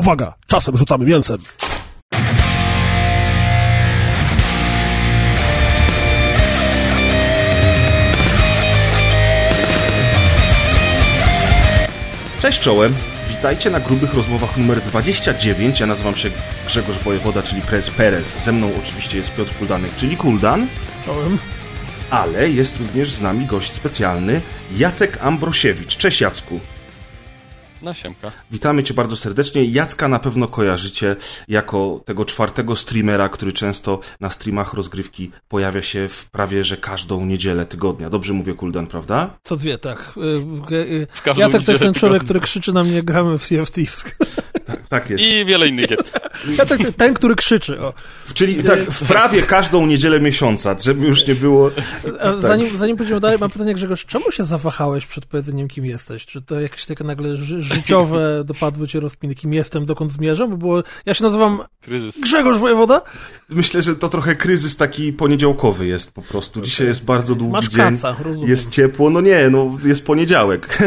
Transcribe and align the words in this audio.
Uwaga, 0.00 0.34
czasem 0.46 0.76
rzucamy 0.76 1.04
mięsem. 1.04 1.38
Cześć 12.42 12.60
czołem, 12.60 12.94
witajcie 13.28 13.70
na 13.70 13.80
grubych 13.80 14.14
rozmowach 14.14 14.56
numer 14.56 14.80
29. 14.80 15.80
Ja 15.80 15.86
nazywam 15.86 16.14
się 16.14 16.30
Grzegorz 16.66 16.98
Wojewoda, 16.98 17.42
czyli 17.42 17.62
Prez 17.62 17.90
Perez. 17.90 18.36
Ze 18.44 18.52
mną 18.52 18.70
oczywiście 18.84 19.16
jest 19.16 19.34
Piotr 19.34 19.54
Kuldanek, 19.54 19.96
czyli 19.96 20.16
Kuldan. 20.16 20.66
Czołem. 21.06 21.38
Ale 22.10 22.50
jest 22.50 22.78
również 22.78 23.12
z 23.12 23.20
nami 23.20 23.46
gość 23.46 23.72
specjalny, 23.72 24.40
Jacek 24.76 25.18
Ambrosiewicz. 25.20 25.96
Cześć 25.96 26.20
Jacku. 26.20 26.60
No 27.82 27.94
siemka. 27.94 28.32
Witamy 28.50 28.82
Cię 28.82 28.94
bardzo 28.94 29.16
serdecznie. 29.16 29.64
Jacka 29.64 30.08
na 30.08 30.18
pewno 30.18 30.48
kojarzycie 30.48 31.16
jako 31.48 32.00
tego 32.04 32.24
czwartego 32.24 32.76
streamera, 32.76 33.28
który 33.28 33.52
często 33.52 34.00
na 34.20 34.30
streamach 34.30 34.74
rozgrywki 34.74 35.30
pojawia 35.48 35.82
się 35.82 36.08
w 36.08 36.30
prawie 36.30 36.64
że 36.64 36.76
każdą 36.76 37.26
niedzielę 37.26 37.66
tygodnia. 37.66 38.10
Dobrze 38.10 38.32
mówię, 38.32 38.54
Kuldan, 38.54 38.86
prawda? 38.86 39.38
Co 39.42 39.56
dwie, 39.56 39.78
tak. 39.78 40.12
Y, 40.16 40.74
y, 40.74 40.78
y, 40.78 41.06
W 41.34 41.38
Jacek 41.38 41.62
to 41.64 41.72
jest 41.72 41.82
ten 41.82 41.94
człowiek, 41.94 41.94
tygodnia. 41.94 42.18
który 42.24 42.40
krzyczy 42.40 42.72
na 42.72 42.84
mnie, 42.84 43.02
gramy 43.02 43.38
w 43.38 43.44
Sea 43.44 43.62
of 43.62 43.70
Thieves. 43.70 44.04
Tak, 44.90 45.02
tak 45.02 45.10
jest. 45.10 45.24
I 45.24 45.44
wiele 45.44 45.68
innych 45.68 45.86
gier. 45.88 45.98
Jacek 46.58 46.78
to 46.86 46.92
ten, 46.92 47.14
który 47.14 47.34
krzyczy. 47.34 47.80
O. 47.80 47.92
Czyli 48.34 48.64
tak, 48.64 48.78
w 48.80 49.06
prawie 49.06 49.42
każdą 49.42 49.86
niedzielę 49.86 50.20
miesiąca, 50.20 50.76
żeby 50.82 51.06
już 51.06 51.26
nie 51.26 51.34
było... 51.34 51.70
Tak. 51.70 52.40
zanim, 52.40 52.76
zanim 52.76 52.96
pójdziemy 52.96 53.20
dalej, 53.20 53.38
mam 53.40 53.50
pytanie, 53.50 53.74
Grzegorz, 53.74 54.04
czemu 54.06 54.30
się 54.30 54.44
zawahałeś 54.44 55.06
przed 55.06 55.26
powiedzeniem, 55.26 55.68
kim 55.68 55.84
jesteś? 55.84 56.26
Czy 56.26 56.42
to 56.42 56.60
jakieś 56.60 56.86
takie 56.86 57.04
nagle 57.04 57.36
ży 57.36 57.62
życiowe 57.62 58.20
dopadły 58.44 58.88
cię 58.88 59.00
rozkminy, 59.00 59.34
kim 59.34 59.52
jestem, 59.54 59.86
dokąd 59.86 60.12
zmierzam? 60.12 60.50
Bo 60.50 60.56
było, 60.56 60.82
ja 61.06 61.14
się 61.14 61.24
nazywam 61.24 61.62
Kryzys. 61.82 62.20
Grzegorz 62.20 62.58
Wojewoda. 62.58 63.02
Myślę, 63.48 63.82
że 63.82 63.96
to 63.96 64.08
trochę 64.08 64.36
kryzys 64.36 64.76
taki 64.76 65.12
poniedziałkowy 65.12 65.86
jest 65.86 66.12
po 66.12 66.22
prostu. 66.22 66.60
Dzisiaj 66.60 66.86
jest 66.86 67.04
bardzo 67.04 67.34
długi 67.34 67.52
Masz 67.52 67.68
dzień. 67.68 67.80
kaca, 67.80 68.16
rozumiem. 68.24 68.50
Jest 68.50 68.70
ciepło, 68.70 69.10
no 69.10 69.20
nie, 69.20 69.50
no 69.50 69.78
jest 69.84 70.06
poniedziałek. 70.06 70.78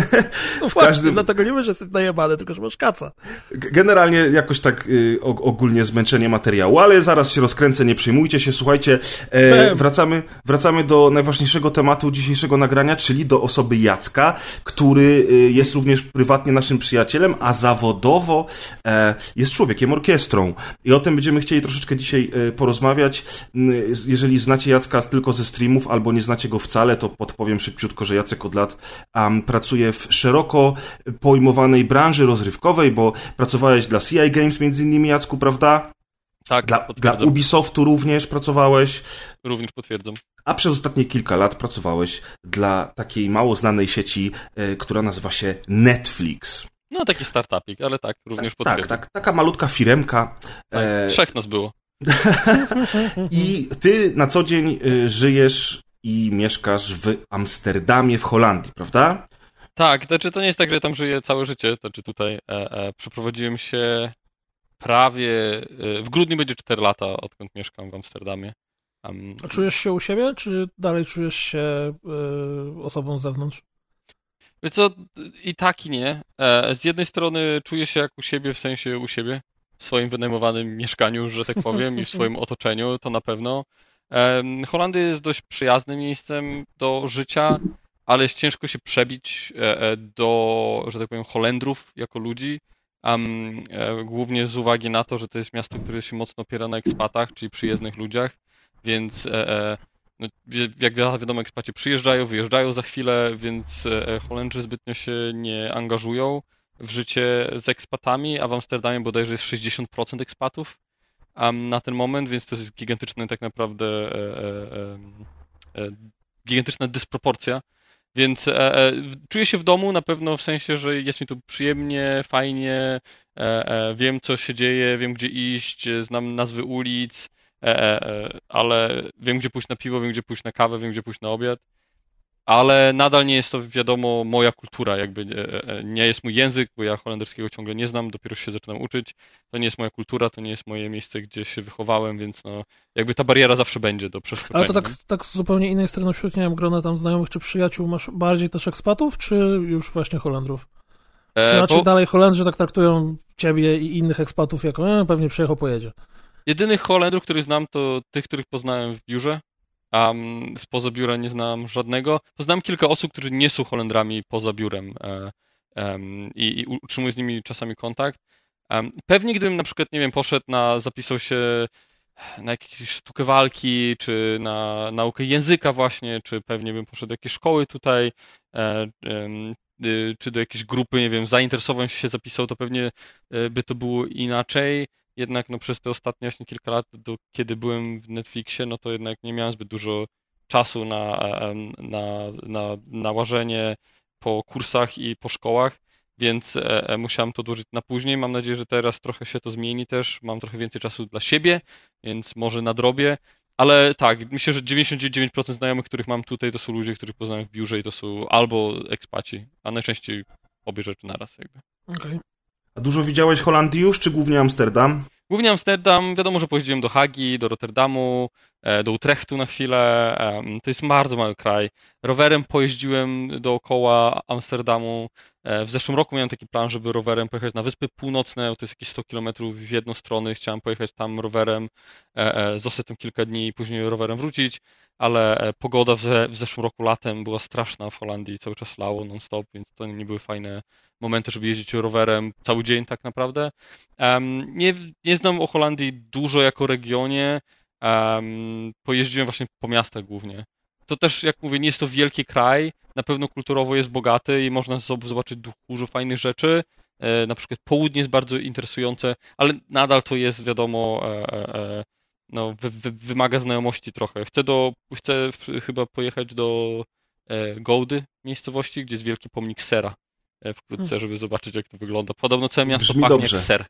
No 0.62 0.68
właśnie, 0.74 0.82
każdym- 0.90 1.14
dlatego 1.14 1.44
nie 1.44 1.52
wiesz, 1.54 1.66
że 1.66 1.72
jesteś 1.72 1.88
najebany, 1.92 2.38
tylko 2.38 2.54
że 2.54 2.62
masz 2.62 2.78
kaca. 2.78 3.12
G- 3.52 3.72
Generalnie 3.94 4.18
jakoś 4.18 4.60
tak 4.60 4.88
y, 4.88 5.20
og- 5.22 5.42
ogólnie 5.42 5.86
zmęczenie 5.86 6.30
materiału, 6.30 6.80
ale 6.80 7.02
zaraz 7.02 7.32
się 7.32 7.42
rozkręcę, 7.42 7.86
nie 7.86 7.96
przejmujcie 7.96 8.40
się. 8.40 8.54
Słuchajcie, 8.54 9.00
e, 9.32 9.76
wracamy, 9.76 10.24
wracamy 10.46 10.84
do 10.84 11.10
najważniejszego 11.14 11.72
tematu 11.72 12.12
dzisiejszego 12.12 12.58
nagrania, 12.58 12.96
czyli 12.96 13.26
do 13.26 13.42
osoby 13.42 13.78
Jacka, 13.78 14.34
który 14.64 15.02
y, 15.32 15.52
jest 15.52 15.76
również 15.76 16.02
prywatnie 16.02 16.52
naszym 16.52 16.78
przyjacielem, 16.78 17.36
a 17.40 17.54
zawodowo 17.54 18.46
e, 18.88 19.16
jest 19.36 19.52
człowiekiem 19.54 19.94
orkiestrą. 19.94 20.54
I 20.86 20.94
o 20.94 21.00
tym 21.00 21.16
będziemy 21.16 21.40
chcieli 21.40 21.62
troszeczkę 21.62 21.96
dzisiaj 21.96 22.32
e, 22.48 22.52
porozmawiać. 22.52 23.26
Jeżeli 24.08 24.40
znacie 24.40 24.72
Jacka 24.72 25.02
tylko 25.02 25.34
ze 25.34 25.46
streamów, 25.46 25.88
albo 25.88 26.12
nie 26.12 26.22
znacie 26.22 26.50
go 26.50 26.60
wcale, 26.60 26.98
to 26.98 27.10
podpowiem 27.10 27.60
szybciutko, 27.60 28.06
że 28.06 28.16
Jacek 28.16 28.46
od 28.46 28.56
lat 28.56 28.78
um, 29.16 29.42
pracuje 29.42 29.92
w 29.92 30.08
szeroko 30.10 30.74
pojmowanej 31.20 31.86
branży 31.86 32.26
rozrywkowej, 32.26 32.92
bo 32.92 33.14
pracowałeś 33.38 33.83
dla 33.88 34.00
CI 34.00 34.32
Games 34.32 34.60
między 34.60 34.84
innymi, 34.84 35.10
Jacku, 35.10 35.38
prawda? 35.38 35.92
Tak, 36.48 36.66
Dla, 36.66 36.88
dla. 36.96 37.14
Ubisoftu 37.14 37.84
również 37.86 38.28
pracowałeś, 38.28 39.04
Również 39.44 39.72
potwierdzam. 39.72 40.14
a 40.46 40.54
przez 40.54 40.72
ostatnie 40.72 41.06
kilka 41.06 41.36
lat 41.36 41.56
pracowałeś 41.56 42.22
dla 42.44 42.92
takiej 42.96 43.30
mało 43.30 43.56
znanej 43.56 43.88
sieci, 43.88 44.32
e, 44.56 44.76
która 44.76 45.02
nazywa 45.02 45.32
się 45.32 45.56
Netflix. 45.68 46.68
No 46.92 47.06
taki 47.06 47.26
startupik, 47.26 47.82
ale 47.82 48.00
tak, 48.00 48.16
również 48.26 48.52
Tak, 48.52 48.58
potwierdzam. 48.58 48.88
tak, 49.00 49.08
taka 49.12 49.32
malutka 49.32 49.68
firemka. 49.68 50.36
Tak, 50.70 50.82
e, 50.84 51.08
Trzech 51.08 51.36
nas 51.36 51.48
było. 51.48 51.72
I 53.32 53.68
ty 53.80 54.14
na 54.16 54.28
co 54.28 54.44
dzień 54.44 54.80
y, 54.86 55.10
żyjesz 55.10 55.82
i 56.04 56.30
mieszkasz 56.34 56.94
w 56.96 57.18
Amsterdamie, 57.30 58.18
w 58.18 58.24
Holandii, 58.24 58.72
prawda? 58.76 59.28
Tak, 59.74 60.06
znaczy 60.06 60.32
to 60.32 60.40
nie 60.40 60.46
jest 60.46 60.58
tak, 60.58 60.70
że 60.70 60.80
tam 60.80 60.96
żyję 60.96 61.22
całe 61.22 61.46
życie. 61.46 61.76
Znaczy 61.82 62.04
tutaj 62.04 62.34
e, 62.34 62.40
e, 62.72 62.94
przeprowadziłem 62.94 63.58
się 63.58 64.12
prawie. 64.78 65.58
E, 65.58 66.04
w 66.04 66.10
grudniu 66.10 66.38
będzie 66.38 66.56
4 66.56 66.82
lata, 66.82 67.18
odkąd 67.18 67.56
mieszkam 67.56 67.92
w 67.92 67.96
Amsterdamie. 67.96 68.54
Am, 69.04 69.36
A 69.44 69.48
czujesz 69.48 69.76
się 69.76 69.94
u 69.94 70.00
siebie, 70.00 70.34
czy 70.38 70.70
dalej 70.78 71.06
czujesz 71.06 71.36
się 71.36 71.94
y, 72.80 72.84
osobą 72.84 73.18
z 73.18 73.22
zewnątrz? 73.22 73.62
Wiesz 74.64 74.72
co, 74.72 74.90
i 75.44 75.56
tak 75.56 75.86
i 75.86 75.90
nie. 75.90 76.22
E, 76.38 76.76
Z 76.76 76.86
jednej 76.86 77.06
strony 77.06 77.60
czuję 77.64 77.86
się 77.86 78.00
jak 78.00 78.12
u 78.18 78.22
siebie, 78.22 78.54
w 78.54 78.60
sensie 78.60 78.98
u 78.98 79.08
siebie, 79.08 79.42
w 79.78 79.84
swoim 79.84 80.10
wynajmowanym 80.10 80.78
mieszkaniu, 80.78 81.30
że 81.30 81.46
tak 81.46 81.62
powiem, 81.64 82.00
i 82.00 82.06
w 82.06 82.10
swoim 82.10 82.36
otoczeniu, 82.44 83.00
to 83.00 83.10
na 83.10 83.22
pewno. 83.22 83.66
Holandia 84.68 85.02
jest 85.02 85.22
dość 85.22 85.42
przyjaznym 85.42 86.00
miejscem 86.00 86.66
do 86.78 87.08
życia, 87.08 87.60
ale 88.06 88.24
jest 88.24 88.38
ciężko 88.38 88.68
się 88.68 88.80
przebić 88.80 89.54
e, 89.56 89.82
e, 89.82 89.98
do, 89.98 90.86
że 90.88 91.00
tak 91.00 91.08
powiem, 91.08 91.24
Holendrów 91.24 91.92
jako 91.96 92.20
ludzi. 92.20 92.60
E, 93.06 93.18
Głównie 94.06 94.48
z 94.48 94.58
uwagi 94.58 94.90
na 94.90 95.04
to, 95.04 95.18
że 95.18 95.28
to 95.28 95.38
jest 95.38 95.54
miasto, 95.54 95.80
które 95.80 96.02
się 96.02 96.16
mocno 96.16 96.42
opiera 96.42 96.68
na 96.68 96.78
ekspatach, 96.78 97.34
czyli 97.34 97.50
przyjezdnych 97.50 97.98
ludziach, 97.98 98.38
więc 98.84 99.28
no, 100.20 100.28
jak 100.80 100.94
wi- 100.94 101.20
wiadomo, 101.20 101.42
ekspaci 101.42 101.74
przyjeżdżają, 101.74 102.26
wyjeżdżają 102.26 102.74
za 102.74 102.82
chwilę, 102.82 103.32
więc 103.36 103.84
Holendrzy 104.30 104.62
zbytnio 104.62 104.94
się 104.94 105.12
nie 105.34 105.74
angażują 105.74 106.42
w 106.80 106.90
życie 106.90 107.52
z 107.56 107.70
ekspatami, 107.70 108.40
a 108.40 108.48
w 108.48 108.54
Amsterdamie 108.54 109.00
bodajże 109.00 109.32
jest 109.32 109.44
60% 109.44 110.22
ekspatów 110.22 110.78
am, 111.36 111.70
na 111.70 111.82
ten 111.82 111.96
moment, 111.96 112.30
więc 112.30 112.46
to 112.46 112.56
jest 112.56 112.76
gigantyczna 112.76 113.28
tak 113.28 113.42
naprawdę 113.42 113.86
e, 113.86 114.16
e, 115.76 115.84
e, 115.84 115.90
gigantyczna 116.48 116.88
dysproporcja. 116.88 117.62
Więc 118.16 118.48
e, 118.48 118.76
e, 118.76 118.94
czuję 119.30 119.46
się 119.46 119.58
w 119.58 119.64
domu 119.64 119.92
na 119.92 120.02
pewno 120.02 120.38
w 120.38 120.42
sensie, 120.42 120.78
że 120.78 121.02
jest 121.02 121.22
mi 121.22 121.28
tu 121.28 121.42
przyjemnie, 121.42 122.22
fajnie, 122.28 123.02
e, 123.38 123.66
e, 123.90 123.96
wiem 123.96 124.22
co 124.22 124.38
się 124.38 124.54
dzieje, 124.54 124.98
wiem 124.98 125.14
gdzie 125.14 125.28
iść, 125.28 125.88
e, 125.88 126.04
znam 126.04 126.36
nazwy 126.36 126.64
ulic, 126.64 127.30
e, 127.64 128.40
ale 128.50 129.04
wiem 129.20 129.38
gdzie 129.40 129.50
pójść 129.50 129.68
na 129.68 129.76
piwo, 129.76 130.02
wiem 130.02 130.12
gdzie 130.12 130.24
pójść 130.24 130.44
na 130.44 130.52
kawę, 130.52 130.80
wiem 130.80 130.92
gdzie 130.92 131.04
pójść 131.04 131.22
na 131.22 131.30
obiad. 131.30 131.60
Ale 132.46 132.94
nadal 132.94 133.26
nie 133.26 133.36
jest 133.36 133.52
to, 133.52 133.62
wiadomo, 133.68 134.24
moja 134.24 134.52
kultura, 134.52 134.98
jakby 134.98 135.22
e, 135.22 135.68
e, 135.68 135.84
nie 135.84 136.08
jest 136.08 136.24
mój 136.24 136.36
język, 136.36 136.70
bo 136.78 136.84
ja 136.84 136.98
holenderskiego 136.98 137.50
ciągle 137.50 137.76
nie 137.76 137.88
znam, 137.88 138.12
dopiero 138.12 138.36
się 138.36 138.52
zaczynam 138.52 138.82
uczyć. 138.82 139.16
To 139.52 139.58
nie 139.58 139.66
jest 139.66 139.78
moja 139.78 139.90
kultura, 139.90 140.30
to 140.30 140.42
nie 140.42 140.50
jest 140.50 140.68
moje 140.68 140.90
miejsce, 140.90 141.22
gdzie 141.22 141.46
się 141.46 141.62
wychowałem, 141.62 142.18
więc 142.18 142.44
no, 142.44 142.64
jakby 142.96 143.14
ta 143.14 143.24
bariera 143.24 143.56
zawsze 143.56 143.80
będzie 143.80 144.10
do 144.10 144.22
przeskoczenia. 144.22 144.58
Ale 144.58 144.68
to 144.68 144.74
tak, 144.74 144.90
tak 145.08 145.26
z 145.26 145.36
zupełnie 145.36 145.68
innej 145.68 145.88
strony 145.88 146.14
wśród, 146.14 146.38
nie 146.38 146.44
wiem, 146.44 146.56
grona 146.56 146.82
tam 146.82 146.98
znajomych 146.98 147.30
czy 147.30 147.40
przyjaciół 147.40 147.88
masz 147.88 148.10
bardziej 148.14 148.50
też 148.50 148.68
ekspatów, 148.68 149.18
czy 149.18 149.36
już 149.68 149.92
właśnie 149.92 150.20
Holendrów? 150.20 150.68
E, 151.36 151.50
Czy 151.50 151.56
raczej 151.56 151.78
bo- 151.78 151.84
dalej 151.84 152.06
Holendrzy 152.06 152.46
tak 152.46 152.56
traktują 152.56 153.16
ciebie 153.38 153.78
i 153.78 153.98
innych 153.98 154.20
ekspatów 154.20 154.64
jako, 154.64 155.00
e, 155.00 155.06
pewnie 155.06 155.30
przyjechał, 155.30 155.56
pojedzie. 155.56 155.92
Jedynych 156.46 156.82
Holendrów, 156.82 157.24
których 157.24 157.44
znam, 157.44 157.66
to 157.72 158.02
tych, 158.12 158.24
których 158.24 158.46
poznałem 158.46 158.96
w 158.96 159.00
biurze. 159.10 159.42
Um, 159.94 160.54
spoza 160.58 160.92
biura 160.92 161.18
nie 161.18 161.30
znam 161.30 161.68
żadnego. 161.68 162.20
Poznałem 162.36 162.62
kilka 162.62 162.88
osób, 162.88 163.12
którzy 163.12 163.32
nie 163.32 163.50
są 163.50 163.64
Holendrami 163.64 164.24
poza 164.24 164.54
biurem 164.54 164.94
e, 165.02 165.32
i, 166.36 166.60
i 166.60 166.66
utrzymuję 166.66 167.12
z 167.12 167.18
nimi 167.18 167.44
czasami 167.44 167.76
kontakt. 167.76 168.20
Pewnie 169.06 169.34
gdybym 169.34 169.56
na 169.56 169.64
przykład, 169.64 169.88
nie 169.92 170.00
wiem, 170.00 170.12
poszedł 170.12 170.46
na, 170.48 170.80
zapisał 170.80 171.20
się 171.20 171.68
na 172.38 172.52
jakieś 172.52 172.90
sztukę 172.90 173.24
walki, 173.24 173.96
czy 174.00 174.38
na 174.42 174.92
naukę 174.92 175.24
języka 175.24 175.74
właśnie, 175.74 176.22
czy 176.24 176.42
pewnie 176.42 176.74
bym 176.74 176.86
poszedł 176.86 177.08
do 177.08 177.14
jakiejś 177.14 177.34
szkoły 177.34 177.66
tutaj, 177.66 178.12
e, 178.56 178.88
y, 179.86 180.16
czy 180.20 180.32
do 180.32 180.40
jakiejś 180.40 180.64
grupy, 180.64 181.02
nie 181.02 181.10
wiem, 181.10 181.26
zainteresowań 181.26 181.88
się 181.88 182.08
zapisał, 182.08 182.48
to 182.48 182.56
pewnie 182.56 182.92
e, 183.32 183.50
by 183.50 183.64
to 183.64 183.76
było 183.76 184.06
inaczej 184.06 184.88
jednak 185.18 185.50
no, 185.50 185.60
przez 185.60 185.80
te 185.80 185.90
ostatnie 185.90 186.30
właśnie 186.30 186.46
kilka 186.46 186.72
lat, 186.72 186.86
do 186.94 187.16
kiedy 187.32 187.56
byłem 187.56 188.02
w 188.02 188.10
Netflixie, 188.10 188.66
no 188.66 188.78
to 188.78 188.92
jednak 188.92 189.18
nie 189.24 189.34
miałem 189.34 189.52
zbyt 189.52 189.68
dużo 189.68 190.06
czasu 190.48 190.86
na, 190.86 191.18
em, 191.18 191.72
na, 191.78 192.32
na, 192.44 192.78
na 192.88 193.12
łażenie 193.12 193.76
po 194.20 194.44
kursach 194.44 194.98
i 194.98 195.16
po 195.16 195.30
szkołach, 195.30 195.80
więc 196.18 196.56
e, 196.56 196.90
e, 196.90 196.98
musiałem 196.98 197.34
to 197.34 197.42
odłożyć 197.42 197.66
na 197.74 197.82
później. 197.82 198.18
Mam 198.18 198.32
nadzieję, 198.32 198.56
że 198.56 198.66
teraz 198.66 199.00
trochę 199.00 199.26
się 199.26 199.40
to 199.40 199.50
zmieni 199.50 199.88
też. 199.88 200.20
Mam 200.22 200.40
trochę 200.40 200.58
więcej 200.58 200.82
czasu 200.82 201.06
dla 201.06 201.20
siebie, 201.20 201.62
więc 202.04 202.36
może 202.36 202.62
nadrobię. 202.62 203.18
Ale 203.58 203.96
tak, 203.96 204.32
myślę, 204.32 204.54
że 204.54 204.62
99% 204.62 205.54
znajomych, 205.54 205.86
których 205.86 206.08
mam 206.08 206.24
tutaj, 206.24 206.52
to 206.52 206.60
są 206.60 206.74
ludzie, 206.74 206.94
których 206.94 207.16
poznałem 207.16 207.46
w 207.46 207.50
biurze 207.50 207.80
i 207.80 207.84
to 207.84 207.92
są 207.92 208.30
albo 208.30 208.74
ekspaci, 208.90 209.46
a 209.64 209.72
najczęściej 209.72 210.24
obie 210.66 210.84
rzeczy 210.84 211.08
naraz 211.08 211.38
jakby. 211.38 211.60
Okej. 211.88 212.20
A 212.76 212.82
dużo 212.82 213.04
widziałeś 213.04 213.42
Holandii 213.42 213.82
już, 213.82 214.00
czy 214.00 214.12
głównie 214.12 214.40
Amsterdam? 214.40 215.04
Głównie 215.30 215.52
Amsterdam, 215.52 216.16
wiadomo, 216.16 216.40
że 216.40 216.48
pojeździłem 216.48 216.82
do 216.82 216.90
Hagi, 216.90 217.40
do 217.40 217.48
Rotterdamu, 217.48 218.30
e, 218.64 218.84
do 218.84 218.92
Utrechtu 218.92 219.38
na 219.38 219.46
chwilę. 219.46 220.16
em, 220.18 220.60
To 220.64 220.70
jest 220.70 220.88
bardzo 220.88 221.18
mały 221.18 221.36
kraj. 221.36 221.70
Rowerem 222.04 222.44
pojeździłem 222.44 223.30
dookoła 223.42 224.22
Amsterdamu 224.28 225.08
w 225.46 225.70
zeszłym 225.70 225.98
roku 225.98 226.16
miałem 226.16 226.30
taki 226.30 226.48
plan, 226.48 226.70
żeby 226.70 226.92
rowerem 226.92 227.30
pojechać 227.30 227.54
na 227.54 227.64
Wyspy 227.64 227.88
Północne, 227.96 228.56
to 228.56 228.66
jest 228.66 228.72
jakieś 228.74 228.90
100 228.90 229.04
km 229.04 229.30
w 229.54 229.72
jedną 229.72 229.94
stronę, 229.94 230.34
chciałem 230.34 230.62
pojechać 230.62 230.92
tam 230.92 231.20
rowerem, 231.20 231.70
zostać 232.56 232.86
tam 232.86 232.98
kilka 232.98 233.26
dni 233.26 233.48
i 233.48 233.54
później 233.54 233.90
rowerem 233.90 234.18
wrócić, 234.18 234.62
ale 234.98 235.52
pogoda 235.60 235.96
w 236.30 236.36
zeszłym 236.36 236.64
roku 236.64 236.84
latem 236.84 237.24
była 237.24 237.40
straszna 237.40 237.90
w 237.90 237.96
Holandii, 237.96 238.40
cały 238.40 238.56
czas 238.56 238.78
lało 238.78 239.06
non-stop, 239.06 239.46
więc 239.54 239.66
to 239.76 239.86
nie 239.86 240.06
były 240.06 240.20
fajne 240.20 240.62
momenty, 241.02 241.32
żeby 241.32 241.48
jeździć 241.48 241.74
rowerem 241.74 242.32
cały 242.44 242.64
dzień 242.64 242.86
tak 242.86 243.04
naprawdę. 243.04 243.52
Nie, 244.48 244.74
nie 245.04 245.18
znam 245.18 245.42
o 245.42 245.48
Holandii 245.48 245.94
dużo 245.94 246.42
jako 246.42 246.68
regionie, 246.68 247.42
pojeździłem 248.84 249.26
właśnie 249.26 249.46
po 249.60 249.68
miastach 249.68 250.04
głównie 250.04 250.44
to 250.94 250.98
też, 250.98 251.24
jak 251.24 251.44
mówię, 251.44 251.60
nie 251.60 251.66
jest 251.66 251.80
to 251.80 251.88
wielki 251.88 252.26
kraj, 252.26 252.72
na 252.96 253.04
pewno 253.04 253.28
kulturowo 253.28 253.76
jest 253.76 253.90
bogaty 253.90 254.46
i 254.46 254.52
można 254.52 254.80
zobaczyć 254.80 255.40
dużo 255.70 255.88
fajnych 255.88 256.18
rzeczy. 256.18 256.64
E, 257.00 257.28
na 257.28 257.36
przykład 257.36 257.60
południe 257.64 258.00
jest 258.00 258.10
bardzo 258.10 258.38
interesujące, 258.38 259.16
ale 259.38 259.54
nadal 259.70 260.04
to 260.04 260.16
jest, 260.16 260.46
wiadomo, 260.46 261.02
e, 261.04 261.56
e, 261.56 261.84
no, 262.30 262.54
wy, 262.62 262.70
wy, 262.70 262.92
wymaga 262.92 263.40
znajomości 263.40 263.92
trochę. 263.92 264.26
Chcę, 264.26 264.44
do, 264.44 264.74
chcę 264.96 265.30
chyba 265.62 265.86
pojechać 265.86 266.34
do 266.34 266.84
Gołdy, 267.58 268.04
miejscowości, 268.24 268.86
gdzie 268.86 268.96
jest 268.96 269.06
wielki 269.06 269.30
pomnik 269.30 269.62
sera 269.62 269.96
wkrótce, 270.56 270.90
hmm. 270.90 271.00
żeby 271.00 271.18
zobaczyć, 271.18 271.56
jak 271.56 271.68
to 271.68 271.78
wygląda. 271.78 272.14
Podobno 272.14 272.50
całe 272.50 272.68
miasto 272.68 272.94
Brzmi 272.94 273.02
pachnie 273.02 273.18
dobrze. 273.18 273.36
jak 273.36 273.46
ser. 273.46 273.66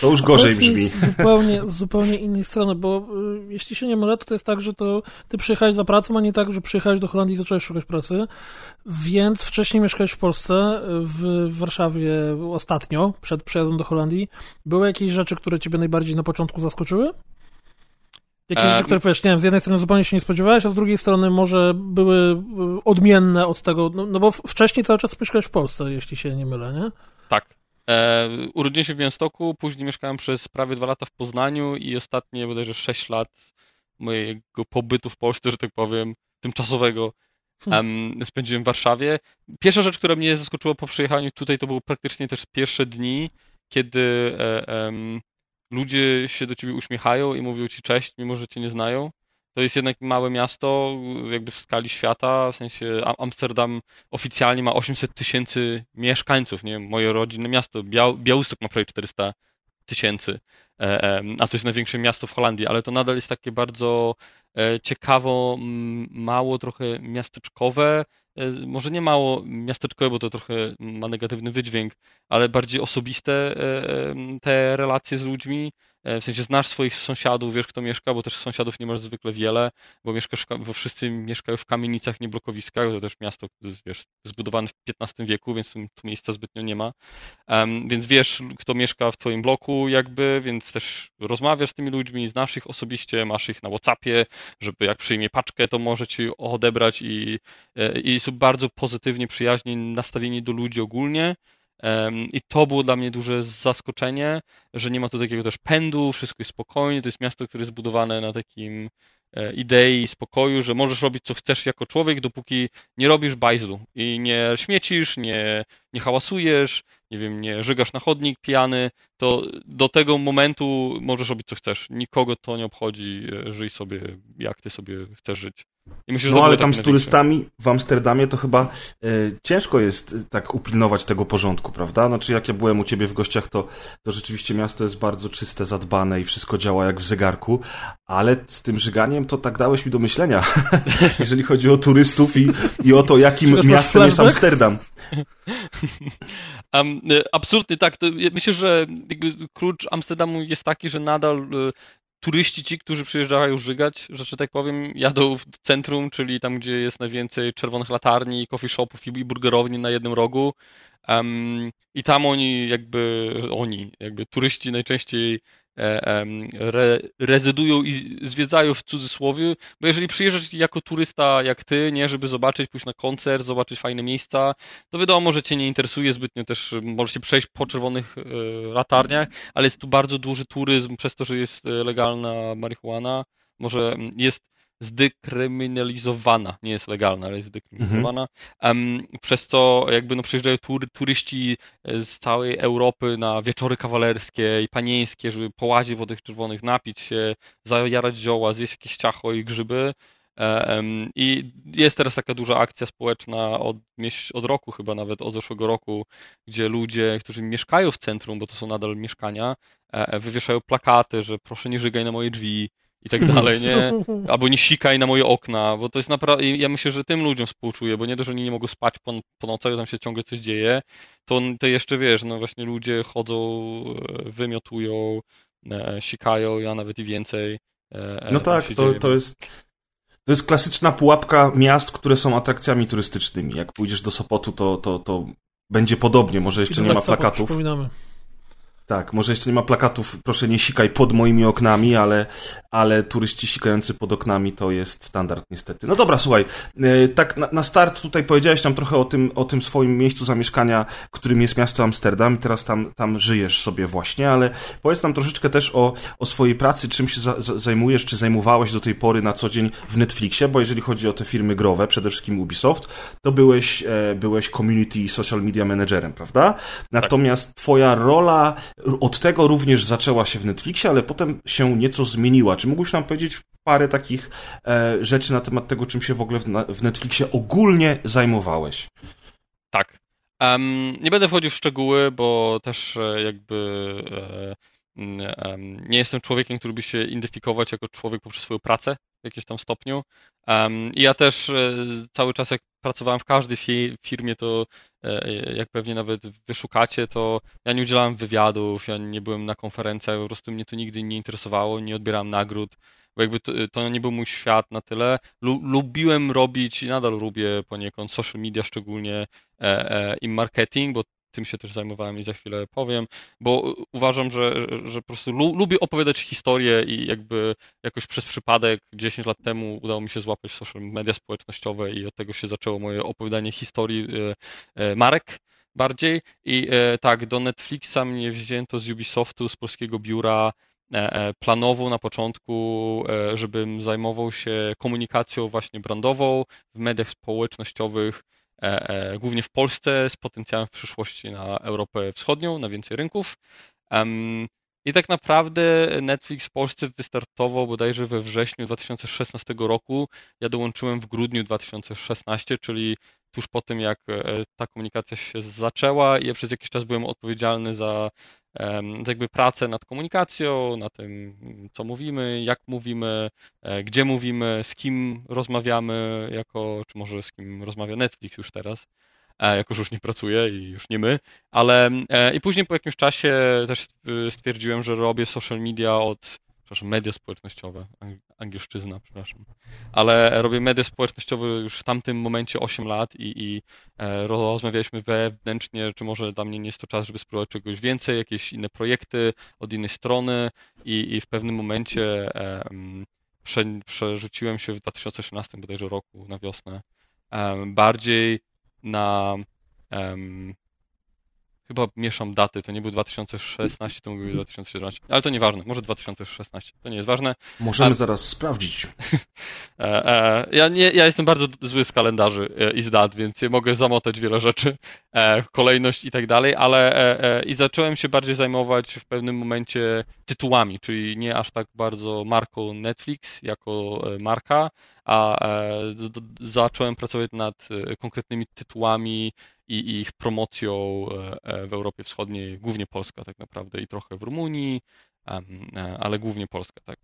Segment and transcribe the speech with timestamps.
[0.00, 0.88] To już gorzej brzmi.
[0.88, 3.06] Z zupełnie, z zupełnie innej strony, bo
[3.48, 6.16] y, jeśli się nie mylę, to, to jest tak, że to ty przyjechałeś za pracą,
[6.16, 8.26] a nie tak, że przyjechałeś do Holandii i zacząłeś szukać pracy,
[8.86, 12.12] więc wcześniej mieszkałeś w Polsce, w Warszawie
[12.52, 14.28] ostatnio, przed przyjazdem do Holandii.
[14.66, 17.10] Były jakieś rzeczy, które ciebie najbardziej na początku zaskoczyły?
[18.48, 20.74] Jakieś rzeczy, które wiesz, nie wiem, z jednej strony zupełnie się nie spodziewałeś, a z
[20.74, 25.46] drugiej strony może były y, odmienne od tego, no, no bo wcześniej cały czas mieszkałeś
[25.46, 26.90] w Polsce, jeśli się nie mylę, nie?
[27.28, 27.54] Tak,
[27.90, 32.46] E, urodziłem się w Białymstoku, później mieszkałem przez prawie dwa lata w Poznaniu i ostatnie
[32.46, 33.52] bodajże 6 lat
[33.98, 37.12] mojego pobytu w Polsce, że tak powiem, tymczasowego
[37.64, 38.24] hmm.
[38.24, 39.18] spędziłem w Warszawie.
[39.60, 43.30] Pierwsza rzecz, która mnie zaskoczyła po przyjechaniu tutaj, to były praktycznie też pierwsze dni,
[43.68, 44.92] kiedy e,
[45.70, 49.10] ludzie się do ciebie uśmiechają i mówią ci cześć, mimo że cię nie znają.
[49.54, 50.96] To jest jednak małe miasto,
[51.30, 53.80] jakby w skali świata, w sensie Amsterdam
[54.10, 59.34] oficjalnie ma 800 tysięcy mieszkańców, nie moje rodzinne miasto, Biał, Białystok ma prawie 400
[59.86, 60.40] tysięcy,
[60.80, 64.14] e, a to jest największe miasto w Holandii, ale to nadal jest takie bardzo
[64.56, 65.56] e, ciekawo,
[66.10, 68.04] mało trochę miasteczkowe,
[68.36, 71.92] e, może nie mało miasteczkowe, bo to trochę ma negatywny wydźwięk,
[72.28, 73.54] ale bardziej osobiste
[74.42, 78.36] te relacje z ludźmi, E, w sensie znasz swoich sąsiadów, wiesz kto mieszka, bo też
[78.36, 79.70] sąsiadów nie masz zwykle wiele,
[80.04, 83.46] bo mieszkasz, bo wszyscy mieszkają w kamienicach, nie blokowiskach, to też miasto,
[83.86, 86.92] wiesz, zbudowane w XV wieku, więc tu, tu miejsca zbytnio nie ma.
[87.48, 92.28] Um, więc wiesz, kto mieszka w twoim bloku jakby, więc też rozmawiasz z tymi ludźmi,
[92.28, 94.26] znasz ich osobiście, masz ich na Whatsappie,
[94.60, 97.38] żeby jak przyjmie paczkę, to może ci odebrać i,
[97.76, 101.34] e, i są bardzo pozytywnie, przyjaźnie nastawieni do ludzi ogólnie.
[102.32, 104.40] I to było dla mnie duże zaskoczenie,
[104.74, 107.02] że nie ma tu takiego też pędu, wszystko jest spokojnie.
[107.02, 108.90] To jest miasto, które jest zbudowane na takim
[109.32, 112.68] e, idei spokoju, że możesz robić co chcesz jako człowiek, dopóki
[112.98, 118.40] nie robisz bajzlu i nie śmiecisz, nie, nie hałasujesz, nie wiem, nie żygasz na chodnik
[118.40, 121.86] pijany, to do tego momentu możesz robić co chcesz.
[121.90, 124.00] Nikogo to nie obchodzi, e, żyj sobie
[124.38, 125.66] jak ty sobie chcesz żyć.
[126.08, 129.06] Myślę, no ale tam z turystami w Amsterdamie to chyba e,
[129.42, 132.08] ciężko jest e, tak upilnować tego porządku, prawda?
[132.08, 133.68] Znaczy jak ja byłem u ciebie w gościach, to,
[134.02, 137.60] to rzeczywiście miasto jest bardzo czyste, zadbane i wszystko działa jak w zegarku,
[138.06, 140.44] ale z tym żyganiem to tak dałeś mi do myślenia,
[141.18, 142.48] jeżeli chodzi o turystów i,
[142.84, 144.78] i o to, jakim miastem jest Amsterdam.
[146.74, 147.00] Um,
[147.32, 147.96] absolutnie tak.
[148.32, 148.86] Myślę, że
[149.52, 151.70] klucz Amsterdamu jest taki, że nadal e,
[152.20, 157.00] turyści ci, którzy przyjeżdżają żygać, że, tak powiem, jadą w centrum, czyli tam, gdzie jest
[157.00, 160.54] najwięcej czerwonych latarni, coffee shopów i burgerowni na jednym rogu.
[161.08, 165.40] Um, I tam oni jakby, oni, jakby turyści najczęściej
[165.76, 172.28] re, rezydują i zwiedzają w cudzysłowie, bo jeżeli przyjeżdżasz jako turysta jak ty, nie, żeby
[172.28, 174.54] zobaczyć, pójść na koncert, zobaczyć fajne miejsca,
[174.90, 178.22] to wiadomo, że cię nie interesuje zbytnio też, możesz się przejść po czerwonych e,
[178.66, 183.24] latarniach, ale jest tu bardzo duży turyzm przez to, że jest e, legalna marihuana,
[183.58, 184.53] może jest
[184.84, 188.26] zdekryminalizowana, nie jest legalna, ale jest zdekryminalizowana,
[188.60, 189.06] mhm.
[189.20, 195.30] przez co jakby no przyjeżdżają tury, turyści z całej Europy na wieczory kawalerskie i panieńskie,
[195.30, 199.94] żeby połazić w tych czerwonych, napić się, zajarać zioła, zjeść jakieś ciacho i grzyby.
[200.38, 200.82] E,
[201.14, 203.76] I jest teraz taka duża akcja społeczna od,
[204.34, 206.06] od roku, chyba nawet od zeszłego roku,
[206.48, 209.56] gdzie ludzie, którzy mieszkają w centrum, bo to są nadal mieszkania,
[209.94, 212.70] e, e, wywieszają plakaty, że proszę nie żygaj na moje drzwi,
[213.04, 213.92] i tak dalej, nie?
[214.32, 217.46] Albo nie sikaj na moje okna, bo to jest naprawdę, ja myślę, że tym ludziom
[217.46, 220.22] współczuję, bo nie to, że oni nie mogą spać po, po nocach, tam się ciągle
[220.22, 220.82] coś dzieje,
[221.24, 223.36] to, to jeszcze, wiesz, no właśnie ludzie chodzą,
[224.26, 225.20] e, wymiotują,
[225.70, 227.58] e, sikają, ja nawet i więcej.
[227.92, 229.34] E, no tak, to, to jest...
[230.26, 233.54] To jest klasyczna pułapka miast, które są atrakcjami turystycznymi.
[233.54, 235.26] Jak pójdziesz do Sopotu, to, to, to
[235.70, 237.46] będzie podobnie, może jeszcze nie ma plakatów.
[237.46, 237.88] Przypominamy.
[238.86, 242.26] Tak, może jeszcze nie ma plakatów, proszę nie sikaj pod moimi oknami, ale,
[242.70, 245.86] ale turyści sikający pod oknami to jest standard niestety.
[245.86, 246.44] No dobra, słuchaj,
[246.76, 250.24] e, tak na, na start tutaj powiedziałeś nam trochę o tym, o tym swoim miejscu
[250.24, 254.50] zamieszkania, którym jest miasto Amsterdam i teraz tam, tam żyjesz sobie właśnie, ale
[254.82, 258.80] powiedz nam troszeczkę też o, o swojej pracy, czym się za, zajmujesz, czy zajmowałeś do
[258.80, 262.10] tej pory na co dzień w Netflixie, bo jeżeli chodzi o te firmy growe, przede
[262.10, 262.88] wszystkim Ubisoft,
[263.22, 266.52] to byłeś, e, byłeś community social media managerem, prawda?
[266.52, 266.62] Tak.
[266.92, 267.56] Natomiast tak.
[267.56, 268.54] twoja rola
[269.00, 272.56] od tego również zaczęła się w Netflixie, ale potem się nieco zmieniła.
[272.56, 274.30] Czy mógłbyś nam powiedzieć parę takich
[274.66, 278.86] e, rzeczy na temat tego, czym się w ogóle w, w Netflixie ogólnie zajmowałeś?
[279.70, 279.98] Tak.
[280.40, 285.56] Um, nie będę wchodził w szczegóły, bo też e, jakby e,
[285.88, 289.58] nie jestem człowiekiem, który by się identyfikować jako człowiek poprzez swoją pracę w jakimś tam
[289.58, 290.02] stopniu.
[290.96, 291.76] I ja też e,
[292.12, 293.56] cały czas, jak pracowałem w każdej
[294.02, 294.66] firmie, to
[295.02, 300.18] e, jak pewnie nawet wyszukacie, to ja nie udzielałem wywiadów, ja nie byłem na konferencjach,
[300.18, 302.76] po prostu mnie to nigdy nie interesowało, nie odbierałem nagród,
[303.16, 305.18] bo jakby to, to nie był mój świat na tyle.
[305.42, 309.26] Lu, lubiłem robić i nadal lubię poniekąd social media szczególnie
[309.60, 311.02] e, i marketing, bo
[311.34, 313.06] tym się też zajmowałem i za chwilę powiem,
[313.40, 319.26] bo uważam, że, że po prostu lubię opowiadać historię i jakby jakoś przez przypadek 10
[319.26, 323.02] lat temu udało mi się złapać social media społecznościowe i od tego się zaczęło moje
[323.02, 324.34] opowiadanie historii e,
[324.74, 325.38] e, marek
[325.74, 326.20] bardziej.
[326.44, 330.52] I e, tak, do Netflixa mnie wzięto z Ubisoftu, z polskiego biura
[331.38, 338.22] planowo na początku, żebym zajmował się komunikacją właśnie brandową w mediach społecznościowych
[339.18, 343.36] głównie w Polsce z potencjałem w przyszłości na Europę Wschodnią, na więcej rynków.
[344.86, 350.08] I tak naprawdę Netflix w Polsce wystartował bodajże we wrześniu 2016 roku.
[350.40, 352.96] Ja dołączyłem w grudniu 2016, czyli
[353.34, 357.74] tuż po tym, jak e, ta komunikacja się zaczęła ja przez jakiś czas byłem odpowiedzialny
[357.74, 358.10] za
[359.08, 361.36] jakby pracę nad komunikacją, na tym,
[361.72, 363.30] co mówimy, jak mówimy,
[363.62, 368.86] e, gdzie mówimy, z kim rozmawiamy, jako, czy może z kim rozmawia Netflix już teraz,
[369.38, 371.18] e, jako że już nie pracuje i już nie my,
[371.50, 371.90] ale
[372.34, 373.34] i później po jakimś czasie
[373.66, 373.86] też
[374.30, 377.86] stwierdziłem, że robię social media od przepraszam, media społecznościowe,
[378.38, 379.44] angielszczyzna, przepraszam,
[379.92, 383.62] ale robię media społecznościowe już w tamtym momencie 8 lat i, i
[383.98, 388.18] e, rozmawialiśmy wewnętrznie, czy może dla mnie nie jest to czas, żeby spróbować czegoś więcej,
[388.18, 390.50] jakieś inne projekty od innej strony
[390.84, 392.68] i, i w pewnym momencie e,
[393.42, 396.82] prze, przerzuciłem się w 2018 bodajże roku na wiosnę
[397.30, 398.40] e, bardziej
[398.82, 399.36] na
[401.68, 406.72] Chyba mieszam daty, to nie był 2016, to był 2017, ale to nieważne, może 2016,
[406.82, 407.34] to nie jest ważne.
[407.60, 407.94] Możemy ale...
[407.94, 408.86] zaraz sprawdzić.
[409.78, 413.42] E, e, ja, nie, ja jestem bardzo zły z kalendarzy e, i z dat, więc
[413.50, 414.76] mogę zamotać wiele rzeczy,
[415.52, 421.16] kolejność i tak dalej, ale i zacząłem się bardziej zajmować w pewnym momencie tytułami, czyli
[421.16, 424.70] nie aż tak bardzo marką Netflix jako marka,
[425.04, 425.38] a
[426.40, 427.68] zacząłem pracować nad
[427.98, 429.32] konkretnymi tytułami
[429.68, 431.06] i ich promocją
[431.68, 434.80] w Europie Wschodniej, głównie Polska tak naprawdę i trochę w Rumunii,
[435.98, 436.98] ale głównie Polska, tak.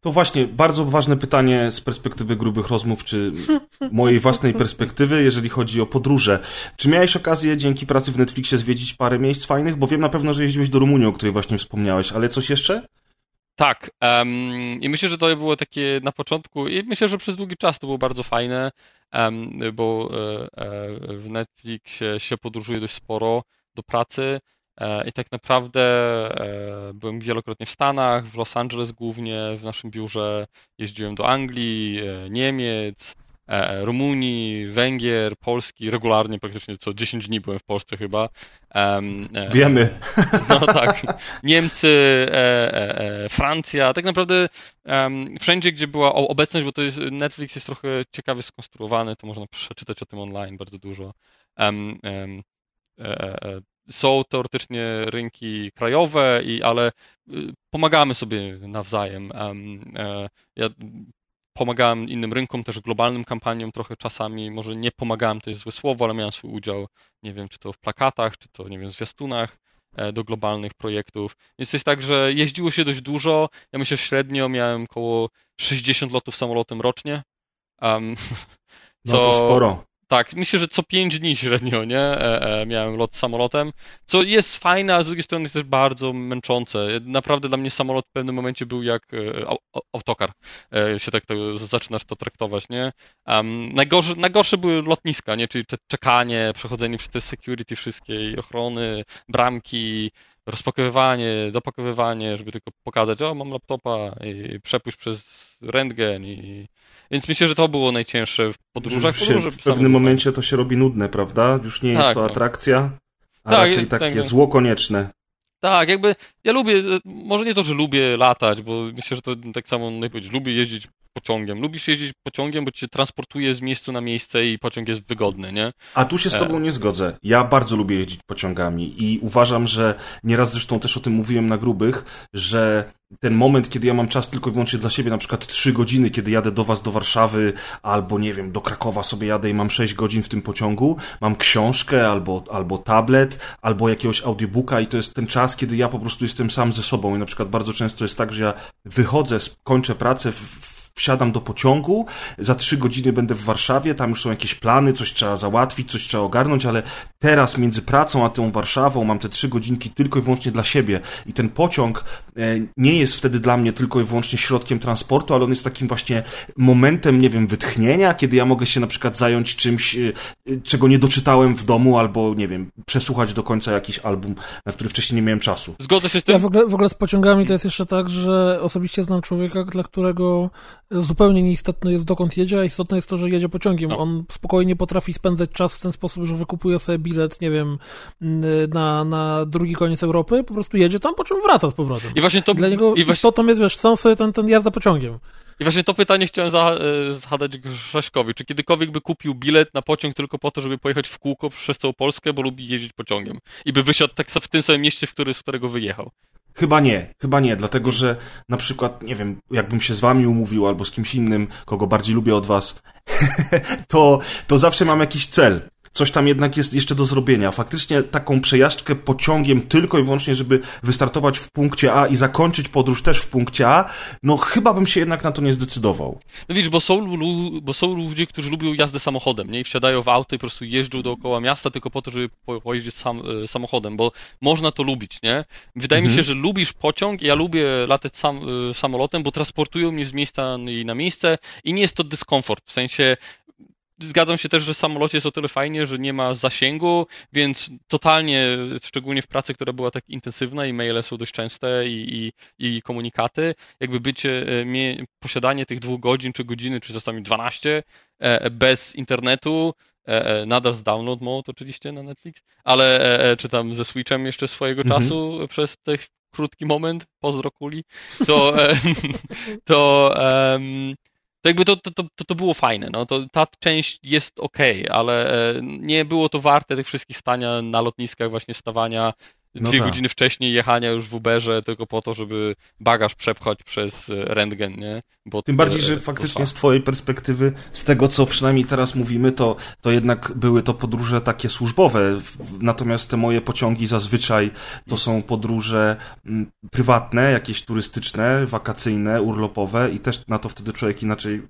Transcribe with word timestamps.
To 0.00 0.12
właśnie 0.12 0.46
bardzo 0.46 0.84
ważne 0.84 1.16
pytanie 1.16 1.72
z 1.72 1.80
perspektywy 1.80 2.36
grubych 2.36 2.68
rozmów, 2.68 3.04
czy 3.04 3.32
mojej 3.92 4.20
własnej 4.20 4.54
perspektywy, 4.54 5.22
jeżeli 5.22 5.48
chodzi 5.48 5.80
o 5.80 5.86
podróże. 5.86 6.38
Czy 6.76 6.88
miałeś 6.88 7.16
okazję 7.16 7.56
dzięki 7.56 7.86
pracy 7.86 8.12
w 8.12 8.18
Netflixie 8.18 8.58
zwiedzić 8.58 8.94
parę 8.94 9.18
miejsc 9.18 9.44
fajnych? 9.44 9.76
Bo 9.76 9.86
wiem 9.86 10.00
na 10.00 10.08
pewno, 10.08 10.34
że 10.34 10.44
jeździłeś 10.44 10.68
do 10.68 10.78
Rumunii, 10.78 11.06
o 11.06 11.12
której 11.12 11.32
właśnie 11.32 11.58
wspomniałeś, 11.58 12.12
ale 12.12 12.28
coś 12.28 12.50
jeszcze? 12.50 12.82
Tak. 13.56 13.90
Um, 14.00 14.80
I 14.80 14.88
myślę, 14.88 15.08
że 15.08 15.18
to 15.18 15.36
było 15.36 15.56
takie 15.56 16.00
na 16.02 16.12
początku, 16.12 16.68
i 16.68 16.82
myślę, 16.82 17.08
że 17.08 17.18
przez 17.18 17.36
długi 17.36 17.56
czas 17.56 17.78
to 17.78 17.86
było 17.86 17.98
bardzo 17.98 18.22
fajne, 18.22 18.70
um, 19.12 19.60
bo 19.72 20.10
e, 20.12 20.42
e, 20.42 21.16
w 21.16 21.30
Netflixie 21.30 22.20
się 22.20 22.36
podróżuje 22.36 22.80
dość 22.80 22.94
sporo 22.94 23.42
do 23.74 23.82
pracy. 23.82 24.40
E, 24.80 25.08
I 25.08 25.12
tak 25.12 25.32
naprawdę 25.32 25.80
e, 26.40 26.94
byłem 26.94 27.20
wielokrotnie 27.20 27.66
w 27.66 27.70
Stanach, 27.70 28.26
w 28.26 28.36
Los 28.36 28.56
Angeles 28.56 28.92
głównie, 28.92 29.56
w 29.56 29.64
naszym 29.64 29.90
biurze 29.90 30.46
jeździłem 30.78 31.14
do 31.14 31.28
Anglii, 31.28 32.00
e, 32.00 32.30
Niemiec, 32.30 33.16
Rumunii, 33.80 34.66
Węgier, 34.66 35.36
Polski, 35.36 35.90
regularnie, 35.90 36.38
praktycznie 36.38 36.76
co 36.76 36.94
10 36.94 37.28
dni 37.28 37.40
byłem 37.40 37.58
w 37.58 37.62
Polsce 37.64 37.96
chyba. 37.96 38.28
Wiemy. 39.52 39.98
No 40.48 40.60
tak. 40.60 41.02
Niemcy, 41.42 42.26
Francja, 43.30 43.92
tak 43.92 44.04
naprawdę 44.04 44.48
wszędzie, 45.40 45.72
gdzie 45.72 45.88
była 45.88 46.14
obecność, 46.14 46.64
bo 46.64 46.72
to 46.72 46.82
jest, 46.82 46.98
Netflix 46.98 47.54
jest 47.54 47.66
trochę 47.66 47.88
ciekawie 48.12 48.42
skonstruowany, 48.42 49.16
to 49.16 49.26
można 49.26 49.46
przeczytać 49.46 50.02
o 50.02 50.06
tym 50.06 50.18
online 50.18 50.56
bardzo 50.56 50.78
dużo 50.78 51.12
są 53.90 54.22
teoretycznie 54.28 55.04
rynki 55.04 55.72
krajowe, 55.72 56.42
i, 56.44 56.62
ale 56.62 56.92
y, 57.28 57.52
pomagamy 57.70 58.14
sobie 58.14 58.58
nawzajem. 58.58 59.32
E, 59.96 60.28
ja 60.56 60.68
pomagałem 61.52 62.08
innym 62.08 62.32
rynkom, 62.32 62.64
też 62.64 62.80
globalnym 62.80 63.24
kampaniom 63.24 63.72
trochę 63.72 63.96
czasami, 63.96 64.50
może 64.50 64.76
nie 64.76 64.90
pomagałem, 64.90 65.40
to 65.40 65.50
jest 65.50 65.62
złe 65.62 65.72
słowo, 65.72 66.04
ale 66.04 66.14
miałem 66.14 66.32
swój 66.32 66.50
udział, 66.50 66.86
nie 67.22 67.32
wiem, 67.32 67.48
czy 67.48 67.58
to 67.58 67.72
w 67.72 67.78
plakatach, 67.78 68.38
czy 68.38 68.48
to, 68.48 68.68
nie 68.68 68.78
wiem, 68.78 68.88
w 68.88 68.92
zwiastunach 68.92 69.58
e, 69.96 70.12
do 70.12 70.24
globalnych 70.24 70.74
projektów. 70.74 71.36
Więc 71.58 71.72
jest 71.72 71.84
tak, 71.84 72.02
że 72.02 72.32
jeździło 72.32 72.70
się 72.70 72.84
dość 72.84 73.00
dużo. 73.00 73.48
Ja 73.72 73.78
myślę, 73.78 73.96
średnio 73.96 74.48
miałem 74.48 74.82
około 74.84 75.28
60 75.60 76.12
lotów 76.12 76.36
samolotem 76.36 76.80
rocznie. 76.80 77.22
Um, 77.82 78.16
co, 79.06 79.16
no 79.16 79.24
to 79.24 79.32
sporo. 79.32 79.89
Tak, 80.10 80.34
myślę, 80.36 80.58
że 80.58 80.68
co 80.68 80.82
5 80.82 81.18
dni 81.18 81.36
średnio, 81.36 81.84
nie? 81.84 81.98
E, 81.98 82.60
e, 82.60 82.66
miałem 82.66 82.96
lot 82.96 83.16
samolotem, 83.16 83.72
co 84.04 84.22
jest 84.22 84.56
fajne, 84.56 84.94
a 84.94 85.02
z 85.02 85.06
drugiej 85.06 85.22
strony 85.22 85.42
jest 85.42 85.54
też 85.54 85.64
bardzo 85.64 86.12
męczące. 86.12 86.86
Naprawdę 87.04 87.48
dla 87.48 87.58
mnie 87.58 87.70
samolot 87.70 88.06
w 88.06 88.12
pewnym 88.12 88.34
momencie 88.34 88.66
był 88.66 88.82
jak 88.82 89.14
e, 89.14 89.18
autokar, 89.92 90.32
e, 90.74 90.98
się 90.98 91.10
tak 91.10 91.26
to, 91.26 91.56
zaczynasz 91.56 92.04
to 92.04 92.16
traktować, 92.16 92.68
nie? 92.68 92.92
Um, 93.26 93.72
najgorsze, 93.74 94.14
najgorsze 94.16 94.58
były 94.58 94.82
lotniska, 94.82 95.34
nie? 95.34 95.48
Czyli 95.48 95.64
czekanie, 95.88 96.50
przechodzenie 96.54 96.98
przez 96.98 97.10
te 97.10 97.20
security 97.20 97.76
wszystkiej, 97.76 98.38
ochrony, 98.38 99.04
bramki, 99.28 100.10
rozpakowywanie, 100.46 101.50
dopakowywanie, 101.52 102.36
żeby 102.36 102.52
tylko 102.52 102.70
pokazać, 102.84 103.22
o 103.22 103.34
mam 103.34 103.50
laptopa 103.50 104.14
i 104.24 104.60
przepuść 104.60 104.96
przez 104.96 105.50
rentgen 105.62 106.24
i... 106.24 106.68
Więc 107.10 107.28
myślę, 107.28 107.48
że 107.48 107.54
to 107.54 107.68
było 107.68 107.92
najcięższe 107.92 108.52
w 108.52 108.56
podróżach. 108.72 109.14
W, 109.14 109.18
w, 109.18 109.60
w 109.60 109.62
pewnym 109.62 109.92
momencie 109.92 110.32
to 110.32 110.42
się 110.42 110.56
robi 110.56 110.76
nudne, 110.76 111.08
prawda? 111.08 111.58
Już 111.64 111.82
nie 111.82 111.90
jest 111.90 112.02
tak, 112.02 112.14
to 112.14 112.20
tak. 112.20 112.30
atrakcja, 112.30 112.90
a 113.44 113.50
tak, 113.50 113.68
raczej 113.70 113.86
takie 113.86 114.14
tak, 114.14 114.22
zło 114.22 114.48
konieczne. 114.48 115.10
Tak, 115.60 115.88
jakby 115.88 116.14
ja 116.44 116.52
lubię, 116.52 116.74
może 117.04 117.44
nie 117.44 117.54
to, 117.54 117.62
że 117.62 117.74
lubię 117.74 118.16
latać, 118.16 118.62
bo 118.62 118.82
myślę, 118.96 119.16
że 119.16 119.22
to 119.22 119.36
tak 119.54 119.68
samo 119.68 119.90
najpierw 119.90 120.32
lubię 120.32 120.52
jeździć 120.52 120.88
pociągiem. 121.20 121.60
Lubisz 121.60 121.88
jeździć 121.88 122.12
pociągiem, 122.22 122.64
bo 122.64 122.70
cię 122.70 122.88
transportuje 122.88 123.54
z 123.54 123.62
miejsca 123.62 123.92
na 123.92 124.00
miejsce 124.00 124.46
i 124.46 124.58
pociąg 124.58 124.88
jest 124.88 125.08
wygodny, 125.08 125.52
nie? 125.52 125.70
A 125.94 126.04
tu 126.04 126.18
się 126.18 126.30
z 126.30 126.32
tobą 126.32 126.56
e... 126.56 126.60
nie 126.60 126.72
zgodzę. 126.72 127.16
Ja 127.22 127.44
bardzo 127.44 127.76
lubię 127.76 127.96
jeździć 127.96 128.20
pociągami 128.26 129.04
i 129.04 129.18
uważam, 129.18 129.66
że 129.66 129.94
nieraz 130.24 130.52
zresztą 130.52 130.80
też 130.80 130.96
o 130.96 131.00
tym 131.00 131.12
mówiłem 131.12 131.46
na 131.46 131.58
grubych, 131.58 132.28
że 132.34 132.92
ten 133.20 133.34
moment, 133.34 133.70
kiedy 133.70 133.86
ja 133.86 133.94
mam 133.94 134.08
czas 134.08 134.30
tylko 134.30 134.50
i 134.50 134.52
wyłącznie 134.52 134.78
dla 134.78 134.90
siebie, 134.90 135.10
na 135.10 135.18
przykład 135.18 135.46
trzy 135.46 135.72
godziny, 135.72 136.10
kiedy 136.10 136.30
jadę 136.30 136.50
do 136.50 136.64
was 136.64 136.82
do 136.82 136.92
Warszawy, 136.92 137.52
albo 137.82 138.18
nie 138.18 138.34
wiem, 138.34 138.52
do 138.52 138.60
Krakowa 138.60 139.02
sobie 139.02 139.26
jadę 139.26 139.50
i 139.50 139.54
mam 139.54 139.70
sześć 139.70 139.94
godzin 139.94 140.22
w 140.22 140.28
tym 140.28 140.42
pociągu, 140.42 140.96
mam 141.20 141.36
książkę, 141.36 142.08
albo, 142.08 142.44
albo 142.50 142.78
tablet, 142.78 143.38
albo 143.62 143.88
jakiegoś 143.88 144.22
audiobooka 144.22 144.80
i 144.80 144.86
to 144.86 144.96
jest 144.96 145.14
ten 145.14 145.26
czas, 145.26 145.56
kiedy 145.56 145.76
ja 145.76 145.88
po 145.88 145.98
prostu 145.98 146.24
jestem 146.24 146.50
sam 146.50 146.72
ze 146.72 146.82
sobą 146.82 147.16
i 147.16 147.18
na 147.18 147.26
przykład 147.26 147.48
bardzo 147.48 147.72
często 147.72 148.04
jest 148.04 148.16
tak, 148.16 148.32
że 148.32 148.42
ja 148.42 148.54
wychodzę, 148.84 149.38
kończę 149.64 149.94
pracę 149.94 150.32
w 150.32 150.69
wsiadam 151.00 151.32
do 151.32 151.40
pociągu, 151.40 152.06
za 152.38 152.54
trzy 152.54 152.76
godziny 152.76 153.12
będę 153.12 153.34
w 153.34 153.44
Warszawie, 153.44 153.94
tam 153.94 154.10
już 154.10 154.22
są 154.22 154.30
jakieś 154.30 154.54
plany, 154.54 154.92
coś 154.92 155.12
trzeba 155.12 155.36
załatwić, 155.36 155.90
coś 155.90 156.02
trzeba 156.02 156.22
ogarnąć, 156.22 156.66
ale 156.66 156.82
teraz 157.18 157.58
między 157.58 157.82
pracą 157.82 158.24
a 158.24 158.28
tą 158.28 158.52
Warszawą 158.52 159.04
mam 159.04 159.18
te 159.18 159.28
trzy 159.28 159.48
godzinki 159.48 159.90
tylko 159.90 160.18
i 160.18 160.22
wyłącznie 160.22 160.52
dla 160.52 160.64
siebie 160.64 161.00
i 161.26 161.32
ten 161.32 161.48
pociąg 161.48 162.04
e, 162.36 162.42
nie 162.76 162.98
jest 162.98 163.16
wtedy 163.16 163.40
dla 163.40 163.56
mnie 163.56 163.72
tylko 163.72 164.00
i 164.00 164.04
wyłącznie 164.04 164.38
środkiem 164.38 164.78
transportu, 164.78 165.34
ale 165.34 165.44
on 165.44 165.50
jest 165.50 165.64
takim 165.64 165.88
właśnie 165.88 166.22
momentem, 166.56 167.20
nie 167.20 167.30
wiem, 167.30 167.46
wytchnienia, 167.46 168.14
kiedy 168.14 168.36
ja 168.36 168.44
mogę 168.44 168.66
się 168.66 168.80
na 168.80 168.86
przykład 168.86 169.16
zająć 169.16 169.56
czymś, 169.56 169.96
e, 169.96 170.12
czego 170.62 170.88
nie 170.88 170.98
doczytałem 170.98 171.54
w 171.54 171.64
domu, 171.64 171.98
albo, 171.98 172.34
nie 172.34 172.48
wiem, 172.48 172.70
przesłuchać 172.86 173.32
do 173.32 173.42
końca 173.42 173.72
jakiś 173.72 173.98
album, 173.98 174.34
na 174.66 174.72
który 174.72 174.90
wcześniej 174.90 175.16
nie 175.16 175.22
miałem 175.22 175.40
czasu. 175.40 175.74
Zgodzę 175.78 176.08
się 176.08 176.20
z 176.20 176.24
tym. 176.24 176.32
Ja 176.32 176.38
w 176.38 176.44
ogóle, 176.44 176.66
w 176.66 176.74
ogóle 176.74 176.88
z 176.88 176.94
pociągami 176.94 177.46
to 177.46 177.52
jest 177.52 177.64
jeszcze 177.64 177.86
tak, 177.86 178.08
że 178.10 178.58
osobiście 178.62 179.04
znam 179.04 179.22
człowieka, 179.22 179.64
dla 179.64 179.82
którego 179.82 180.50
zupełnie 180.90 181.42
nieistotne 181.42 181.92
jest 181.92 182.04
dokąd 182.04 182.36
jedzie, 182.36 182.60
a 182.60 182.64
istotne 182.64 182.98
jest 182.98 183.08
to, 183.08 183.18
że 183.18 183.30
jedzie 183.30 183.48
pociągiem. 183.48 183.90
No. 183.90 183.98
On 183.98 184.24
spokojnie 184.30 184.76
potrafi 184.76 185.12
spędzać 185.12 185.50
czas 185.50 185.74
w 185.74 185.80
ten 185.80 185.92
sposób, 185.92 186.24
że 186.24 186.34
wykupuje 186.34 186.78
sobie 186.78 186.98
bilet, 186.98 187.40
nie 187.40 187.50
wiem, 187.50 187.78
na, 188.74 189.04
na 189.04 189.46
drugi 189.46 189.74
koniec 189.74 190.02
Europy, 190.02 190.44
po 190.44 190.54
prostu 190.54 190.76
jedzie 190.76 191.00
tam, 191.00 191.14
po 191.14 191.24
czym 191.24 191.42
wraca 191.42 191.70
z 191.70 191.74
powrotem. 191.74 192.12
I 192.16 192.20
właśnie 192.20 192.42
to... 192.42 192.54
Dla 192.54 192.68
niego 192.68 192.94
i 192.94 193.04
właśnie... 193.04 193.12
istotą 193.12 193.46
jest, 193.46 193.60
wiesz, 193.60 193.76
sam 193.76 193.96
sobie 193.96 194.16
ten, 194.16 194.32
ten 194.32 194.48
jazda 194.48 194.70
pociągiem. 194.70 195.18
I 195.60 195.64
właśnie 195.64 195.84
to 195.84 195.94
pytanie 195.94 196.26
chciałem 196.26 196.50
e, 196.56 197.14
zadać 197.14 197.58
Grześkowi. 197.58 198.34
Czy 198.34 198.44
kiedykolwiek 198.44 198.90
by 198.90 199.00
kupił 199.00 199.34
bilet 199.34 199.74
na 199.74 199.82
pociąg 199.82 200.14
tylko 200.14 200.38
po 200.38 200.50
to, 200.50 200.60
żeby 200.60 200.78
pojechać 200.78 201.08
w 201.08 201.18
kółko 201.18 201.50
przez 201.50 201.78
całą 201.78 201.94
Polskę, 201.94 202.32
bo 202.32 202.42
lubi 202.42 202.68
jeździć 202.68 202.92
pociągiem? 202.92 203.38
I 203.64 203.72
by 203.72 203.82
wysiadł 203.82 204.14
tak 204.14 204.30
w 204.30 204.48
tym 204.48 204.62
samym 204.62 204.82
mieście, 204.82 205.06
w 205.06 205.14
który, 205.14 205.34
z 205.34 205.42
którego 205.42 205.68
wyjechał? 205.68 206.10
Chyba 206.54 206.80
nie, 206.80 207.14
chyba 207.20 207.40
nie, 207.40 207.56
dlatego 207.56 207.92
że 207.92 208.16
na 208.48 208.56
przykład, 208.56 209.02
nie 209.02 209.14
wiem, 209.14 209.40
jakbym 209.50 209.80
się 209.80 209.94
z 209.94 210.00
wami 210.00 210.26
umówił 210.26 210.66
albo 210.66 210.84
z 210.84 210.90
kimś 210.90 211.14
innym, 211.14 211.48
kogo 211.64 211.86
bardziej 211.86 212.14
lubię 212.14 212.36
od 212.36 212.46
was, 212.46 212.82
to, 213.88 214.18
to 214.46 214.58
zawsze 214.58 214.84
mam 214.84 215.00
jakiś 215.00 215.26
cel 215.26 215.69
coś 215.92 216.10
tam 216.10 216.28
jednak 216.28 216.56
jest 216.56 216.74
jeszcze 216.74 216.94
do 216.94 217.04
zrobienia. 217.04 217.50
Faktycznie 217.50 218.02
taką 218.02 218.40
przejażdżkę 218.40 218.94
pociągiem 218.94 219.62
tylko 219.62 219.98
i 219.98 220.02
wyłącznie, 220.02 220.34
żeby 220.34 220.60
wystartować 220.82 221.38
w 221.38 221.50
punkcie 221.50 221.94
A 221.94 222.06
i 222.06 222.16
zakończyć 222.16 222.68
podróż 222.68 223.02
też 223.02 223.18
w 223.18 223.26
punkcie 223.26 223.68
A, 223.68 223.90
no 224.22 224.36
chyba 224.36 224.74
bym 224.74 224.86
się 224.86 225.00
jednak 225.00 225.24
na 225.24 225.32
to 225.32 225.42
nie 225.42 225.52
zdecydował. 225.52 226.18
No 226.48 226.54
widzisz, 226.54 226.70
bo 226.70 226.80
są, 226.80 227.18
bo 227.62 227.74
są 227.74 227.96
ludzie, 227.96 228.26
którzy 228.26 228.50
lubią 228.50 228.74
jazdę 228.74 229.00
samochodem, 229.00 229.50
nie? 229.50 229.60
I 229.60 229.64
wsiadają 229.64 230.02
w 230.02 230.08
auto 230.08 230.36
i 230.36 230.38
po 230.38 230.40
prostu 230.40 230.64
jeżdżą 230.64 231.02
dookoła 231.02 231.40
miasta 231.40 231.70
tylko 231.70 231.90
po 231.90 232.02
to, 232.02 232.10
żeby 232.10 232.30
pojeździć 232.62 232.94
sam, 232.94 233.22
e, 233.42 233.46
samochodem, 233.46 233.96
bo 233.96 234.12
można 234.40 234.72
to 234.72 234.82
lubić, 234.82 235.22
nie? 235.22 235.44
Wydaje 235.76 236.02
mhm. 236.02 236.04
mi 236.04 236.16
się, 236.16 236.22
że 236.22 236.34
lubisz 236.34 236.72
pociąg, 236.72 237.22
ja 237.22 237.34
lubię 237.34 237.64
latać 237.86 238.16
sam, 238.16 238.40
e, 238.70 238.74
samolotem, 238.74 239.22
bo 239.22 239.30
transportują 239.30 239.92
mnie 239.92 240.06
z 240.06 240.12
miejsca 240.12 240.58
na 240.84 240.94
miejsce 240.94 241.38
i 241.64 241.72
nie 241.72 241.82
jest 241.82 241.96
to 241.96 242.04
dyskomfort, 242.04 242.64
w 242.66 242.72
sensie 242.72 243.16
Zgadzam 244.02 244.38
się 244.38 244.48
też, 244.48 244.62
że 244.62 244.74
w 244.74 244.76
samolocie 244.76 245.16
jest 245.16 245.26
o 245.26 245.30
tyle 245.30 245.48
fajnie, 245.48 245.86
że 245.86 245.98
nie 245.98 246.12
ma 246.12 246.34
zasięgu, 246.34 247.06
więc 247.32 247.70
totalnie, 247.88 248.46
szczególnie 248.82 249.22
w 249.22 249.26
pracy, 249.26 249.54
która 249.54 249.72
była 249.72 249.90
tak 249.90 250.08
intensywna 250.08 250.66
i 250.66 250.72
maile 250.72 251.02
są 251.02 251.16
dość 251.16 251.32
częste 251.32 251.88
i, 251.88 252.32
i, 252.58 252.76
i 252.76 252.82
komunikaty, 252.82 253.54
jakby 253.80 254.00
bycie, 254.00 254.46
e, 254.62 254.64
posiadanie 255.18 255.66
tych 255.66 255.80
dwóch 255.80 256.00
godzin, 256.00 256.32
czy 256.32 256.44
godziny, 256.44 256.80
czy 256.80 256.92
czasami 256.92 257.22
12 257.22 257.82
e, 258.18 258.50
bez 258.50 258.94
internetu, 258.94 259.72
e, 260.04 260.46
nadal 260.46 260.74
z 260.74 260.82
download 260.82 261.20
mode 261.20 261.50
oczywiście 261.50 261.92
na 261.92 262.02
Netflix, 262.02 262.42
ale 262.64 263.36
czy 263.38 263.48
tam 263.48 263.74
ze 263.74 263.84
Switchem 263.84 264.26
jeszcze 264.26 264.48
swojego 264.48 264.82
mhm. 264.82 265.00
czasu 265.00 265.38
przez 265.48 265.76
ten 265.76 265.96
krótki 266.30 266.66
moment, 266.66 267.06
pozdro 267.20 267.50
kuli, 267.50 267.84
to, 268.26 268.54
to 269.64 270.14
um, 270.54 270.94
to 271.40 271.48
jakby 271.48 271.64
to, 271.64 271.76
to, 271.76 271.90
to, 271.90 272.24
to 272.26 272.34
było 272.34 272.54
fajne. 272.54 272.88
No, 272.92 273.06
to, 273.06 273.26
ta 273.32 273.46
część 273.58 273.98
jest 274.02 274.40
ok, 274.40 274.58
ale 274.90 275.32
e, 275.50 275.60
nie 275.62 276.04
było 276.04 276.28
to 276.28 276.40
warte 276.40 276.76
tych 276.76 276.86
wszystkich 276.86 277.16
stania 277.16 277.62
na 277.62 277.80
lotniskach, 277.80 278.30
właśnie 278.30 278.54
stawania 278.54 279.12
dwie 279.54 279.78
tak. 279.78 279.88
godziny 279.88 280.08
wcześniej 280.08 280.52
jechania 280.52 280.90
już 280.90 281.08
w 281.08 281.14
Uberze 281.14 281.60
tylko 281.62 281.86
po 281.86 282.02
to, 282.02 282.14
żeby 282.14 282.54
bagaż 282.80 283.14
przepchać 283.14 283.62
przez 283.62 284.10
e, 284.10 284.14
rentgen, 284.14 284.72
nie? 284.72 285.02
Bo 285.26 285.42
Tym 285.42 285.56
bardziej, 285.56 285.82
że 285.82 285.96
faktycznie 285.96 286.46
z 286.46 286.54
twojej 286.54 286.82
perspektywy, 286.82 287.52
z 287.72 287.84
tego 287.84 288.08
co 288.08 288.26
przynajmniej 288.26 288.64
teraz 288.64 288.94
mówimy, 288.94 289.32
to, 289.32 289.56
to 289.80 289.90
jednak 289.90 290.32
były 290.36 290.62
to 290.62 290.74
podróże 290.74 291.20
takie 291.20 291.48
służbowe, 291.48 292.20
natomiast 292.60 293.10
te 293.10 293.16
moje 293.16 293.40
pociągi 293.40 293.86
zazwyczaj 293.86 294.50
to 294.88 294.96
są 294.96 295.22
podróże 295.22 295.96
mm, 296.26 296.50
prywatne, 296.70 297.32
jakieś 297.32 297.62
turystyczne, 297.64 298.46
wakacyjne, 298.46 299.22
urlopowe 299.22 299.90
i 299.90 299.98
też 299.98 300.28
na 300.28 300.38
to 300.38 300.48
wtedy 300.48 300.72
człowiek 300.72 301.02
inaczej 301.02 301.42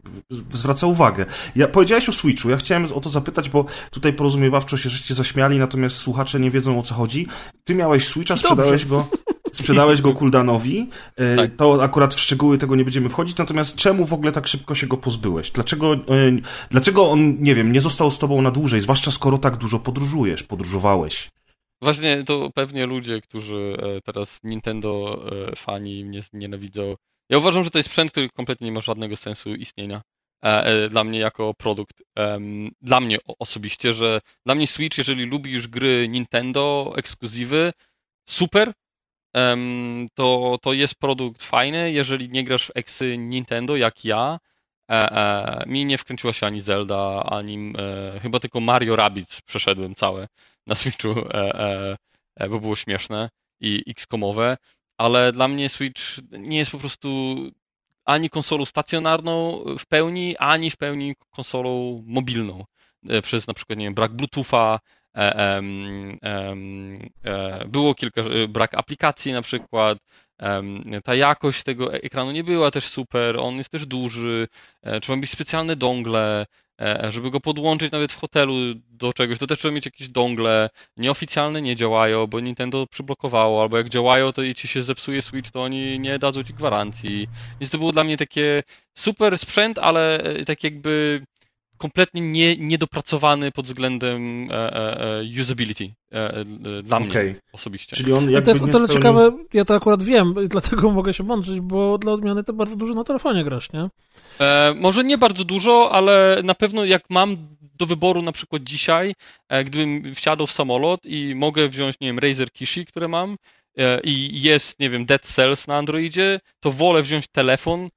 zwraca 0.53 0.87
uwagę. 0.87 1.27
Ja 1.57 1.69
powiedziałeś 1.69 2.09
o 2.09 2.13
Switchu, 2.13 2.51
ja 2.51 2.57
chciałem 2.57 2.93
o 2.95 3.01
to 3.01 3.11
zapytać, 3.11 3.51
bo 3.51 3.65
tutaj 3.91 4.13
porozumiewawczo 4.13 4.77
się 4.77 4.89
żeście 4.89 5.15
zaśmiali, 5.15 5.59
natomiast 5.59 5.97
słuchacze 5.97 6.41
nie 6.41 6.51
wiedzą 6.51 6.79
o 6.79 6.83
co 6.83 6.95
chodzi. 6.95 7.27
Ty 7.65 7.75
miałeś 7.75 7.90
miałeś 7.91 8.09
Switcha, 8.09 8.37
sprzedałeś 8.37 8.87
go, 8.87 9.07
sprzedałeś 9.53 10.01
go 10.01 10.15
Kuldanowi. 10.15 10.91
E, 11.17 11.37
tak. 11.37 11.57
To 11.57 11.83
akurat 11.83 12.15
w 12.15 12.21
szczegóły 12.21 12.59
tego 12.59 12.77
nie 12.77 12.85
będziemy 12.85 13.09
wchodzić, 13.09 13.37
natomiast 13.37 13.77
czemu 13.77 14.07
w 14.07 14.13
ogóle 14.13 14.33
tak 14.33 14.47
szybko 14.47 14.75
się 14.75 14.87
go 14.87 14.97
pozbyłeś? 14.97 15.51
Dlaczego, 15.51 15.95
e, 15.95 15.99
dlaczego 16.71 17.11
on, 17.11 17.37
nie 17.43 17.55
wiem, 17.55 17.73
nie 17.73 17.81
został 17.81 18.11
z 18.11 18.19
tobą 18.19 18.43
na 18.43 18.51
dłużej, 18.51 18.81
zwłaszcza 18.81 19.11
skoro 19.11 19.39
tak 19.39 19.57
dużo 19.57 19.79
podróżujesz, 19.79 20.43
podróżowałeś? 20.43 21.29
Właśnie 21.83 22.25
to 22.25 22.51
pewnie 22.55 22.87
ludzie, 22.87 23.21
którzy 23.21 23.77
e, 23.79 24.01
teraz 24.01 24.41
Nintendo 24.45 25.23
fani 25.57 26.05
mnie 26.05 26.21
nienawidzą. 26.33 26.95
Ja 27.31 27.39
uważam, 27.39 27.65
że 27.65 27.71
to 27.71 27.79
jest 27.79 27.89
sprzęt, 27.89 28.11
który 28.11 28.29
kompletnie 28.29 28.65
nie 28.65 28.73
ma 28.73 28.81
żadnego 28.81 29.17
sensu 29.17 29.55
istnienia. 29.55 30.03
Dla 30.91 31.05
mnie 31.05 31.19
jako 31.19 31.55
produkt. 31.55 32.03
Dla 32.81 33.01
mnie 33.01 33.17
osobiście, 33.39 33.95
że 33.95 34.21
dla 34.47 34.55
mnie 34.55 34.67
Switch, 34.67 34.99
jeżeli 34.99 35.25
lubisz 35.25 35.69
gry 35.69 36.09
Nintendo, 36.09 36.93
ekskluzywy, 36.97 37.73
super, 38.29 38.73
to, 40.15 40.59
to 40.63 40.73
jest 40.73 40.95
produkt 40.95 41.43
fajny. 41.43 41.93
Jeżeli 41.93 42.29
nie 42.29 42.45
grasz 42.45 42.67
w 42.67 42.71
eksy 42.75 43.19
Nintendo, 43.19 43.77
jak 43.77 44.05
ja, 44.05 44.39
e, 44.91 44.95
e, 44.95 45.65
mi 45.67 45.85
nie 45.85 45.99
wkręciła 45.99 46.33
się 46.33 46.47
ani 46.47 46.61
Zelda, 46.61 47.23
ani 47.25 47.73
e, 47.79 48.21
chyba 48.21 48.41
tylko 48.41 48.61
Mario 48.61 48.97
Rabbids 48.97 49.41
przeszedłem 49.41 49.95
całe 49.95 50.29
na 50.67 50.75
Switchu, 50.75 51.15
bo 52.51 52.61
było 52.61 52.77
śmieszne 52.77 53.31
i 53.61 53.83
XCOMowe, 53.89 54.57
ale 54.99 55.33
dla 55.33 55.49
mnie 55.49 55.69
Switch 55.69 56.03
nie 56.31 56.59
jest 56.59 56.71
po 56.71 56.79
prostu 56.79 57.37
ani 58.11 58.31
konsolą 58.31 58.65
stacjonarną 58.65 59.65
w 59.79 59.87
pełni, 59.87 60.37
ani 60.37 60.71
w 60.71 60.77
pełni 60.77 61.15
konsolą 61.31 62.03
mobilną. 62.07 62.65
Przez 63.23 63.47
na 63.47 63.55
przykład 63.55 63.79
nie 63.79 63.85
wiem, 63.85 63.95
brak 63.95 64.13
Bluetootha, 64.13 64.79
E, 65.17 65.61
e, 67.25 67.65
było 67.69 67.95
kilka, 67.95 68.23
brak 68.49 68.75
aplikacji 68.75 69.33
na 69.33 69.43
przykład, 69.43 69.99
ta 71.05 71.15
jakość 71.15 71.63
tego 71.63 71.95
ekranu 71.95 72.31
nie 72.31 72.45
była 72.45 72.71
też 72.71 72.85
super, 72.85 73.37
on 73.39 73.57
jest 73.57 73.71
też 73.71 73.87
duży, 73.87 74.49
e, 74.83 75.01
trzeba 75.01 75.17
mieć 75.17 75.31
specjalne 75.31 75.77
dongle, 75.77 76.47
żeby 77.09 77.31
go 77.31 77.41
podłączyć 77.41 77.93
nawet 77.93 78.13
w 78.13 78.21
hotelu 78.21 78.55
do 78.91 79.13
czegoś, 79.13 79.39
to 79.39 79.47
też 79.47 79.59
trzeba 79.59 79.75
mieć 79.75 79.87
jakieś 79.87 80.09
dongle, 80.09 80.71
nieoficjalne 80.97 81.63
nie 81.63 81.77
działają, 81.77 82.27
bo 82.27 82.41
Nintendo 82.41 82.87
przyblokowało, 82.87 83.63
albo 83.63 83.77
jak 83.77 83.89
działają, 83.89 84.33
to 84.33 84.43
i 84.43 84.55
ci 84.55 84.69
się 84.69 84.83
zepsuje 84.83 85.23
Switch, 85.23 85.51
to 85.51 85.63
oni 85.63 86.01
nie 86.01 86.19
dadzą 86.19 86.43
ci 86.43 86.55
gwarancji. 86.55 87.29
Więc 87.61 87.71
to 87.71 87.79
było 87.79 87.93
dla 87.93 88.05
mnie 88.05 88.17
takie 88.17 88.63
super 88.95 89.39
sprzęt, 89.39 89.79
ale 89.79 90.23
tak 90.47 90.65
jakby 90.65 91.23
kompletnie 91.81 92.21
nie, 92.21 92.57
niedopracowany 92.57 93.53
pod 93.53 93.67
względem 93.67 94.49
usability 95.43 95.91
dla 96.83 96.97
okay. 96.97 97.25
mnie 97.25 97.35
osobiście. 97.53 97.97
Czyli 97.97 98.13
on 98.13 98.31
jakby 98.31 98.43
to 98.43 98.51
jest 98.51 98.63
o 98.63 98.67
tyle 98.67 98.89
spełnił... 98.89 98.95
ciekawe, 98.95 99.33
ja 99.53 99.65
to 99.65 99.75
akurat 99.75 100.03
wiem, 100.03 100.35
dlatego 100.49 100.91
mogę 100.91 101.15
się 101.15 101.25
mądrzyć, 101.25 101.61
bo 101.61 101.99
dla 101.99 102.13
odmiany 102.13 102.45
to 102.45 102.53
bardzo 102.53 102.77
dużo 102.77 102.95
na 102.95 103.05
telefonie 103.05 103.45
grasz, 103.45 103.73
nie? 103.73 103.89
E, 104.41 104.75
może 104.75 105.05
nie 105.05 105.19
bardzo 105.19 105.45
dużo, 105.45 105.93
ale 105.93 106.41
na 106.45 106.55
pewno 106.55 106.85
jak 106.85 107.03
mam 107.11 107.37
do 107.81 107.87
wyboru 107.87 108.23
na 108.23 108.33
przykład 108.33 108.63
dzisiaj, 108.63 109.15
e, 109.49 109.65
gdybym 109.65 110.15
wsiadł 110.15 110.47
w 110.47 110.51
samolot 110.51 111.01
i 111.07 111.35
mogę 111.35 111.69
wziąć, 111.69 111.97
nie 112.01 112.09
wiem, 112.09 112.19
Razer 112.19 112.53
Kishi, 112.53 112.87
które 112.87 113.09
mam 113.09 113.37
e, 113.77 114.01
i 114.05 114.43
jest, 114.43 114.81
nie 114.81 114.91
wiem, 114.91 115.07
Dead 115.07 115.23
Cells 115.23 115.67
na 115.67 115.77
Androidzie, 115.77 116.41
to 116.61 116.71
wolę 116.71 117.03
wziąć 117.03 117.29
telefon 117.29 117.81
e, 117.85 117.91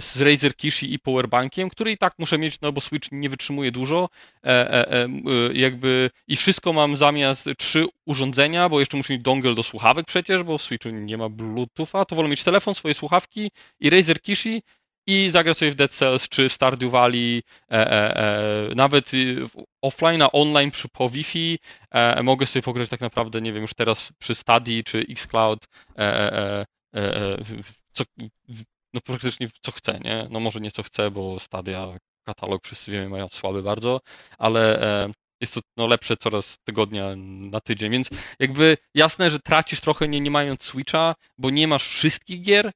z 0.00 0.20
Razer 0.20 0.56
Kishi 0.56 0.94
i 0.94 0.98
powerbankiem, 0.98 1.68
który 1.68 1.92
i 1.92 1.98
tak 1.98 2.14
muszę 2.18 2.38
mieć, 2.38 2.60
no 2.60 2.72
bo 2.72 2.80
Switch 2.80 3.08
nie 3.12 3.28
wytrzymuje 3.28 3.72
dużo, 3.72 4.08
jakby 5.52 6.10
i 6.28 6.36
wszystko 6.36 6.72
mam 6.72 6.96
zamiast 6.96 7.48
trzy 7.58 7.86
urządzenia, 8.06 8.68
bo 8.68 8.80
jeszcze 8.80 8.96
muszę 8.96 9.12
mieć 9.12 9.22
dongle 9.22 9.54
do 9.54 9.62
słuchawek 9.62 10.06
przecież, 10.06 10.42
bo 10.42 10.58
w 10.58 10.62
Switchu 10.62 10.90
nie 10.90 11.16
ma 11.16 11.28
Bluetootha, 11.28 12.04
to 12.04 12.16
wolę 12.16 12.28
mieć 12.28 12.44
telefon, 12.44 12.74
swoje 12.74 12.94
słuchawki 12.94 13.50
i 13.80 13.90
Razer 13.90 14.22
Kishi 14.22 14.62
i 15.08 15.30
zagrać 15.30 15.58
sobie 15.58 15.70
w 15.70 15.74
Dead 15.74 15.92
Cells 15.92 16.28
czy 16.28 16.48
Stardew 16.48 16.90
Valley, 16.90 17.42
e, 17.70 17.74
e, 17.74 18.16
e, 18.16 18.74
nawet 18.74 19.10
offline, 19.82 20.22
a 20.22 20.32
online 20.32 20.70
przy, 20.70 20.88
po 20.88 21.08
Wi-Fi 21.08 21.58
e, 21.90 22.22
mogę 22.22 22.46
sobie 22.46 22.62
pograć 22.62 22.88
tak 22.88 23.00
naprawdę, 23.00 23.40
nie 23.40 23.52
wiem, 23.52 23.62
już 23.62 23.74
teraz 23.74 24.12
przy 24.18 24.34
Stadi 24.34 24.84
czy 24.84 24.98
Xcloud, 24.98 25.68
e, 25.98 26.66
e, 26.94 27.36
co, 27.92 28.04
no 28.94 29.00
praktycznie 29.00 29.48
co 29.62 29.72
chcę, 29.72 30.00
nie? 30.04 30.28
No 30.30 30.40
może 30.40 30.60
nie 30.60 30.70
co 30.70 30.82
chcę, 30.82 31.10
bo 31.10 31.38
Stadia 31.38 31.98
katalog 32.26 32.64
wszyscy 32.64 32.90
wiemy 32.90 33.08
mają 33.08 33.28
słaby 33.28 33.62
bardzo, 33.62 34.00
ale 34.38 34.80
jest 35.40 35.54
to 35.54 35.60
no, 35.76 35.86
lepsze 35.86 36.16
coraz 36.16 36.58
tygodnia 36.64 37.16
na 37.16 37.60
tydzień, 37.60 37.92
więc 37.92 38.10
jakby 38.38 38.76
jasne, 38.94 39.30
że 39.30 39.38
tracisz 39.38 39.80
trochę 39.80 40.08
nie, 40.08 40.20
nie 40.20 40.30
mając 40.30 40.62
Switcha, 40.62 41.14
bo 41.38 41.50
nie 41.50 41.68
masz 41.68 41.88
wszystkich 41.88 42.42
gier, 42.42 42.72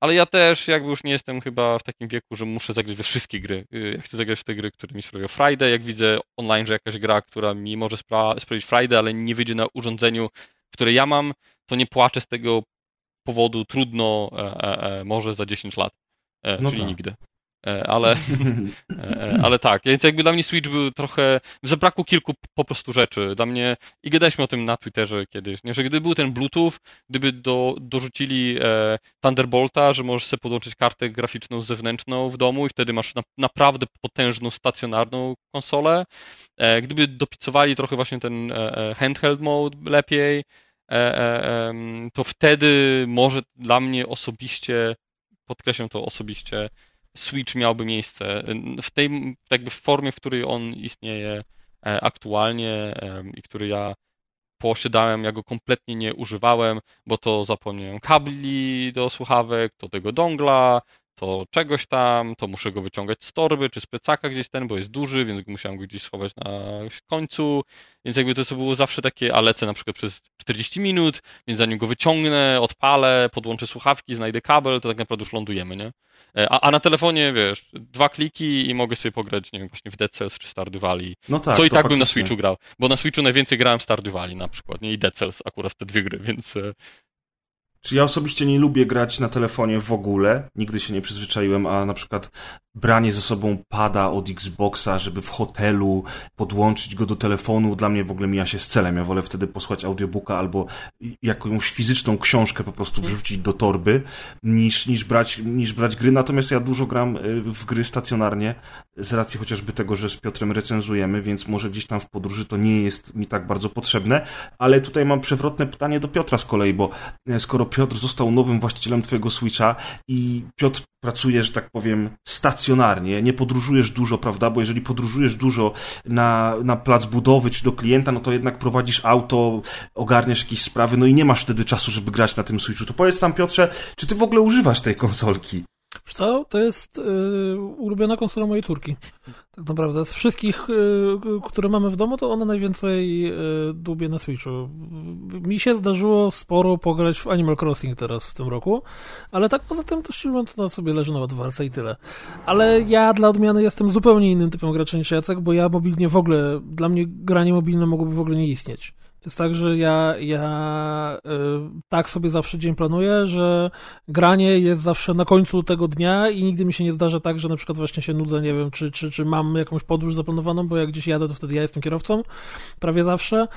ale 0.00 0.14
ja 0.14 0.26
też 0.26 0.68
jakby 0.68 0.90
już 0.90 1.04
nie 1.04 1.12
jestem 1.12 1.40
chyba 1.40 1.78
w 1.78 1.82
takim 1.82 2.08
wieku, 2.08 2.36
że 2.36 2.44
muszę 2.44 2.74
zagrać 2.74 2.96
we 2.96 3.02
wszystkie 3.02 3.40
gry. 3.40 3.66
Y, 3.74 3.92
ja 3.96 4.02
chcę 4.02 4.16
zagrać 4.16 4.40
w 4.40 4.44
te 4.44 4.54
gry, 4.54 4.70
które 4.70 4.94
mi 4.94 5.02
sprawiają 5.02 5.28
Friday. 5.28 5.70
Jak 5.70 5.82
widzę 5.82 6.18
online, 6.36 6.66
że 6.66 6.72
jakaś 6.72 6.98
gra, 6.98 7.22
która 7.22 7.54
mi 7.54 7.76
może 7.76 7.96
spra 7.96 8.34
sprawić 8.38 8.64
Friday, 8.64 8.98
ale 8.98 9.14
nie 9.14 9.34
wyjdzie 9.34 9.54
na 9.54 9.66
urządzeniu, 9.74 10.28
które 10.72 10.92
ja 10.92 11.06
mam, 11.06 11.32
to 11.66 11.76
nie 11.76 11.86
płaczę 11.86 12.20
z 12.20 12.26
tego 12.26 12.62
powodu 13.26 13.64
trudno, 13.64 14.30
e, 14.32 14.38
e, 14.38 15.00
e, 15.00 15.04
może 15.04 15.34
za 15.34 15.46
10 15.46 15.76
lat, 15.76 15.92
no 16.60 16.70
czyli 16.70 16.82
tak. 16.82 16.88
nigdy. 16.88 17.14
Ale, 17.84 18.14
ale 19.44 19.58
tak, 19.58 19.82
więc 19.84 20.02
jakby 20.02 20.22
dla 20.22 20.32
mnie 20.32 20.42
Switch 20.42 20.70
był 20.70 20.90
trochę, 20.90 21.40
zabrakło 21.62 22.04
kilku 22.04 22.32
po 22.54 22.64
prostu 22.64 22.92
rzeczy. 22.92 23.34
Dla 23.34 23.46
mnie, 23.46 23.76
i 24.02 24.10
gadaliśmy 24.10 24.44
o 24.44 24.46
tym 24.46 24.64
na 24.64 24.76
Twitterze 24.76 25.26
kiedyś, 25.26 25.64
nie, 25.64 25.74
że 25.74 25.84
gdyby 25.84 26.00
był 26.00 26.14
ten 26.14 26.32
Bluetooth, 26.32 26.72
gdyby 27.10 27.32
do, 27.32 27.74
dorzucili 27.80 28.58
e, 28.60 28.98
Thunderbolta, 29.20 29.92
że 29.92 30.04
możesz 30.04 30.28
sobie 30.28 30.40
podłączyć 30.40 30.74
kartę 30.74 31.10
graficzną 31.10 31.62
zewnętrzną 31.62 32.30
w 32.30 32.36
domu 32.36 32.66
i 32.66 32.68
wtedy 32.68 32.92
masz 32.92 33.14
na, 33.14 33.22
naprawdę 33.38 33.86
potężną, 34.00 34.50
stacjonarną 34.50 35.34
konsolę. 35.54 36.04
E, 36.56 36.82
gdyby 36.82 37.08
dopicowali 37.08 37.76
trochę 37.76 37.96
właśnie 37.96 38.20
ten 38.20 38.52
e, 38.52 38.94
handheld 38.98 39.40
mode 39.40 39.90
lepiej, 39.90 40.42
to 42.12 42.24
wtedy 42.24 43.04
może 43.08 43.42
dla 43.56 43.80
mnie 43.80 44.06
osobiście, 44.06 44.96
podkreślam 45.46 45.88
to 45.88 46.04
osobiście, 46.04 46.68
Switch 47.16 47.54
miałby 47.54 47.84
miejsce. 47.84 48.42
W 48.82 48.90
tej 48.90 49.36
jakby 49.50 49.70
w 49.70 49.80
formie, 49.80 50.12
w 50.12 50.16
której 50.16 50.44
on 50.44 50.72
istnieje 50.72 51.42
e, 51.86 52.00
aktualnie 52.00 52.94
i 53.36 53.42
który 53.42 53.68
ja 53.68 53.94
posiadałem, 54.58 55.24
ja 55.24 55.32
go 55.32 55.44
kompletnie 55.44 55.94
nie 55.94 56.14
używałem, 56.14 56.80
bo 57.06 57.18
to 57.18 57.44
zapomniałem 57.44 58.00
kabli 58.00 58.92
do 58.92 59.10
słuchawek, 59.10 59.72
to 59.76 59.88
tego 59.88 60.12
dongla, 60.12 60.82
to 61.16 61.44
czegoś 61.50 61.86
tam, 61.86 62.34
to 62.36 62.46
muszę 62.46 62.72
go 62.72 62.82
wyciągać 62.82 63.24
z 63.24 63.32
torby 63.32 63.70
czy 63.70 63.80
z 63.80 63.86
plecaka 63.86 64.28
gdzieś 64.28 64.48
ten, 64.48 64.66
bo 64.66 64.76
jest 64.76 64.90
duży, 64.90 65.24
więc 65.24 65.46
musiałem 65.46 65.78
go 65.78 65.84
gdzieś 65.84 66.02
schować 66.02 66.32
na 66.36 66.50
końcu, 67.06 67.62
więc 68.04 68.16
jakby 68.16 68.34
to 68.34 68.54
było 68.54 68.74
zawsze 68.74 69.02
takie, 69.02 69.34
a 69.34 69.40
lecę 69.40 69.66
na 69.66 69.74
przykład 69.74 69.96
przez 69.96 70.20
40 70.36 70.80
minut, 70.80 71.22
więc 71.46 71.58
zanim 71.58 71.78
go 71.78 71.86
wyciągnę, 71.86 72.58
odpalę, 72.60 73.28
podłączę 73.32 73.66
słuchawki, 73.66 74.14
znajdę 74.14 74.40
kabel, 74.40 74.80
to 74.80 74.88
tak 74.88 74.98
naprawdę 74.98 75.22
już 75.22 75.32
lądujemy, 75.32 75.76
nie? 75.76 75.92
E, 76.36 76.48
a, 76.52 76.60
a, 76.60 76.70
na 76.70 76.80
telefonie, 76.80 77.32
wiesz, 77.32 77.66
dwa 77.72 78.08
kliki 78.08 78.70
i 78.70 78.74
mogę 78.74 78.96
sobie 78.96 79.12
pograć, 79.12 79.52
nie 79.52 79.58
wiem, 79.58 79.68
właśnie 79.68 79.90
w 79.90 80.10
Cells 80.10 80.38
czy 80.38 80.48
Stardew 80.48 80.82
Valley. 80.82 81.14
No 81.28 81.38
tak, 81.38 81.56
co 81.56 81.64
i 81.64 81.70
tak 81.70 81.76
faktycznie. 81.76 81.88
bym 81.88 81.98
na 81.98 82.04
Switchu 82.04 82.36
grał, 82.36 82.56
bo 82.78 82.88
na 82.88 82.96
Switchu 82.96 83.22
najwięcej 83.22 83.58
grałem 83.58 83.78
w 83.78 83.82
Stardew 83.82 84.14
Valley 84.14 84.36
na 84.36 84.48
przykład, 84.48 84.82
nie? 84.82 84.92
I 84.92 84.98
Cells 84.98 85.42
akurat 85.44 85.74
te 85.74 85.86
dwie 85.86 86.02
gry, 86.02 86.18
więc 86.18 86.56
e, 86.56 86.72
czy 87.86 87.94
ja 87.94 88.04
osobiście 88.04 88.46
nie 88.46 88.58
lubię 88.58 88.86
grać 88.86 89.20
na 89.20 89.28
telefonie 89.28 89.80
w 89.80 89.92
ogóle, 89.92 90.48
nigdy 90.56 90.80
się 90.80 90.92
nie 90.92 91.00
przyzwyczaiłem, 91.00 91.66
a 91.66 91.84
na 91.84 91.94
przykład 91.94 92.30
branie 92.76 93.12
ze 93.12 93.22
sobą 93.22 93.58
pada 93.68 94.10
od 94.10 94.30
Xboxa, 94.30 94.98
żeby 94.98 95.22
w 95.22 95.28
hotelu 95.28 96.04
podłączyć 96.36 96.94
go 96.94 97.06
do 97.06 97.16
telefonu, 97.16 97.76
dla 97.76 97.88
mnie 97.88 98.04
w 98.04 98.10
ogóle 98.10 98.28
mija 98.28 98.46
się 98.46 98.58
z 98.58 98.68
celem. 98.68 98.96
Ja 98.96 99.04
wolę 99.04 99.22
wtedy 99.22 99.46
posłać 99.46 99.84
audiobooka 99.84 100.38
albo 100.38 100.66
jakąś 101.22 101.70
fizyczną 101.70 102.18
książkę 102.18 102.64
po 102.64 102.72
prostu 102.72 103.02
wrzucić 103.02 103.38
do 103.38 103.52
torby, 103.52 104.02
niż, 104.42 104.86
niż, 104.86 105.04
brać, 105.04 105.38
niż 105.38 105.72
brać 105.72 105.96
gry. 105.96 106.12
Natomiast 106.12 106.50
ja 106.50 106.60
dużo 106.60 106.86
gram 106.86 107.16
y, 107.16 107.42
w 107.42 107.64
gry 107.64 107.84
stacjonarnie, 107.84 108.54
z 108.96 109.12
racji 109.12 109.38
chociażby 109.38 109.72
tego, 109.72 109.96
że 109.96 110.10
z 110.10 110.16
Piotrem 110.16 110.52
recenzujemy, 110.52 111.22
więc 111.22 111.48
może 111.48 111.70
gdzieś 111.70 111.86
tam 111.86 112.00
w 112.00 112.10
podróży 112.10 112.44
to 112.44 112.56
nie 112.56 112.82
jest 112.82 113.14
mi 113.14 113.26
tak 113.26 113.46
bardzo 113.46 113.68
potrzebne. 113.68 114.26
Ale 114.58 114.80
tutaj 114.80 115.04
mam 115.04 115.20
przewrotne 115.20 115.66
pytanie 115.66 116.00
do 116.00 116.08
Piotra 116.08 116.38
z 116.38 116.44
kolei, 116.44 116.74
bo 116.74 116.90
e, 117.28 117.40
skoro 117.40 117.66
Piotr 117.76 117.96
został 117.96 118.30
nowym 118.30 118.60
właścicielem 118.60 119.02
twojego 119.02 119.30
Switcha 119.30 119.76
i 120.08 120.44
Piotr 120.56 120.82
pracuje, 121.02 121.44
że 121.44 121.52
tak 121.52 121.70
powiem, 121.70 122.10
stacjonarnie, 122.28 123.22
nie 123.22 123.32
podróżujesz 123.32 123.90
dużo, 123.90 124.18
prawda? 124.18 124.50
Bo 124.50 124.60
jeżeli 124.60 124.80
podróżujesz 124.80 125.36
dużo 125.36 125.72
na, 126.04 126.54
na 126.64 126.76
plac 126.76 127.06
budowy 127.06 127.50
czy 127.50 127.64
do 127.64 127.72
klienta, 127.72 128.12
no 128.12 128.20
to 128.20 128.32
jednak 128.32 128.58
prowadzisz 128.58 129.04
auto, 129.04 129.62
ogarniasz 129.94 130.42
jakieś 130.42 130.62
sprawy, 130.62 130.96
no 130.96 131.06
i 131.06 131.14
nie 131.14 131.24
masz 131.24 131.42
wtedy 131.42 131.64
czasu, 131.64 131.90
żeby 131.90 132.10
grać 132.10 132.36
na 132.36 132.42
tym 132.42 132.60
Switchu. 132.60 132.86
To 132.86 132.94
powiedz 132.94 133.18
tam, 133.18 133.32
Piotrze, 133.32 133.68
czy 133.96 134.06
ty 134.06 134.14
w 134.14 134.22
ogóle 134.22 134.40
używasz 134.40 134.80
tej 134.80 134.94
konsolki? 134.94 135.64
Co? 136.12 136.44
To 136.44 136.58
jest 136.58 136.98
yy, 136.98 137.60
ulubiona 137.60 138.16
konsola 138.16 138.46
mojej 138.46 138.62
córki. 138.62 138.96
Tak 139.56 139.68
naprawdę. 139.68 140.04
Z 140.04 140.12
wszystkich, 140.12 140.66
yy, 140.68 141.40
które 141.44 141.68
mamy 141.68 141.90
w 141.90 141.96
domu, 141.96 142.16
to 142.16 142.30
ona 142.30 142.44
najwięcej 142.44 143.32
dłubie 143.74 144.08
na 144.08 144.18
Switchu. 144.18 144.68
Mi 145.42 145.60
się 145.60 145.76
zdarzyło 145.76 146.30
sporo 146.30 146.78
pograć 146.78 147.20
w 147.20 147.28
Animal 147.28 147.56
Crossing 147.60 147.98
teraz 147.98 148.24
w 148.24 148.34
tym 148.34 148.48
roku, 148.48 148.82
ale 149.32 149.48
tak 149.48 149.62
poza 149.62 149.82
tym 149.82 150.02
to 150.02 150.12
szczerze 150.12 150.44
to 150.56 150.68
sobie 150.68 150.92
leży 150.92 151.12
na 151.12 151.18
ładowalce 151.18 151.64
i 151.64 151.70
tyle. 151.70 151.96
Ale 152.46 152.80
ja 152.80 153.12
dla 153.12 153.28
odmiany 153.28 153.62
jestem 153.62 153.90
zupełnie 153.90 154.32
innym 154.32 154.50
typem 154.50 154.72
gracza 154.72 154.98
niż 154.98 155.10
Jacek, 155.10 155.40
bo 155.40 155.52
ja 155.52 155.68
mobilnie 155.68 156.08
w 156.08 156.16
ogóle, 156.16 156.60
dla 156.64 156.88
mnie 156.88 157.04
granie 157.06 157.52
mobilne 157.52 157.86
mogłoby 157.86 158.14
w 158.14 158.20
ogóle 158.20 158.36
nie 158.36 158.46
istnieć 158.46 158.94
jest 159.26 159.38
tak, 159.38 159.54
że 159.54 159.76
ja, 159.76 160.14
ja 160.20 161.18
y, 161.26 161.80
tak 161.88 162.10
sobie 162.10 162.30
zawsze 162.30 162.58
dzień 162.58 162.74
planuję, 162.74 163.26
że 163.26 163.70
granie 164.08 164.58
jest 164.58 164.82
zawsze 164.82 165.14
na 165.14 165.24
końcu 165.24 165.62
tego 165.62 165.88
dnia 165.88 166.30
i 166.30 166.42
nigdy 166.42 166.64
mi 166.64 166.72
się 166.72 166.84
nie 166.84 166.92
zdarza 166.92 167.20
tak, 167.20 167.38
że 167.38 167.48
na 167.48 167.56
przykład 167.56 167.78
właśnie 167.78 168.02
się 168.02 168.14
nudzę, 168.14 168.40
nie 168.40 168.54
wiem, 168.54 168.70
czy, 168.70 168.90
czy, 168.90 169.10
czy 169.10 169.24
mam 169.24 169.54
jakąś 169.54 169.82
podróż 169.82 170.14
zaplanowaną, 170.14 170.68
bo 170.68 170.76
jak 170.76 170.88
gdzieś 170.88 171.06
jadę, 171.06 171.28
to 171.28 171.34
wtedy 171.34 171.54
ja 171.54 171.62
jestem 171.62 171.82
kierowcą, 171.82 172.22
prawie 172.80 173.04
zawsze, 173.04 173.48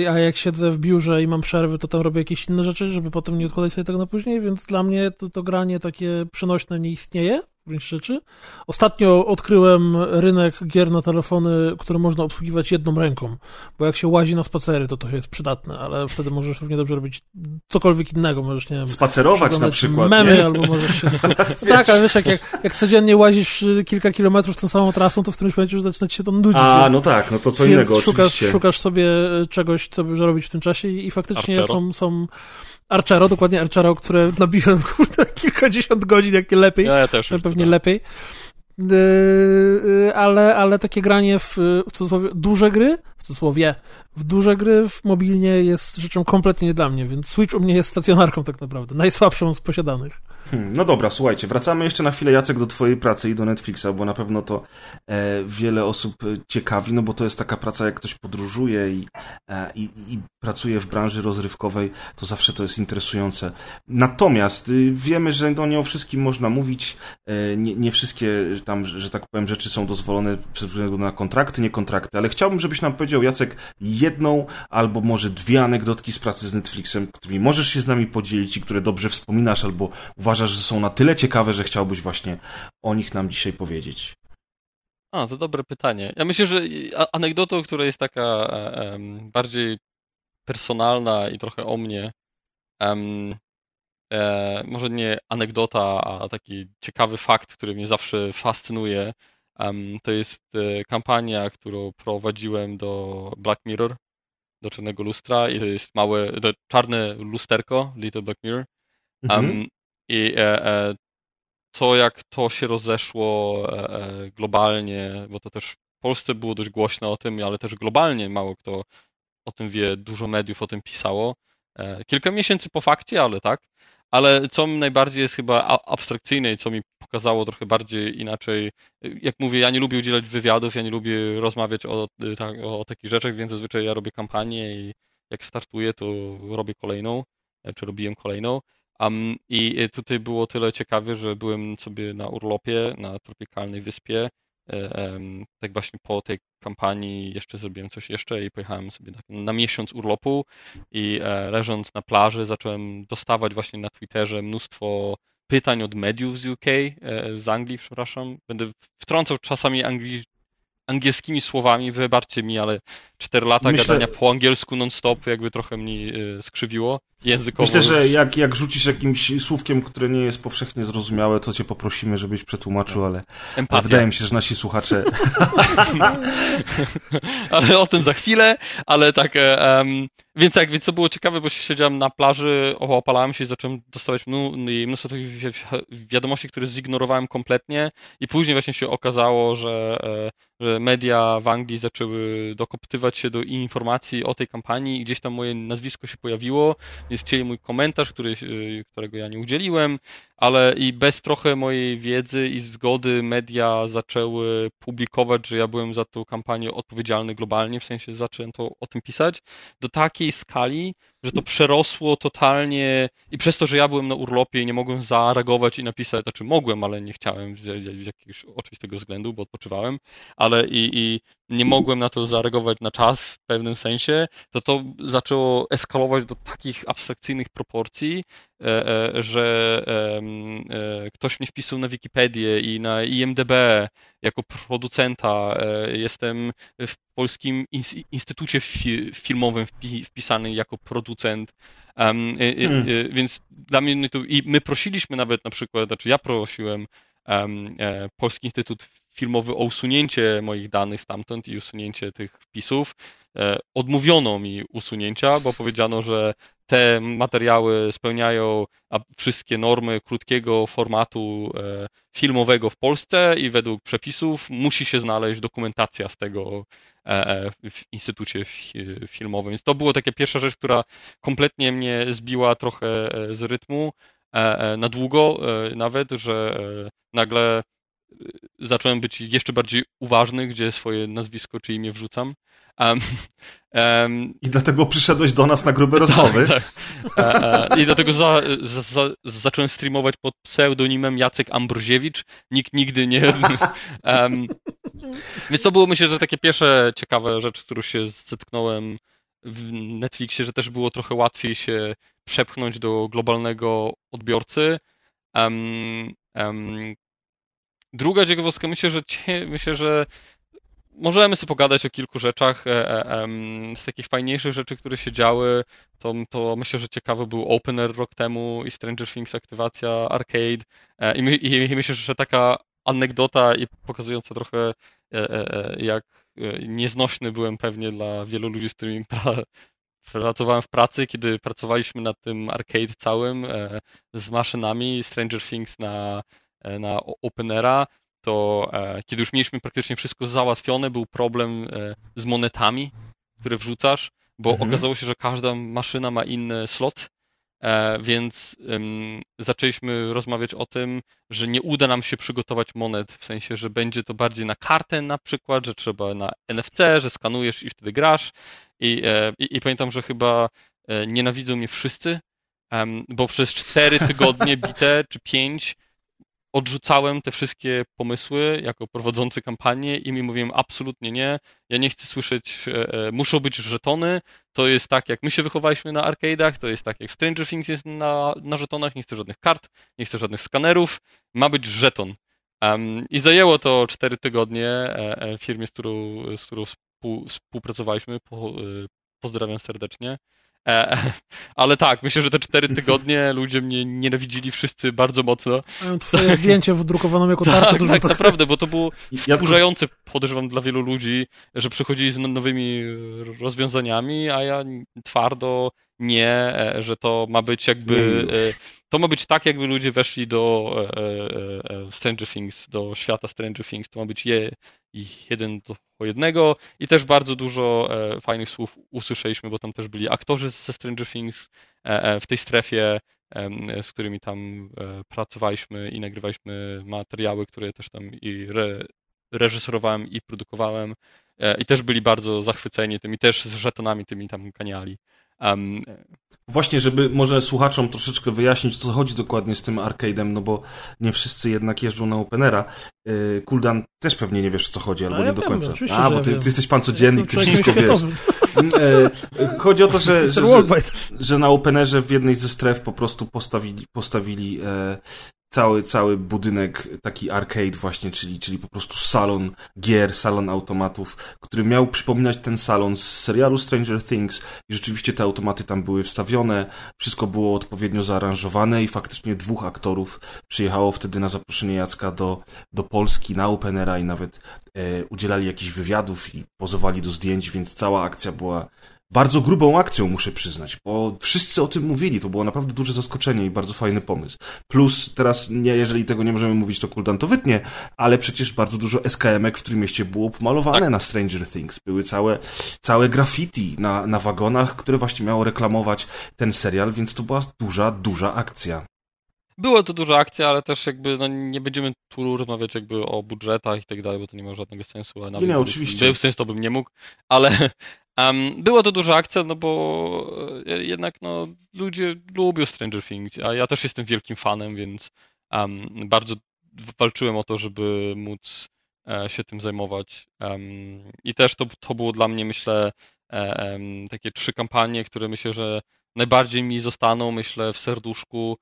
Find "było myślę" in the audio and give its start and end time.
295.72-296.08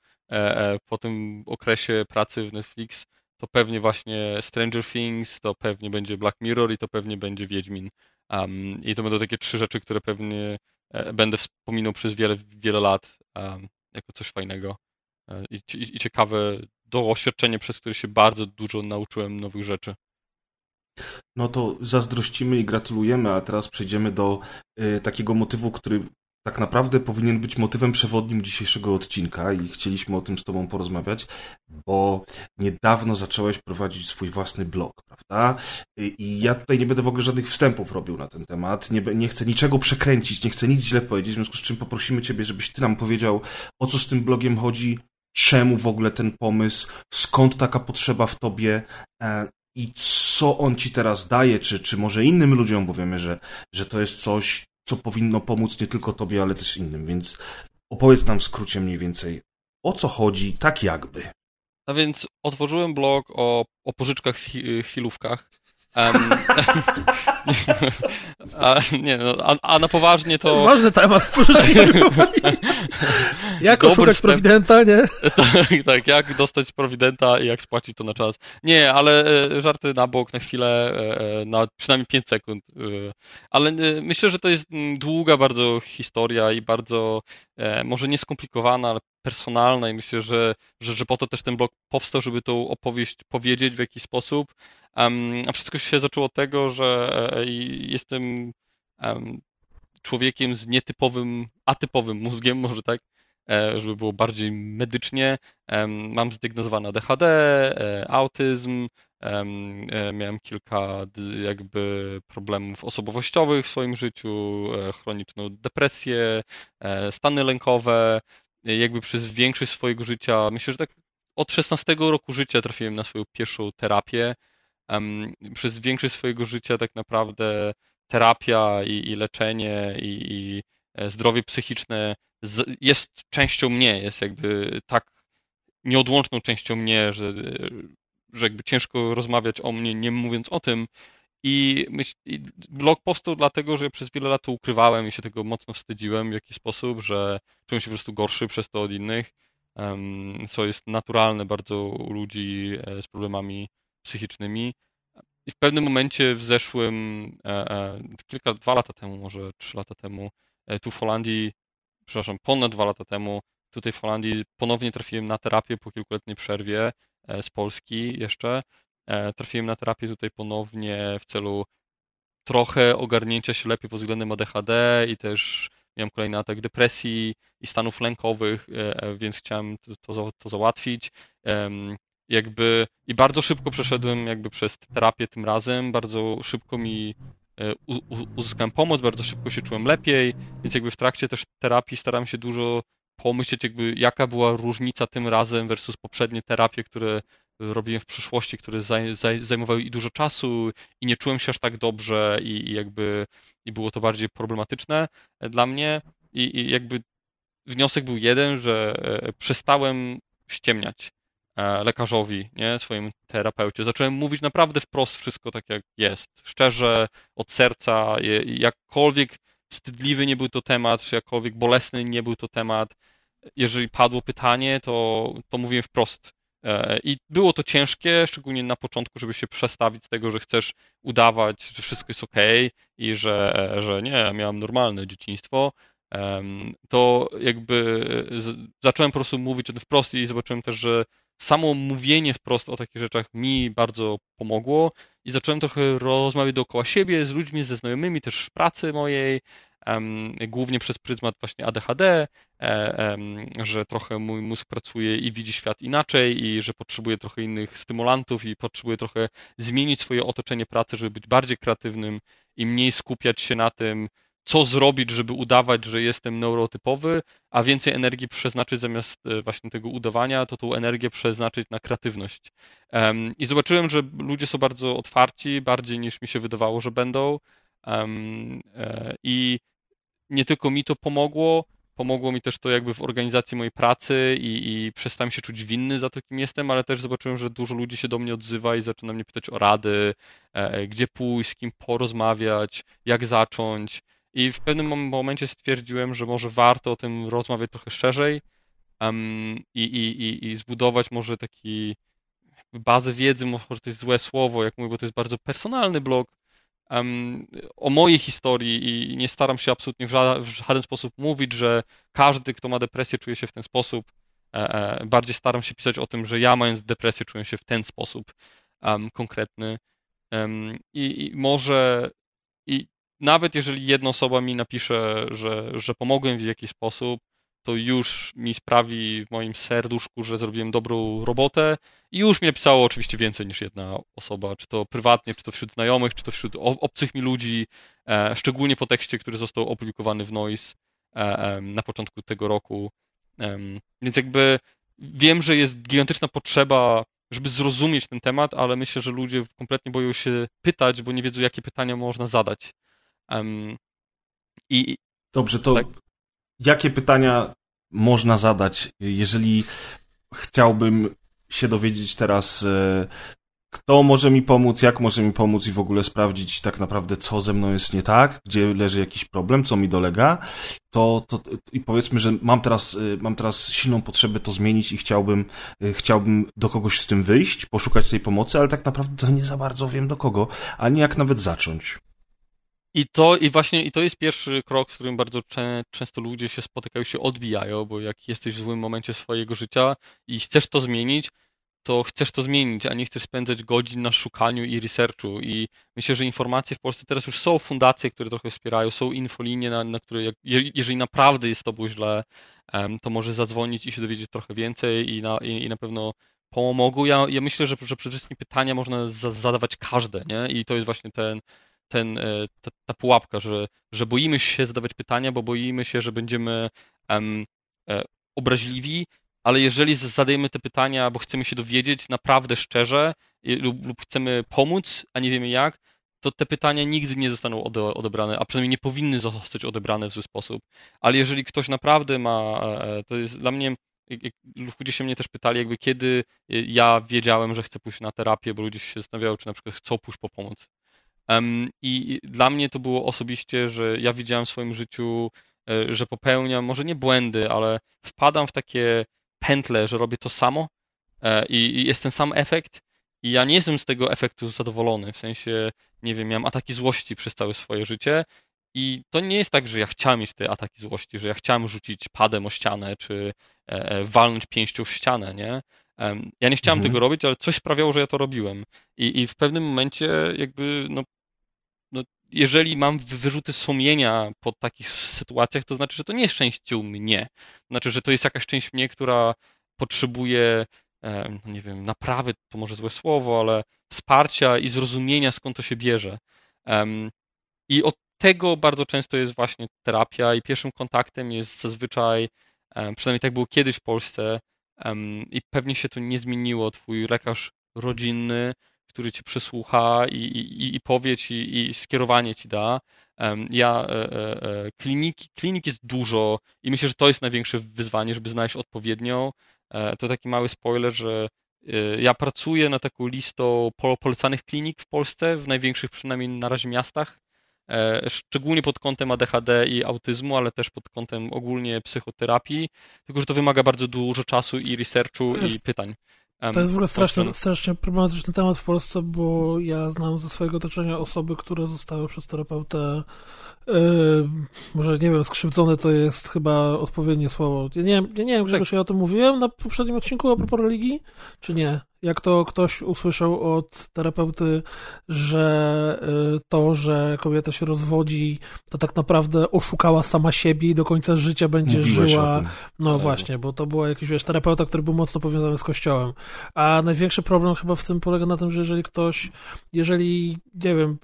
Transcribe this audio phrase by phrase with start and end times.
[0.87, 3.07] po tym okresie pracy w Netflix.
[3.37, 7.91] To pewnie właśnie Stranger Things, to pewnie będzie Black Mirror i to pewnie będzie Wiedźmin.
[8.31, 10.57] Um, I to będą takie trzy rzeczy, które pewnie
[10.91, 14.77] e, będę wspominał przez wiele, wiele lat um, jako coś fajnego
[15.31, 19.95] e, i, i, i ciekawe doświadczenie, przez które się bardzo dużo nauczyłem nowych rzeczy.
[21.37, 24.41] No to zazdrościmy i gratulujemy, a teraz przejdziemy do
[24.81, 26.05] y, takiego motywu, który
[26.47, 31.27] tak naprawdę powinien być motywem przewodnim dzisiejszego odcinka i chcieliśmy o tym z Tobą porozmawiać,
[31.87, 32.25] bo
[32.59, 35.63] niedawno zacząłeś prowadzić swój własny blog, prawda?
[35.99, 39.29] I ja tutaj nie będę w ogóle żadnych wstępów robił na ten temat, nie, nie
[39.29, 42.73] chcę niczego przekręcić, nie chcę nic źle powiedzieć, w związku z czym poprosimy Ciebie, żebyś
[42.73, 43.41] Ty nam powiedział,
[43.81, 44.99] o co z tym blogiem chodzi,
[45.37, 48.83] czemu w ogóle ten pomysł, skąd taka potrzeba w Tobie
[49.23, 53.41] e, i co on Ci teraz daje, czy, czy może innym ludziom, bo wiemy, że,
[53.75, 57.39] że to jest coś, co powinno pomóc nie tylko tobie, ale też innym, więc
[57.91, 59.43] opowiedz nam w skrócie mniej więcej,
[59.85, 61.29] o co chodzi, tak jakby.
[61.87, 65.51] A więc otworzyłem blog o, o pożyczkach w chwilówkach.
[65.97, 66.31] Um,
[68.59, 70.65] a, nie, no, a, a, na poważnie to...
[70.65, 71.73] Ważny temat, pożyczki
[73.61, 74.33] Jak Dobry oszukać wstęp.
[74.33, 75.03] Prowidenta, nie?
[75.31, 78.37] tak, tak, jak dostać z Prowidenta i jak spłacić to na czas.
[78.63, 82.65] Nie, ale e, żarty na bok na chwilę, e, e, na przynajmniej 5 sekund.
[83.51, 84.65] Ale myślę, że to jest
[84.99, 87.21] długa bardzo historia i bardzo,
[87.85, 91.73] może nie skomplikowana, ale personalna i myślę, że, że, że po to też ten blog
[91.89, 94.55] powstał, żeby tą opowieść powiedzieć w jakiś sposób.
[95.47, 97.11] A wszystko się zaczęło od tego, że
[97.81, 98.53] jestem
[100.05, 103.01] człowiekiem z nietypowym, atypowym mózgiem, może tak,
[103.51, 105.39] e, żeby było bardziej medycznie.
[105.89, 108.89] Mam zdiagnozowane ADHD, e, autyzm,
[110.13, 111.07] miałem kilka
[111.43, 114.65] jakby problemów osobowościowych w swoim życiu,
[115.03, 116.43] chroniczną depresję,
[117.11, 118.21] stany lękowe,
[118.65, 120.91] jakby przez większość swojego życia, myślę, że tak
[121.37, 124.35] od 16 roku życia trafiłem na swoją pierwszą terapię.
[125.55, 127.73] Przez większość swojego życia tak naprawdę
[128.09, 130.63] terapia i, i leczenie i, i,
[130.95, 132.15] e, zdrowie psychiczne
[132.81, 135.05] jest częścią mnie, jest jakby tak
[135.85, 137.35] nieodłączną częścią mnie, że,
[138.33, 140.87] że jakby ciężko rozmawiać o mnie, nie mówiąc o tym.
[141.43, 142.41] I, myśl, I
[142.71, 146.35] blog powstał dlatego, że przez wiele lat to ukrywałem i się tego mocno wstydziłem w
[146.35, 149.31] jakiś sposób, że czułem się po prostu gorszy przez to od innych,
[150.49, 153.69] co jest naturalne bardzo u ludzi e, z problemami
[154.03, 154.75] psychicznymi.
[155.47, 159.95] I w pewnym momencie w zeszłym, e, e, kilka, dwa lata temu, może trzy lata
[159.95, 160.31] temu,
[160.83, 161.53] tu w Holandii,
[162.07, 163.41] przepraszam, ponad dwa lata temu,
[163.71, 166.93] tutaj w Holandii ponownie trafiłem na terapię po kilkuletniej przerwie
[167.43, 168.61] z Polski jeszcze
[169.07, 171.65] E, trafiłem na terapię tutaj ponownie w celu
[172.45, 174.73] trochę ogarnięcia się lepiej pod względem ADHD
[175.09, 180.31] i też miałem kolejny atak depresji i stanów lękowych, e, e, więc chciałem to, to,
[180.39, 181.13] to załatwić.
[182.29, 187.15] Jakby i bardzo szybko przeszedłem jakby przez terapię tym razem, bardzo szybko mi
[188.37, 192.39] uzyskałem pomoc, bardzo szybko się czułem lepiej, więc jakby w trakcie też terapii staram się
[192.39, 192.83] dużo
[193.17, 197.21] pomyśleć jakby jaka była różnica tym razem versus poprzednie terapie, które
[197.61, 198.83] robiłem w przyszłości, które
[199.41, 200.71] zajmowały i dużo czasu
[201.01, 203.27] i nie czułem się aż tak dobrze i, i jakby
[203.65, 205.09] i było to bardziej problematyczne
[205.41, 206.01] dla mnie.
[206.33, 207.03] I, i jakby
[207.67, 210.19] wniosek był jeden, że e, przestałem
[210.49, 211.09] ściemniać.
[211.09, 211.24] e,
[211.57, 213.85] lekarzowi, nie, swoim terapeucie.
[213.85, 219.37] Zacząłem mówić naprawdę wprost wszystko tak jak jest, szczerze, od serca, jakkolwiek
[219.69, 222.95] wstydliwy nie był to temat, czy jakkolwiek bolesny nie był to temat,
[223.57, 226.33] jeżeli padło pytanie, to, to mówiłem wprost
[226.65, 230.73] E, I było to ciężkie, szczególnie na początku, żeby się przestawić z tego, że chcesz
[231.03, 232.37] udawać, że wszystko jest ok
[232.99, 235.73] i że, że nie, miałem normalne dzieciństwo.
[236.89, 238.05] To jakby
[238.83, 241.05] zacząłem po prostu mówić wprost i zobaczyłem też, że
[241.39, 244.93] samo mówienie wprost o takich rzeczach mi bardzo pomogło
[245.25, 249.41] i zacząłem trochę rozmawiać dookoła siebie z ludźmi, ze znajomymi, też w pracy mojej,
[250.49, 252.29] głównie przez pryzmat właśnie ADHD,
[252.61, 253.17] e,
[253.63, 258.45] że trochę mój mózg pracuje i widzi świat inaczej i że potrzebuje trochę innych stymulantów
[258.45, 259.29] i potrzebuje trochę
[259.59, 262.21] zmienić swoje otoczenie pracy, żeby być bardziej kreatywnym
[262.57, 264.09] i mniej skupiać się na tym,
[264.45, 269.89] co zrobić, żeby udawać, że jestem neurotypowy, a więcej energii przeznaczyć zamiast e, właśnie tego
[269.89, 272.53] udawania, to tą energię przeznaczyć na kreatywność.
[273.39, 277.39] I zobaczyłem, że ludzie są bardzo otwarci, bardziej niż mi się wydawało, że będą.
[277.87, 278.07] E,
[279.23, 279.59] I
[280.31, 281.65] nie tylko mi to pomogło,
[281.95, 285.99] pomogło mi też to jakby w organizacji mojej pracy i, i przestałem się czuć winny
[285.99, 288.83] za to, kim jestem, ale też zobaczyłem, że dużo ludzi się do mnie odzywa i
[288.83, 290.15] zaczyna mnie pytać o rady,
[290.53, 294.03] e, gdzie pójść, z kim porozmawiać, jak zacząć.
[294.35, 298.41] I w pewnym momencie stwierdziłem, że może warto o tym rozmawiać trochę szerzej
[299.01, 301.97] um, i, i, i zbudować może taki
[302.73, 306.29] bazę wiedzy, może to jest złe słowo, jak mówię, bo to jest bardzo personalny blog,
[306.91, 311.53] um, o mojej historii i nie staram się absolutnie w, ża w żaden sposób mówić,
[311.53, 311.83] że
[312.13, 314.13] każdy, kto ma depresję, czuje się w ten sposób.
[314.55, 317.65] E, e, bardziej staram się pisać o tym, że ja mając depresję czuję się w
[317.65, 318.33] ten sposób
[318.83, 319.79] um, konkretny.
[320.95, 322.11] I, I może
[322.67, 322.87] i
[323.21, 327.21] nawet jeżeli jedna osoba mi napisze, że, że pomogłem w jakiś sposób,
[327.63, 331.77] to już mi sprawi w moim serduszku, że zrobiłem dobrą robotę
[332.13, 335.73] i już mi napisało oczywiście więcej niż jedna osoba, czy to prywatnie, czy to wśród
[335.73, 337.67] znajomych, czy to wśród obcych mi ludzi,
[338.09, 340.75] e, szczególnie po tekście, który został opublikowany w Noise
[341.15, 342.91] e, na początku tego roku.
[344.03, 344.59] Więc jakby
[344.99, 350.13] wiem, że jest gigantyczna potrzeba, żeby zrozumieć ten temat, ale myślę, że ludzie kompletnie boją
[350.13, 352.75] się pytać, bo nie wiedzą, jakie pytania można zadać.
[354.71, 354.97] I,
[355.35, 355.87] Dobrze, to tak?
[356.61, 357.53] jakie pytania
[357.91, 359.65] można zadać, jeżeli
[360.35, 361.15] chciałbym
[361.49, 363.07] się dowiedzieć teraz, e,
[363.75, 367.41] kto może mi pomóc, jak może mi pomóc i w ogóle sprawdzić tak naprawdę, co
[367.41, 370.39] ze mną jest nie tak, gdzie leży jakiś problem, co mi dolega,
[370.91, 371.41] to, to
[371.73, 375.45] i powiedzmy, że mam teraz, e, mam teraz silną potrzebę to zmienić i chciałbym,
[375.83, 379.45] e, chciałbym do kogoś z tym wyjść, poszukać tej pomocy, ale tak naprawdę to nie
[379.45, 380.49] za bardzo wiem do kogo,
[380.79, 381.99] ani jak nawet zacząć.
[382.95, 386.49] I to, i właśnie, i to jest pierwszy krok, z którym bardzo cze, często ludzie
[386.49, 390.81] się spotykają, się odbijają, bo jak jesteś w złym momencie swojego życia i chcesz to
[390.81, 391.31] zmienić,
[391.83, 395.41] to chcesz to zmienić, a nie chcesz spędzać godzin na szukaniu i researchu.
[395.41, 399.71] I myślę, że informacje w Polsce teraz już są fundacje, które trochę wspierają, są infolinie,
[399.71, 400.35] na, na które jak,
[400.75, 402.25] jeżeli naprawdę jest to było źle,
[403.03, 406.13] to może zadzwonić i się dowiedzieć trochę więcej i na, i, i na pewno
[406.51, 407.05] pomogą.
[407.05, 410.61] Ja, ja myślę, że, że przede wszystkim pytania można za, zadawać każde, nie?
[410.61, 411.41] I to jest właśnie ten,
[411.89, 416.13] ten, e, ta, ta, pułapka, że, że boimy się zadawać pytania, bo boimy się, że
[416.13, 416.71] będziemy
[417.09, 417.45] um,
[418.37, 419.07] obraźliwi,
[419.45, 423.13] ale jeżeli zadajemy te pytania, bo chcemy się dowiedzieć naprawdę szczerze
[423.45, 425.79] lub, lub chcemy pomóc, a nie wiemy jak,
[426.21, 427.65] to te pytania nigdy nie zostaną
[427.95, 430.63] odebrane, a przynajmniej nie powinny zostać odebrane w zły sposób.
[431.01, 433.75] Ale jeżeli ktoś naprawdę ma, e, to jest dla mnie,
[434.81, 438.63] ludzie się mnie też pytali, jakby kiedy ja wiedziałem, że chcę pójść na terapię, bo
[438.63, 440.69] ludzie się zastanawiają, czy na przykład chcą pójść po pomoc.
[441.83, 445.31] I dla mnie to było osobiście, że ja widziałem w swoim życiu,
[445.71, 449.05] e, że popełniam może nie błędy, ale wpadam w takie
[449.39, 450.69] pętle, że robię to samo
[451.23, 452.81] e, i jest ten sam efekt
[453.23, 455.71] i ja nie jestem z tego efektu zadowolony, w sensie,
[456.03, 458.25] nie wiem, miałem ataki złości przez całe swoje życie
[458.75, 461.69] i to nie jest tak, że ja chciałem mieć te ataki złości, że ja chciałem
[461.69, 463.33] rzucić padem o ścianę, czy
[463.67, 465.63] e, walnąć pięścią w ścianę, nie?
[466.41, 466.83] Ja nie chciałem mhm.
[466.83, 468.65] tego robić, ale coś sprawiało, że ja to robiłem.
[468.97, 470.09] I, i w pewnym momencie
[470.39, 471.03] jakby, no,
[472.35, 477.27] jeżeli mam wyrzuty sumienia po takich sytuacjach, to znaczy, że to nie jest część mnie.
[477.71, 479.35] Znaczy, że to jest jakaś część mnie, która
[479.77, 480.67] potrzebuje
[481.29, 485.77] no nie wiem, naprawy to może złe słowo, ale wsparcia i zrozumienia, skąd to się
[485.77, 486.19] bierze.
[487.69, 492.29] I od tego bardzo często jest właśnie terapia i pierwszym kontaktem jest zazwyczaj,
[492.97, 494.41] przynajmniej tak było kiedyś w Polsce
[495.31, 498.53] i pewnie się to nie zmieniło, twój lekarz rodzinny,
[498.95, 502.81] który cię przesłucha i, i, i powie ci i skierowanie ci da.
[503.51, 508.15] Ja, e, e, e, kliniki, klinik jest dużo i myślę, że to jest największe wyzwanie,
[508.15, 509.31] żeby znaleźć odpowiednią.
[509.99, 511.29] To taki mały spoiler, że
[511.99, 513.71] ja pracuję na taką listą
[514.01, 517.21] polecanych klinik w Polsce, w największych przynajmniej na razie miastach,
[518.09, 522.69] szczególnie pod kątem ADHD i autyzmu, ale też pod kątem ogólnie psychoterapii,
[523.05, 525.95] tylko że to wymaga bardzo dużo czasu i researchu i pytań.
[526.41, 530.57] To jest w ogóle strasznie, strasznie problematyczny temat w Polsce, bo ja znam ze swojego
[530.57, 533.03] otoczenia osoby, które zostały przez terapeutę
[533.67, 534.29] yy,
[534.75, 537.69] może nie wiem, skrzywdzone to jest chyba odpowiednie słowo.
[537.75, 538.75] Ja nie, ja nie wiem, Grzegorz, tak.
[538.75, 541.03] ja o tym mówiłem na poprzednim odcinku a propos religii,
[541.41, 541.81] czy nie?
[542.05, 544.63] Jak to ktoś usłyszał od terapeuty,
[545.09, 545.99] że
[546.37, 548.39] y, to, że kobieta się rozwodzi,
[548.71, 552.43] to tak naprawdę oszukała sama siebie i do końca życia będzie Mówiłeś żyła.
[552.79, 552.99] No Ale...
[552.99, 556.13] właśnie, bo to była jakiś, wiesz, terapeuta, który był mocno powiązany z kościołem.
[556.55, 559.33] A największy problem chyba w tym polega na tym, że jeżeli ktoś,
[559.73, 560.99] jeżeli, nie wiem,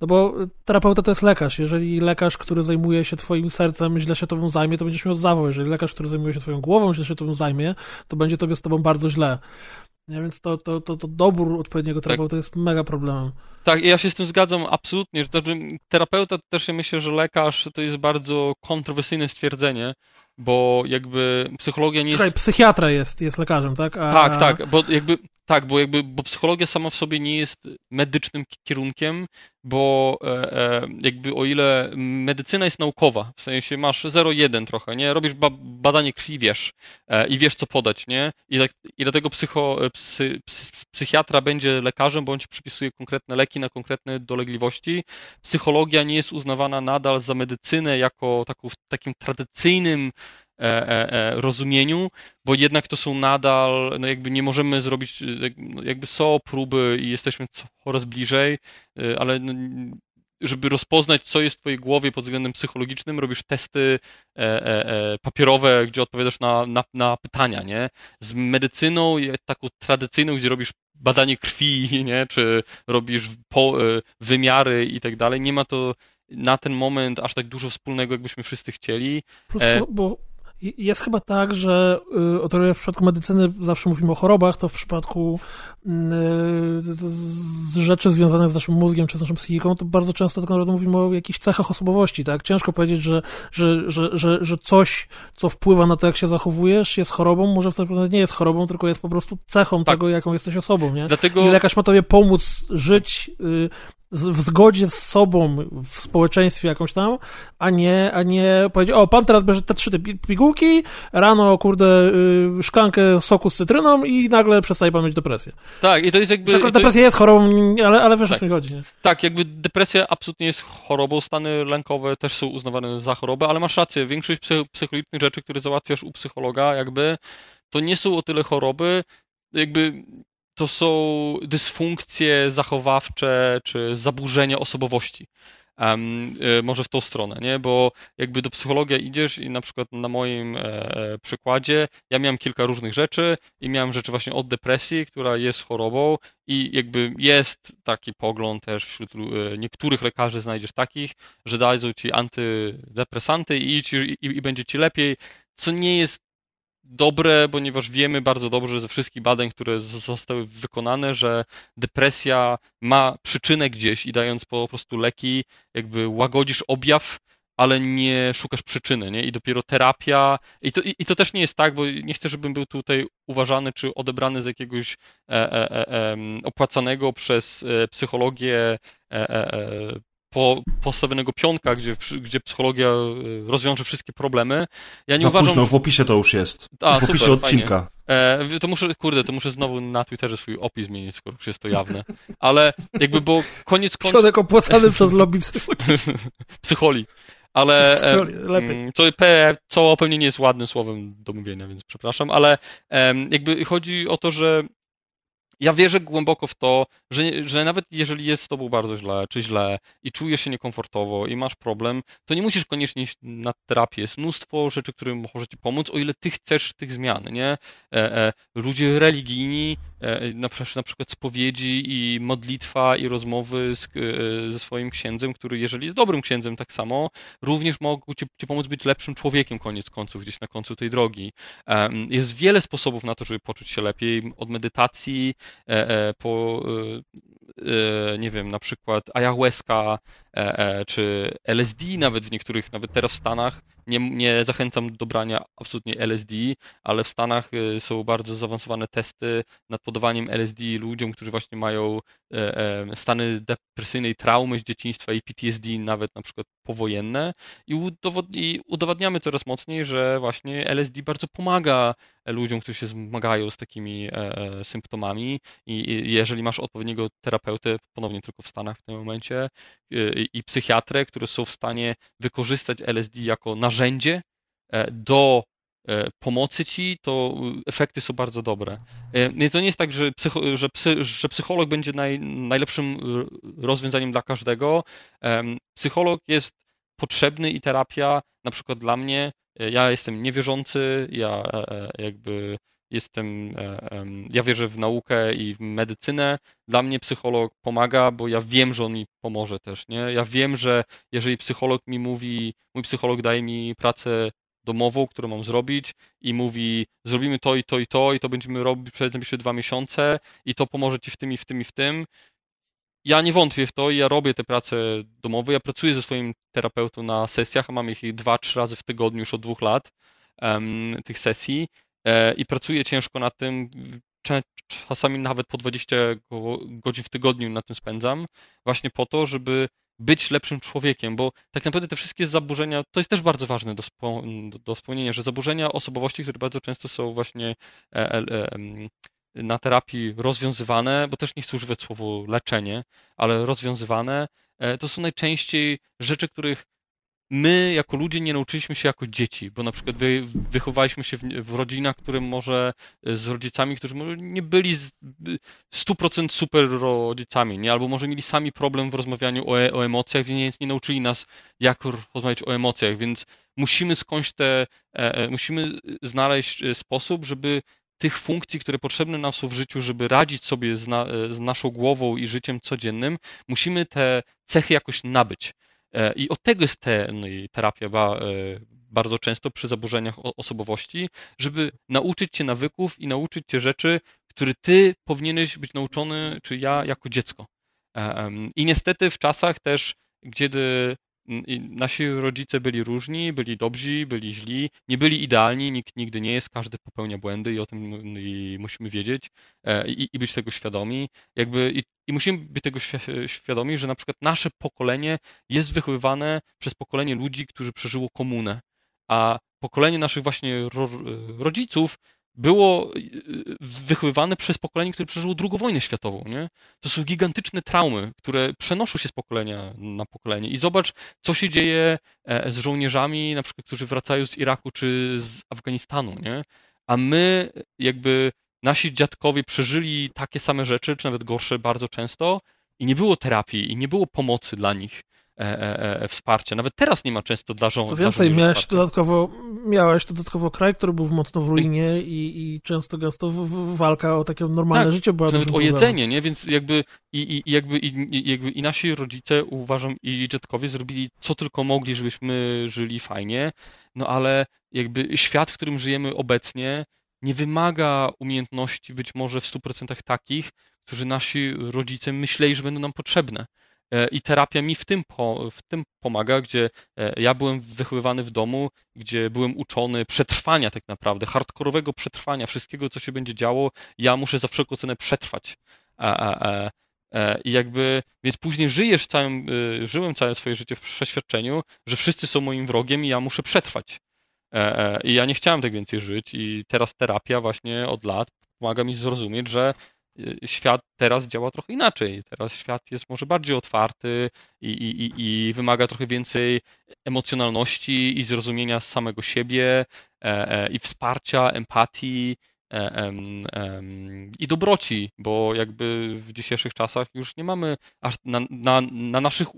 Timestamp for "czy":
72.26-72.62, 89.06-89.18, 133.64-133.96, 173.72-173.94, 209.30-209.42, 240.86-241.34, 386.42-386.56, 424.70-425.16, 430.96-431.04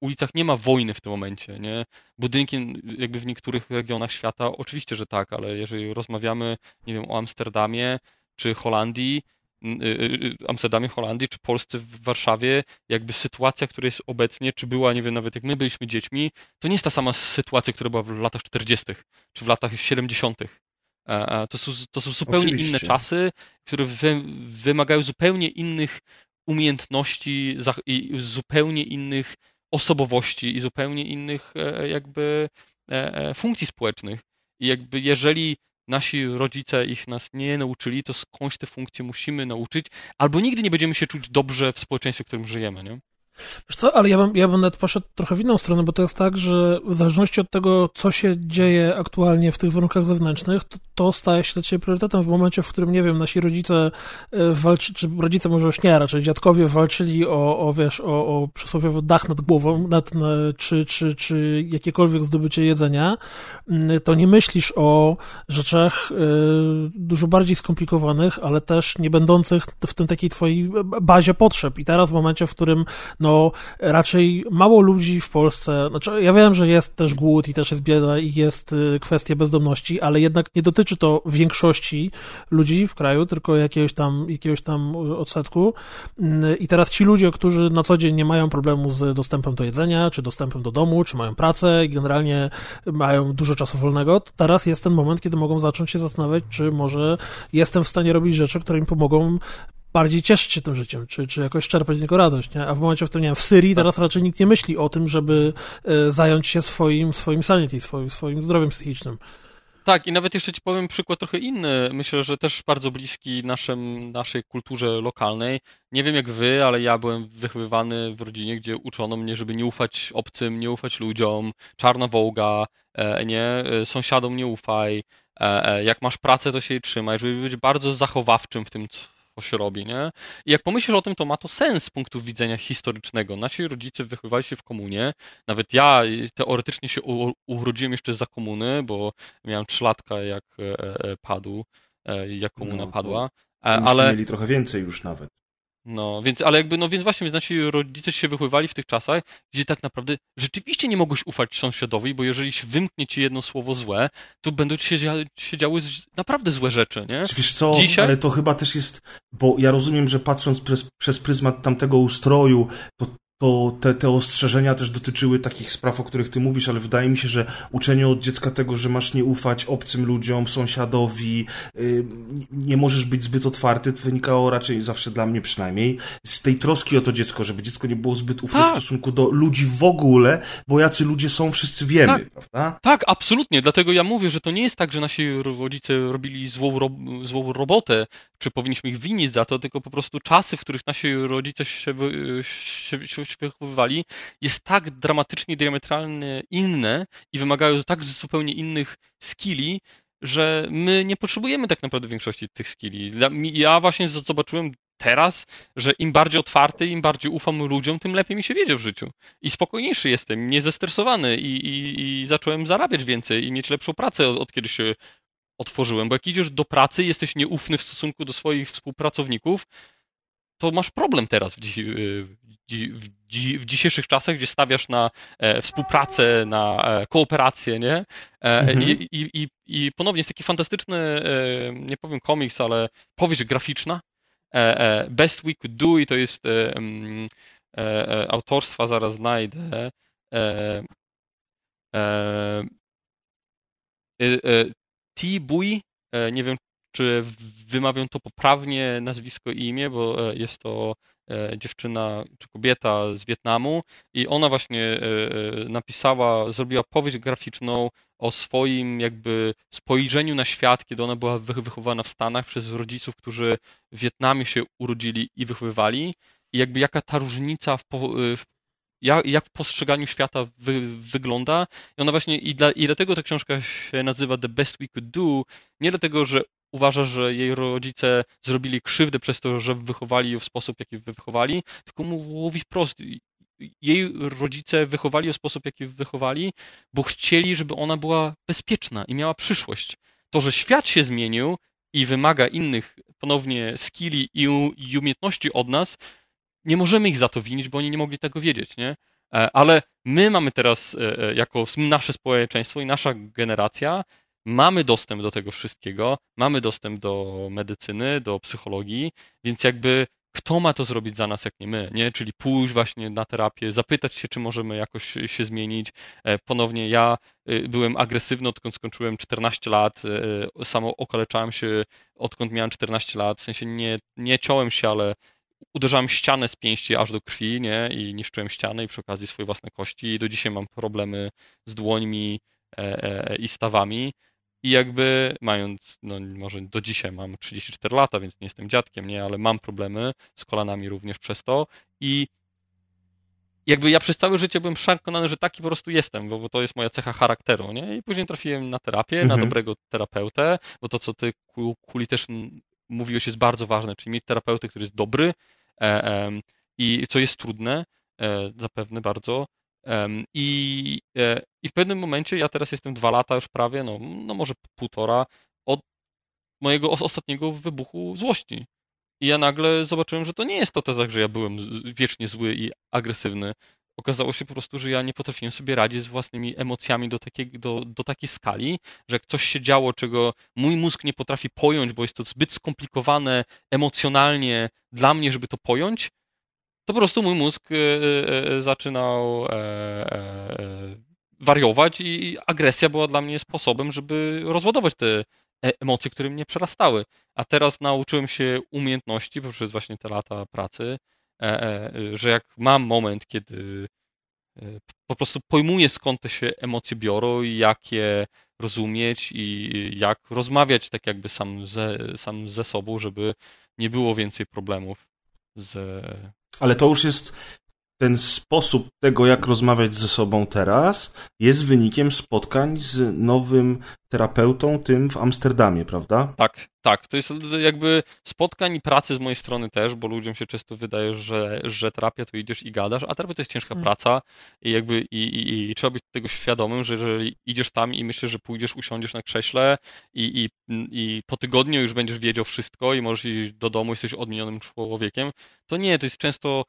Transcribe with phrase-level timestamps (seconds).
[0.00, 1.84] ulicach nie ma wojny w tym momencie, nie?
[2.18, 6.56] Budynki jakby w niektórych regionach świata oczywiście, że tak, ale jeżeli rozmawiamy,
[6.86, 7.98] nie wiem, o Amsterdamie
[8.36, 9.33] czy Holandii, y, y, y,
[10.48, 15.14] Amsterdamie, Holandii, czy Polsce w Warszawie, jakby sytuacja, która jest obecnie, czy była, nie wiem,
[15.14, 18.42] nawet jak my byliśmy dziećmi, to nie jest ta sama sytuacja, która była w latach
[18.42, 18.84] 40.,
[19.32, 20.38] czy w latach 70.
[21.50, 22.68] To są, to są zupełnie Oczywiście.
[22.68, 23.30] inne czasy,
[23.66, 25.98] które wy, wymagają zupełnie innych
[26.46, 27.56] umiejętności
[27.86, 29.34] i zupełnie innych
[29.72, 32.48] osobowości i zupełnie innych e, jakby
[32.90, 34.20] e, e, funkcji społecznych.
[34.60, 35.56] I jakby jeżeli
[35.88, 39.86] nasi rodzice ich nas nie nauczyli, to skądś te funkcje musimy nauczyć,
[40.18, 43.00] albo nigdy nie będziemy się czuć dobrze w społeczeństwie, w którym żyjemy, nie?
[43.70, 46.02] Wiesz co, ale ja bym, ja bym nawet poszedł trochę w inną stronę, bo to
[46.02, 50.64] jest tak, że w zależności od tego, co się dzieje aktualnie w tych warunkach zewnętrznych,
[50.64, 53.90] to, to staje się dla ciebie priorytetem w momencie, w którym, nie wiem, nasi rodzice
[54.30, 58.48] e, walczy, czy rodzice może już nie, raczej dziadkowie walczyli o, o wiesz, o, o
[58.54, 60.10] przysłowiowy dach nad głową, nad,
[60.56, 63.16] czy, czy, czy jakiekolwiek zdobycie jedzenia,
[64.04, 65.16] to nie myślisz o
[65.48, 66.14] rzeczach y,
[66.94, 70.70] dużo bardziej skomplikowanych, ale też nie będących w tym takiej twojej
[71.02, 71.78] bazie potrzeb.
[71.78, 72.84] I teraz w momencie, w którym
[73.24, 77.70] no raczej mało ludzi w Polsce, znaczy ja wiem, że jest też głód i też
[77.70, 82.10] jest bieda i jest y, kwestia bezdomności, ale jednak nie dotyczy to większości
[82.50, 85.74] ludzi w kraju, tylko jakiegoś tam, jakiegoś tam odsetku.
[86.18, 89.64] Mm, i teraz ci ludzie, którzy na co dzień nie mają problemu z dostępem do
[89.64, 92.50] jedzenia, czy dostępem do domu, czy mają pracę i generalnie
[92.86, 97.18] mają dużo czasu wolnego, teraz jest ten moment, kiedy mogą zacząć się zastanawiać, czy może
[97.52, 99.38] jestem w stanie robić rzeczy, które im pomogą
[99.94, 102.66] bardziej cieszyć się tym życiem, czy, czy jakoś czerpać z niego radość, nie?
[102.66, 103.80] A w momencie, w którym, nie wiem, w Syrii tak.
[103.80, 105.52] teraz raczej nikt nie myśli o tym, żeby
[105.84, 109.18] e, zająć się swoim, swoim sanity, swoim, swoim zdrowiem psychicznym.
[109.84, 114.12] Tak, i nawet jeszcze ci powiem przykład trochę inny, myślę, że też bardzo bliski naszym,
[114.12, 115.60] naszej kulturze lokalnej.
[115.92, 119.64] Nie wiem jak wy, ale ja byłem wychowywany w rodzinie, gdzie uczono mnie, żeby nie
[119.64, 125.02] ufać obcym, nie ufać ludziom, czarna wołga, e, nie, e, sąsiadom nie ufaj,
[125.84, 128.82] jak masz pracę, to się jej trzymaj, żeby być bardzo zachowawczym w tym,
[129.34, 130.10] co się robi, nie?
[130.46, 133.36] I jak pomyślisz o tym, to ma to sens z punktu widzenia historycznego.
[133.36, 135.12] Nasi rodzice wychowywali się w komunie,
[135.48, 136.02] nawet ja
[136.34, 137.00] teoretycznie się
[137.46, 139.12] urodziłem jeszcze za komuny, bo
[139.44, 141.64] miałem trzylatka jak e, e, padł,
[142.04, 143.28] e, jak komuna no, padła,
[143.60, 144.10] ale...
[144.10, 145.30] mieli trochę więcej już nawet.
[145.86, 149.22] No, więc, ale jakby, no więc właśnie, nasi rodzice się wychowywali w tych czasach,
[149.54, 153.74] gdzie tak naprawdę rzeczywiście nie mogłeś ufać sąsiadowi, bo jeżeli się wymknie ci jedno słowo
[153.74, 154.10] złe,
[154.40, 155.80] to będą ci się, się działy
[156.16, 157.24] naprawdę złe rzeczy, nie?
[157.36, 158.04] Wiesz co, Dzisiaj...
[158.04, 159.00] ale to chyba też jest,
[159.32, 163.06] bo ja rozumiem, że patrząc przez, przez pryzmat tamtego ustroju, to
[163.44, 167.18] to te, te ostrzeżenia też dotyczyły takich spraw, o których ty mówisz, ale wydaje mi
[167.18, 172.04] się, że uczenie od dziecka tego, że masz nie ufać obcym ludziom, sąsiadowi, yy,
[172.52, 176.96] nie możesz być zbyt otwarty, to wynikało raczej zawsze dla mnie przynajmniej z tej troski
[176.96, 178.68] o to dziecko, żeby dziecko nie było zbyt ufne tak.
[178.68, 182.30] w stosunku do ludzi w ogóle, bo jacy ludzie są, wszyscy wiemy, tak.
[182.30, 182.78] prawda?
[182.82, 183.62] Tak, absolutnie.
[183.62, 186.90] Dlatego ja mówię, że to nie jest tak, że nasi rodzice robili złą, ro
[187.22, 188.06] złą robotę,
[188.38, 191.94] czy powinniśmy ich winić za to, tylko po prostu czasy, w których nasi rodzice się,
[192.42, 194.04] się, się wychowywali,
[194.40, 199.80] jest tak dramatycznie, diametralnie inne i wymagają tak zupełnie innych skilli,
[200.22, 203.12] że my nie potrzebujemy tak naprawdę większości tych skilli.
[203.52, 208.42] Ja właśnie zobaczyłem teraz, że im bardziej otwarty, im bardziej ufam ludziom, tym lepiej mi
[208.42, 209.10] się wiedzie w życiu.
[209.42, 214.28] I spokojniejszy jestem, mniej zestresowany i, i, i zacząłem zarabiać więcej i mieć lepszą pracę
[214.28, 214.94] od, od kiedy się
[215.58, 216.08] otworzyłem.
[216.08, 219.66] Bo jak idziesz do pracy jesteś nieufny w stosunku do swoich współpracowników,
[220.64, 221.78] to masz problem teraz w, dziś,
[222.90, 223.08] w,
[223.58, 227.94] w dzisiejszych czasach, gdzie stawiasz na e, współpracę, na e, kooperację, nie?
[227.94, 228.04] E,
[228.40, 228.82] mhm.
[228.82, 234.00] I, i, I ponownie jest taki fantastyczny, e, nie powiem komiks, ale powieść graficzna.
[234.54, 236.44] E, e, Best We Could Do i to jest
[238.28, 239.90] autorstwa, zaraz znajdę.
[245.14, 245.82] T-Bui,
[246.32, 246.56] nie wiem,
[246.94, 247.24] czy
[247.66, 250.94] wymawiam to poprawnie nazwisko i imię, bo jest to
[251.30, 253.82] E, dziewczyna czy kobieta z Wietnamu
[254.14, 260.84] i ona właśnie e, e, napisała, zrobiła powieść graficzną o swoim jakby spojrzeniu na świat,
[260.84, 263.58] kiedy ona była wychowana w Stanach przez rodziców, którzy
[263.92, 266.14] w Wietnamie się urodzili i wychowywali.
[266.52, 267.84] I jakby jaka ta różnica w,
[268.36, 268.44] w
[269.24, 270.80] jak w postrzeganiu świata wy,
[271.12, 271.66] wygląda.
[271.98, 275.10] I ona właśnie, i, dla, i dlatego ta książka się nazywa The Best We Could
[275.10, 275.42] Do,
[275.80, 276.42] nie dlatego, że
[276.74, 281.62] uważa, że jej rodzice zrobili krzywdę przez to, że wychowali ją w sposób, jaki wychowali,
[281.84, 282.98] tylko mówi wprost,
[283.82, 286.52] jej rodzice wychowali ją w sposób, jaki wychowali,
[286.92, 289.96] bo chcieli, żeby ona była bezpieczna i miała przyszłość.
[290.30, 291.56] To, że świat się zmienił
[291.92, 294.42] i wymaga innych ponownie skilli i,
[294.76, 295.98] i umiejętności od nas,
[296.64, 298.96] nie możemy ich za to winić, bo oni nie mogli tego wiedzieć, nie?
[299.34, 304.04] E, ale my mamy teraz, e, e, jako nasze społeczeństwo i nasza generacja,
[304.44, 309.12] mamy dostęp do tego wszystkiego, mamy dostęp do medycyny, do psychologii,
[309.44, 312.12] więc jakby kto ma to zrobić za nas, jak nie my, nie?
[312.12, 315.92] Czyli pójść właśnie na terapię, zapytać się, czy możemy jakoś się zmienić.
[316.44, 317.16] Ponownie ja
[317.68, 320.02] byłem agresywny, odkąd skończyłem 14 lat,
[320.64, 321.84] samo okaleczałem się,
[322.14, 325.14] odkąd miałem 14 lat, w sensie nie, nie ciąłem się, ale
[325.74, 327.90] uderzałem ścianę z pięści aż do krwi, nie?
[327.92, 330.06] I niszczyłem ścianę i przy okazji swoje własne kości.
[330.06, 331.30] I do dzisiaj mam problemy
[331.66, 332.40] z dłońmi
[332.78, 334.12] e, e, i stawami.
[334.64, 339.24] I jakby mając, no może do dzisiaj mam 34 lata, więc nie jestem dziadkiem, nie,
[339.24, 341.66] ale mam problemy z kolanami również przez to.
[342.00, 342.28] I
[343.66, 346.62] jakby ja przez całe życie byłem przekonany, że taki po prostu jestem, bo, bo to
[346.62, 347.96] jest moja cecha charakteru, nie?
[347.96, 349.40] I później trafiłem na terapię, mhm.
[349.40, 351.32] na dobrego terapeutę, bo to, co ty,
[351.86, 352.26] Kuli, też
[352.88, 355.34] mówiłeś, jest bardzo ważne, czyli mieć terapeutę, który jest dobry
[355.80, 356.30] e,
[356.78, 357.84] i co jest trudne,
[358.20, 359.46] e, zapewne bardzo.
[360.34, 364.34] I, e, I w pewnym momencie, ja teraz jestem dwa lata już prawie, no, no
[364.34, 365.26] może półtora,
[365.66, 365.80] od
[366.62, 368.66] mojego ostatniego wybuchu złości.
[369.20, 371.56] I ja nagle zobaczyłem, że to nie jest to tak, że ja byłem
[371.94, 373.52] wiecznie zły i agresywny,
[373.96, 377.18] okazało się po prostu, że ja nie potrafiłem sobie radzić z własnymi emocjami do
[377.52, 378.78] do, do takiej skali,
[379.08, 382.52] że jak coś się działo, czego mój mózg nie potrafi pojąć, bo jest to zbyt
[382.52, 386.10] skomplikowane emocjonalnie dla mnie, żeby to pojąć,
[386.84, 389.46] to po prostu mój mózg e, e, e, zaczynał
[391.40, 395.24] wariować i agresja była dla mnie sposobem, żeby rozładować te
[395.62, 397.04] emocje, które mnie przerastały.
[397.34, 400.96] A teraz nauczyłem się umiejętności poprzez właśnie te lata pracy,
[401.42, 401.62] E,
[401.94, 403.88] e, że jak mam moment, kiedy
[404.62, 404.62] e,
[405.06, 408.26] po prostu pojmuję skąd te się emocje biorą i jak je
[408.60, 413.34] rozumieć i jak rozmawiać tak jakby sam ze, sam ze sobą, żeby
[413.78, 415.06] nie było więcej problemów
[415.56, 415.76] z...
[416.60, 417.32] Ale to już jest
[417.98, 423.78] ten sposób tego, jak rozmawiać ze sobą teraz, jest wynikiem spotkań z nowym
[424.08, 426.32] terapeutą, tym w Amsterdamie, prawda?
[426.36, 427.08] Tak, tak.
[427.08, 431.14] To jest jakby spotkań i pracy z mojej strony też, bo ludziom się często wydaje,
[431.14, 433.84] że, że terapia to idziesz i gadasz, a terapia to jest ciężka hmm.
[433.84, 434.22] praca
[434.62, 438.30] i jakby i, i, i, trzeba być tego świadomym, że jeżeli idziesz tam i myślisz,
[438.30, 439.78] że pójdziesz, usiądziesz na krześle
[440.14, 440.48] i, i,
[440.90, 445.30] i po tygodniu już będziesz wiedział wszystko i możesz iść do domu, jesteś odmienionym człowiekiem,
[445.66, 446.64] to nie, to jest często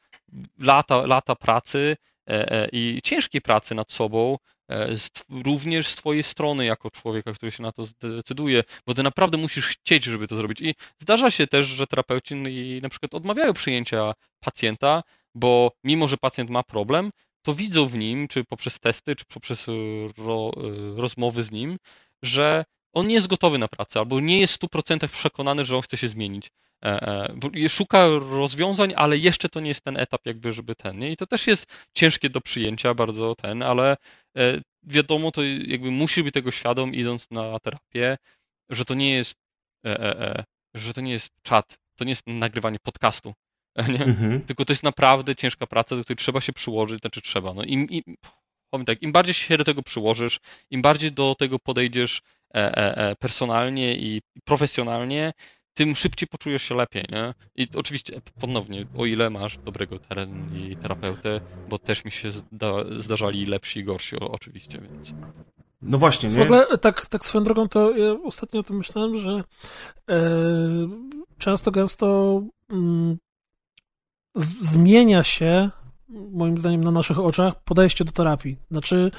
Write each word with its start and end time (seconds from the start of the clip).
lata, 0.59 1.05
lata 1.05 1.35
pracy 1.35 1.97
e, 2.29 2.51
e, 2.51 2.69
i 2.71 2.99
ciężkiej 3.03 3.41
pracy 3.41 3.75
nad 3.75 3.91
sobą, 3.91 4.37
e, 4.71 4.95
również 5.29 5.87
z 5.87 5.95
twojej 5.95 6.23
strony 6.23 6.65
jako 6.65 6.91
człowieka, 6.91 7.33
który 7.33 7.51
się 7.51 7.63
na 7.63 7.71
to 7.71 7.83
zdecyduje, 7.85 8.63
bo 8.87 8.93
ty 8.93 9.03
naprawdę 9.03 9.37
musisz 9.37 9.67
chcieć, 9.67 10.03
żeby 10.03 10.27
to 10.27 10.35
zrobić. 10.35 10.61
I 10.61 10.75
zdarza 10.97 11.31
się 11.31 11.47
też, 11.47 11.65
że 11.65 11.87
terapeuci 11.87 12.35
na 12.81 12.89
przykład 12.89 13.13
odmawiają 13.13 13.53
przyjęcia 13.53 14.13
pacjenta, 14.39 15.03
bo 15.35 15.71
mimo, 15.83 16.07
że 16.07 16.17
pacjent 16.17 16.49
ma 16.49 16.63
problem, 16.63 17.11
to 17.41 17.53
widzą 17.53 17.85
w 17.85 17.97
nim, 17.97 18.27
czy 18.27 18.43
poprzez 18.43 18.79
testy, 18.79 19.15
czy 19.15 19.25
poprzez 19.25 19.67
ro, 20.17 20.51
rozmowy 20.95 21.43
z 21.43 21.51
nim, 21.51 21.77
że 22.23 22.65
on 22.95 23.07
nie 23.07 23.13
jest 23.13 23.27
gotowy 23.27 23.57
na 23.57 23.67
pracę, 23.67 23.99
albo 23.99 24.19
nie 24.19 24.39
jest 24.39 24.53
w 24.53 24.67
100% 24.67 25.07
przekonany, 25.07 25.65
że 25.65 25.75
on 25.75 25.81
chce 25.81 25.97
się 25.97 26.07
zmienić. 26.07 26.51
E, 26.85 27.27
e, 27.65 27.69
szuka 27.69 28.07
rozwiązań, 28.07 28.93
ale 28.95 29.17
jeszcze 29.17 29.49
to 29.49 29.59
nie 29.59 29.67
jest 29.67 29.83
ten 29.83 29.97
etap, 29.97 30.25
jakby, 30.25 30.51
żeby 30.51 30.75
ten. 30.75 30.99
Nie? 30.99 31.11
I 31.11 31.17
to 31.17 31.27
też 31.27 31.47
jest 31.47 31.65
ciężkie 31.93 32.29
do 32.29 32.41
przyjęcia, 32.41 32.93
bardzo 32.93 33.35
ten, 33.35 33.63
ale 33.63 33.97
e, 34.37 34.61
wiadomo, 34.83 35.31
to 35.31 35.43
jakby 35.43 35.91
musi 35.91 36.23
być 36.23 36.33
tego 36.33 36.51
świadom, 36.51 36.93
idąc 36.93 37.31
na 37.31 37.59
terapię, 37.59 38.17
że 38.69 38.85
to 38.85 38.93
nie 38.93 39.11
jest, 39.11 39.35
że 40.73 40.93
to 40.93 41.01
nie 41.01 41.11
jest 41.11 41.29
czat, 41.41 41.77
to 41.95 42.03
nie 42.03 42.11
jest 42.11 42.27
nagrywanie 42.27 42.77
podcastu. 42.83 43.33
Mhm. 43.75 44.41
Tylko 44.41 44.65
to 44.65 44.73
jest 44.73 44.83
naprawdę 44.83 45.35
ciężka 45.35 45.67
praca, 45.67 45.95
do 45.95 46.03
której 46.03 46.17
trzeba 46.17 46.41
się 46.41 46.53
przyłożyć, 46.53 47.01
znaczy 47.01 47.21
trzeba. 47.21 47.53
No, 47.53 47.63
im, 47.63 47.89
im, 47.89 48.03
powiem 48.69 48.85
tak, 48.85 49.01
im 49.01 49.11
bardziej 49.11 49.33
się 49.33 49.57
do 49.57 49.63
tego 49.63 49.83
przyłożysz, 49.83 50.39
im 50.69 50.81
bardziej 50.81 51.11
do 51.11 51.35
tego 51.39 51.59
podejdziesz 51.59 52.21
personalnie 53.19 53.95
i 53.95 54.21
profesjonalnie, 54.43 55.33
tym 55.75 55.95
szybciej 55.95 56.27
poczujesz 56.27 56.63
się 56.63 56.75
lepiej, 56.75 57.05
nie? 57.11 57.33
I 57.55 57.67
oczywiście, 57.75 58.21
ponownie, 58.41 58.85
o 58.97 59.05
ile 59.05 59.29
masz 59.29 59.57
dobrego 59.57 59.99
teren 59.99 60.57
i 60.57 60.75
terapeutę, 60.75 61.41
bo 61.69 61.77
też 61.77 62.05
mi 62.05 62.11
się 62.11 62.31
zda, 62.31 62.73
zdarzali 62.97 63.45
lepsi 63.45 63.79
i 63.79 63.83
gorsi 63.83 64.15
oczywiście, 64.19 64.79
więc... 64.81 65.13
No 65.81 65.97
właśnie, 65.97 66.29
nie? 66.29 66.35
W 66.35 66.41
ogóle 66.41 66.77
tak, 66.81 67.05
tak 67.05 67.25
swoją 67.25 67.43
drogą 67.43 67.69
to 67.69 67.97
ja 67.97 68.15
ostatnio 68.23 68.59
o 68.59 68.63
tym 68.63 68.77
myślałem, 68.77 69.17
że 69.17 69.43
e, 70.09 70.19
często, 71.37 71.71
gęsto 71.71 72.41
mm, 72.69 73.17
zmienia 74.59 75.23
się 75.23 75.69
moim 76.09 76.57
zdaniem 76.57 76.83
na 76.83 76.91
naszych 76.91 77.19
oczach 77.19 77.63
podejście 77.63 78.05
do 78.05 78.11
terapii. 78.11 78.57
Znaczy 78.71 79.11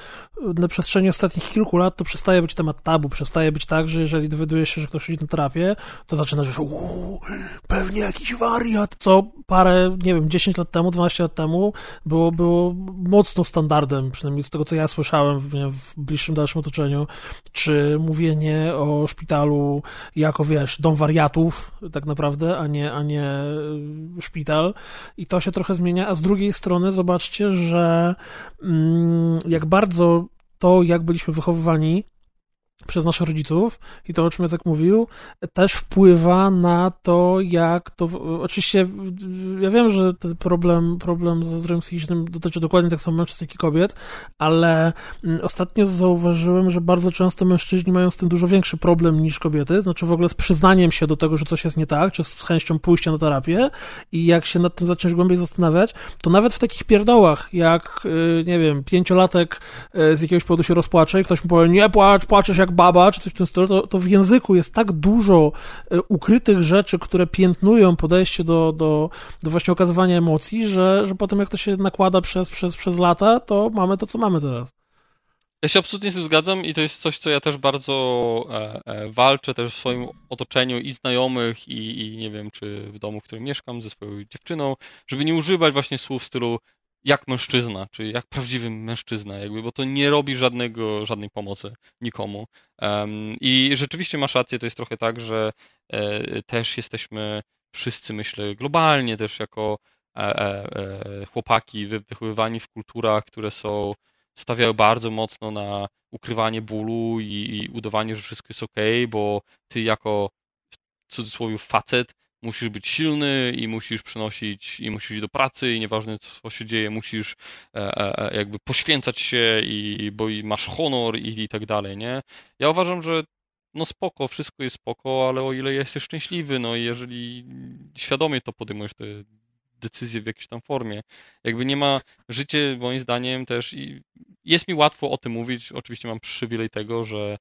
na 0.59 0.69
przestrzeni 0.69 1.09
ostatnich 1.09 1.49
kilku 1.49 1.77
lat 1.77 1.97
to 1.97 2.05
przestaje 2.05 2.43
być 2.43 2.55
temat 2.55 2.83
tabu, 2.83 3.09
przestaje 3.09 3.53
być 3.53 3.67
tak, 3.67 3.89
że 3.89 4.01
jeżeli 4.01 4.29
dowiaduje 4.29 4.67
się, 4.67 4.81
że 4.81 4.87
ktoś 4.87 5.11
idzie 5.11 5.19
na 5.21 5.27
terapię, 5.27 5.77
to 6.07 6.17
zaczyna, 6.17 6.45
że 6.45 6.63
uuu, 6.63 7.21
pewnie 7.69 8.01
jakiś 8.01 8.35
wariat, 8.35 8.97
co 8.99 9.23
parę, 9.47 9.97
nie 10.05 10.15
wiem, 10.15 10.31
10 10.31 10.57
lat 10.57 10.71
temu, 10.71 10.91
12 10.91 11.23
lat 11.23 11.35
temu 11.35 11.73
było, 12.07 12.33
było 12.33 12.75
mocno 13.09 13.45
standardem, 13.45 14.11
przynajmniej 14.11 14.45
z 14.45 14.51
tego, 14.51 14.65
co 14.65 14.77
ja 14.77 14.89
słyszałem 14.89 15.41
w, 15.41 15.51
w 15.73 15.95
bliższym, 15.97 16.35
dalszym 16.35 16.59
otoczeniu, 16.61 17.07
czy 17.53 17.97
mówienie 18.01 18.75
o 18.75 19.07
szpitalu 19.07 19.83
jako, 20.17 20.45
wiesz, 20.45 20.81
dom 20.81 20.95
wariatów 20.95 21.73
tak 21.93 22.07
naprawdę, 22.07 22.59
a 22.59 22.67
nie, 22.67 22.93
a 22.93 23.03
nie 23.03 23.33
szpital 24.21 24.75
i 25.17 25.27
to 25.27 25.41
się 25.41 25.53
trochę 25.53 25.75
zmienia, 25.75 26.09
a 26.09 26.15
z 26.15 26.23
drugiej 26.23 26.53
strony 26.53 26.76
strony 26.77 26.93
zobaczcie, 26.93 27.53
że 27.53 28.15
mm, 28.63 29.39
jak 29.49 29.67
bardzo 29.67 30.27
to, 30.59 30.83
jak 30.83 31.03
byliśmy 31.03 31.35
wychowywani, 31.35 32.05
przez 32.87 33.05
naszych 33.05 33.27
rodziców 33.27 33.81
i 34.09 34.15
to, 34.15 34.25
o 34.25 34.31
czym 34.31 34.43
Jacek 34.43 34.65
mówił, 34.65 35.07
też 35.53 35.73
wpływa 35.73 36.51
na 36.51 36.93
to, 37.03 37.39
jak 37.41 37.91
to... 37.91 38.09
Oczywiście 38.43 38.87
ja 39.61 39.71
wiem, 39.71 39.91
że 39.91 40.15
ten 40.15 40.37
problem, 40.37 40.99
problem 40.99 41.45
ze 41.45 41.59
zdrowiem 41.59 41.81
psychicznym 41.81 42.25
dotyczy 42.25 42.61
dokładnie 42.61 42.91
tak 42.91 43.01
samo 43.01 43.17
mężczyzn, 43.17 43.45
jak 43.45 43.55
i 43.55 43.59
kobiet, 43.59 43.95
ale 44.39 44.93
mm, 45.25 45.41
ostatnio 45.43 45.87
zauważyłem, 45.87 46.71
że 46.71 46.81
bardzo 46.81 47.11
często 47.11 47.45
mężczyźni 47.45 47.93
mają 47.93 48.11
z 48.11 48.17
tym 48.17 48.29
dużo 48.29 48.49
większy 48.49 48.77
problem 48.77 49.23
niż 49.23 49.39
kobiety, 49.39 49.83
znaczy 49.83 50.07
w 50.07 50.13
ogóle 50.13 50.29
z 50.29 50.35
przyznaniem 50.35 50.93
się 50.93 51.07
do 51.07 51.17
tego, 51.17 51.37
że 51.37 51.45
coś 51.45 51.65
jest 51.65 51.77
nie 51.77 51.87
tak, 51.87 52.13
czy 52.13 52.25
z 52.25 52.35
chęcią 52.35 52.79
pójścia 52.79 53.13
na 53.13 53.19
terapię 53.19 53.71
i 54.13 54.27
jak 54.27 54.47
się 54.47 54.59
nad 54.59 54.75
tym 54.75 54.87
zaczniesz 54.87 55.15
głębiej 55.15 55.39
zastanawiać, 55.39 55.95
to 56.23 56.31
nawet 56.31 56.55
w 56.55 56.59
takich 56.59 56.85
pierdołach, 56.85 57.49
jak, 57.53 58.03
y, 58.05 58.45
nie 58.47 58.59
wiem, 58.59 58.85
pięciolatek 58.85 59.61
y, 59.95 60.17
z 60.17 60.23
jakiegoś 60.23 60.45
powodu 60.45 60.63
się 60.63 60.75
rozpłacze 60.75 61.21
i 61.21 61.25
ktoś 61.25 61.45
mu 61.45 61.49
powie, 61.49 61.69
nie 61.69 61.91
płacz, 61.91 62.27
płaczesz 62.27 62.59
jak 62.59 62.66
baba, 62.71 63.13
czy 63.13 63.21
coś 63.21 63.33
w 63.33 63.37
tym 63.37 63.47
stylu, 63.47 63.69
to, 63.69 63.87
to 63.87 63.99
w 63.99 64.09
języku 64.09 64.55
jest 64.55 64.75
tak 64.75 64.93
dużo 64.93 65.53
e, 65.91 66.03
ukrytych 66.03 66.63
rzeczy, 66.63 66.99
które 66.99 67.27
piętnują 67.27 67.97
podejście 67.97 68.45
do, 68.45 68.73
do, 68.73 69.11
do 69.43 69.51
właśnie 69.51 69.73
okazywania 69.73 70.19
emocji, 70.19 70.69
że, 70.69 71.07
że 71.07 71.15
potem 71.15 71.39
jak 71.39 71.49
to 71.49 71.57
się 71.57 71.77
nakłada 71.77 72.21
przez, 72.21 72.51
przez, 72.51 72.77
przez 72.77 72.99
lata, 72.99 73.41
to 73.41 73.71
mamy 73.75 73.97
to, 73.97 74.07
co 74.07 74.19
mamy 74.19 74.41
teraz. 74.41 74.73
Ja 75.63 75.69
się 75.69 75.79
absolutnie 75.79 76.11
z 76.11 76.15
tym 76.15 76.25
zgadzam 76.25 76.65
i 76.65 76.75
to 76.75 76.81
jest 76.81 77.01
coś, 77.01 77.19
co 77.19 77.31
ja 77.31 77.41
też 77.41 77.57
bardzo 77.57 78.47
e, 78.51 78.81
e, 78.85 79.11
walczę 79.11 79.55
też 79.55 79.75
w 79.75 79.79
swoim 79.79 80.09
otoczeniu 80.29 80.79
i 80.79 80.93
znajomych 80.93 81.69
i, 81.69 82.01
i 82.01 82.17
nie 82.17 82.31
wiem, 82.31 82.51
czy 82.51 82.91
w 82.93 82.99
domu, 82.99 83.21
w 83.21 83.25
którym 83.25 83.45
mieszkam 83.45 83.81
ze 83.81 83.91
swoją 83.91 84.25
dziewczyną, 84.25 84.75
żeby 85.07 85.25
nie 85.25 85.35
używać 85.35 85.73
właśnie 85.73 85.99
słów 85.99 86.23
w 86.23 86.27
stylu 86.27 86.59
jak 87.07 87.29
mężczyzna, 87.29 87.87
czyli 87.91 88.13
jak 88.13 88.27
prawdziwy 88.27 88.71
mężczyzna, 88.71 89.39
jakby, 89.39 89.63
bo 89.63 89.73
to 89.73 89.85
nie 89.85 90.11
robi 90.11 90.37
żadnego, 90.37 91.07
żadnej 91.07 91.31
pomocy 91.31 91.75
nikomu. 92.01 92.47
I 93.41 93.71
rzeczywiście 93.75 94.19
masz 94.19 94.35
rację, 94.35 94.59
to 94.59 94.67
jest 94.67 94.77
trochę 94.77 94.97
tak, 94.97 95.21
że 95.21 95.53
e, 95.89 96.43
też 96.43 96.77
jesteśmy 96.77 97.43
wszyscy, 97.73 98.15
myślę, 98.15 98.55
globalnie 98.55 99.17
też 99.17 99.39
jako 99.41 99.79
e, 100.17 100.21
e, 100.21 101.27
chłopaki 101.27 101.87
wychowywani 101.87 102.61
w 102.61 102.69
kulturach, 102.69 103.25
które 103.25 103.51
są 103.51 103.93
stawiają 104.39 104.73
bardzo 104.73 105.11
mocno 105.11 105.51
na 105.51 105.87
ukrywanie 106.11 106.63
bólu 106.63 107.21
i, 107.21 107.25
i 107.25 107.69
udawanie, 107.69 108.17
że 108.17 108.23
wszystko 108.23 108.47
jest 108.51 108.63
ok, 108.63 108.77
bo 109.09 109.43
ty 109.69 109.81
jako 109.81 110.31
w 111.09 111.15
cudzysłowie 111.15 111.59
facet 111.59 112.15
musisz 112.47 112.69
być 112.69 112.87
silny 112.87 113.53
i 113.57 113.69
musisz 113.69 114.03
przynosić, 114.03 114.81
i 114.81 114.91
musisz 114.91 115.11
iść 115.11 115.21
do 115.21 115.29
pracy 115.29 115.75
i 115.75 115.81
nieważne 115.81 116.19
co 116.19 116.51
się 116.51 116.65
dzieje, 116.65 116.91
musisz 116.91 117.37
e, 117.75 117.81
e, 117.81 118.33
e, 118.33 118.37
jakby 118.37 118.59
poświęcać 118.59 119.21
się 119.21 119.61
i, 119.65 120.11
bo 120.13 120.29
i 120.29 120.45
masz 120.45 120.67
honor 120.67 121.19
i, 121.19 121.43
i 121.43 121.49
tak 121.49 121.67
dalej, 121.67 121.97
nie? 121.97 122.23
Ja 122.59 122.71
uważam, 122.71 123.03
że 123.03 123.25
no 123.75 123.85
spoko, 123.85 124.29
wszystko 124.29 124.63
jest 124.63 124.77
spoko, 124.77 125.29
ale 125.29 125.43
o 125.43 125.53
ile 125.53 125.73
jesteś 125.73 126.03
szczęśliwy, 126.03 126.59
no 126.59 126.77
i 126.77 126.85
jeżeli 126.85 127.45
świadomie 127.97 128.41
to 128.41 128.53
podejmujesz 128.53 128.95
te 128.95 129.05
decyzje 129.81 130.21
w 130.21 130.27
jakiejś 130.27 130.49
tam 130.49 130.61
formie. 130.61 131.01
Jakby 131.45 131.65
nie 131.65 131.77
ma, 131.77 132.01
życie 132.29 132.77
moim 132.81 133.01
zdaniem 133.01 133.47
też 133.47 133.73
i 133.73 134.03
jest 134.45 134.69
mi 134.69 134.75
łatwo 134.75 135.11
o 135.11 135.19
tym 135.19 135.33
mówić, 135.33 135.73
oczywiście 135.73 136.09
mam 136.09 136.21
przywilej 136.21 136.71
tego, 136.71 137.05
że 137.05 137.39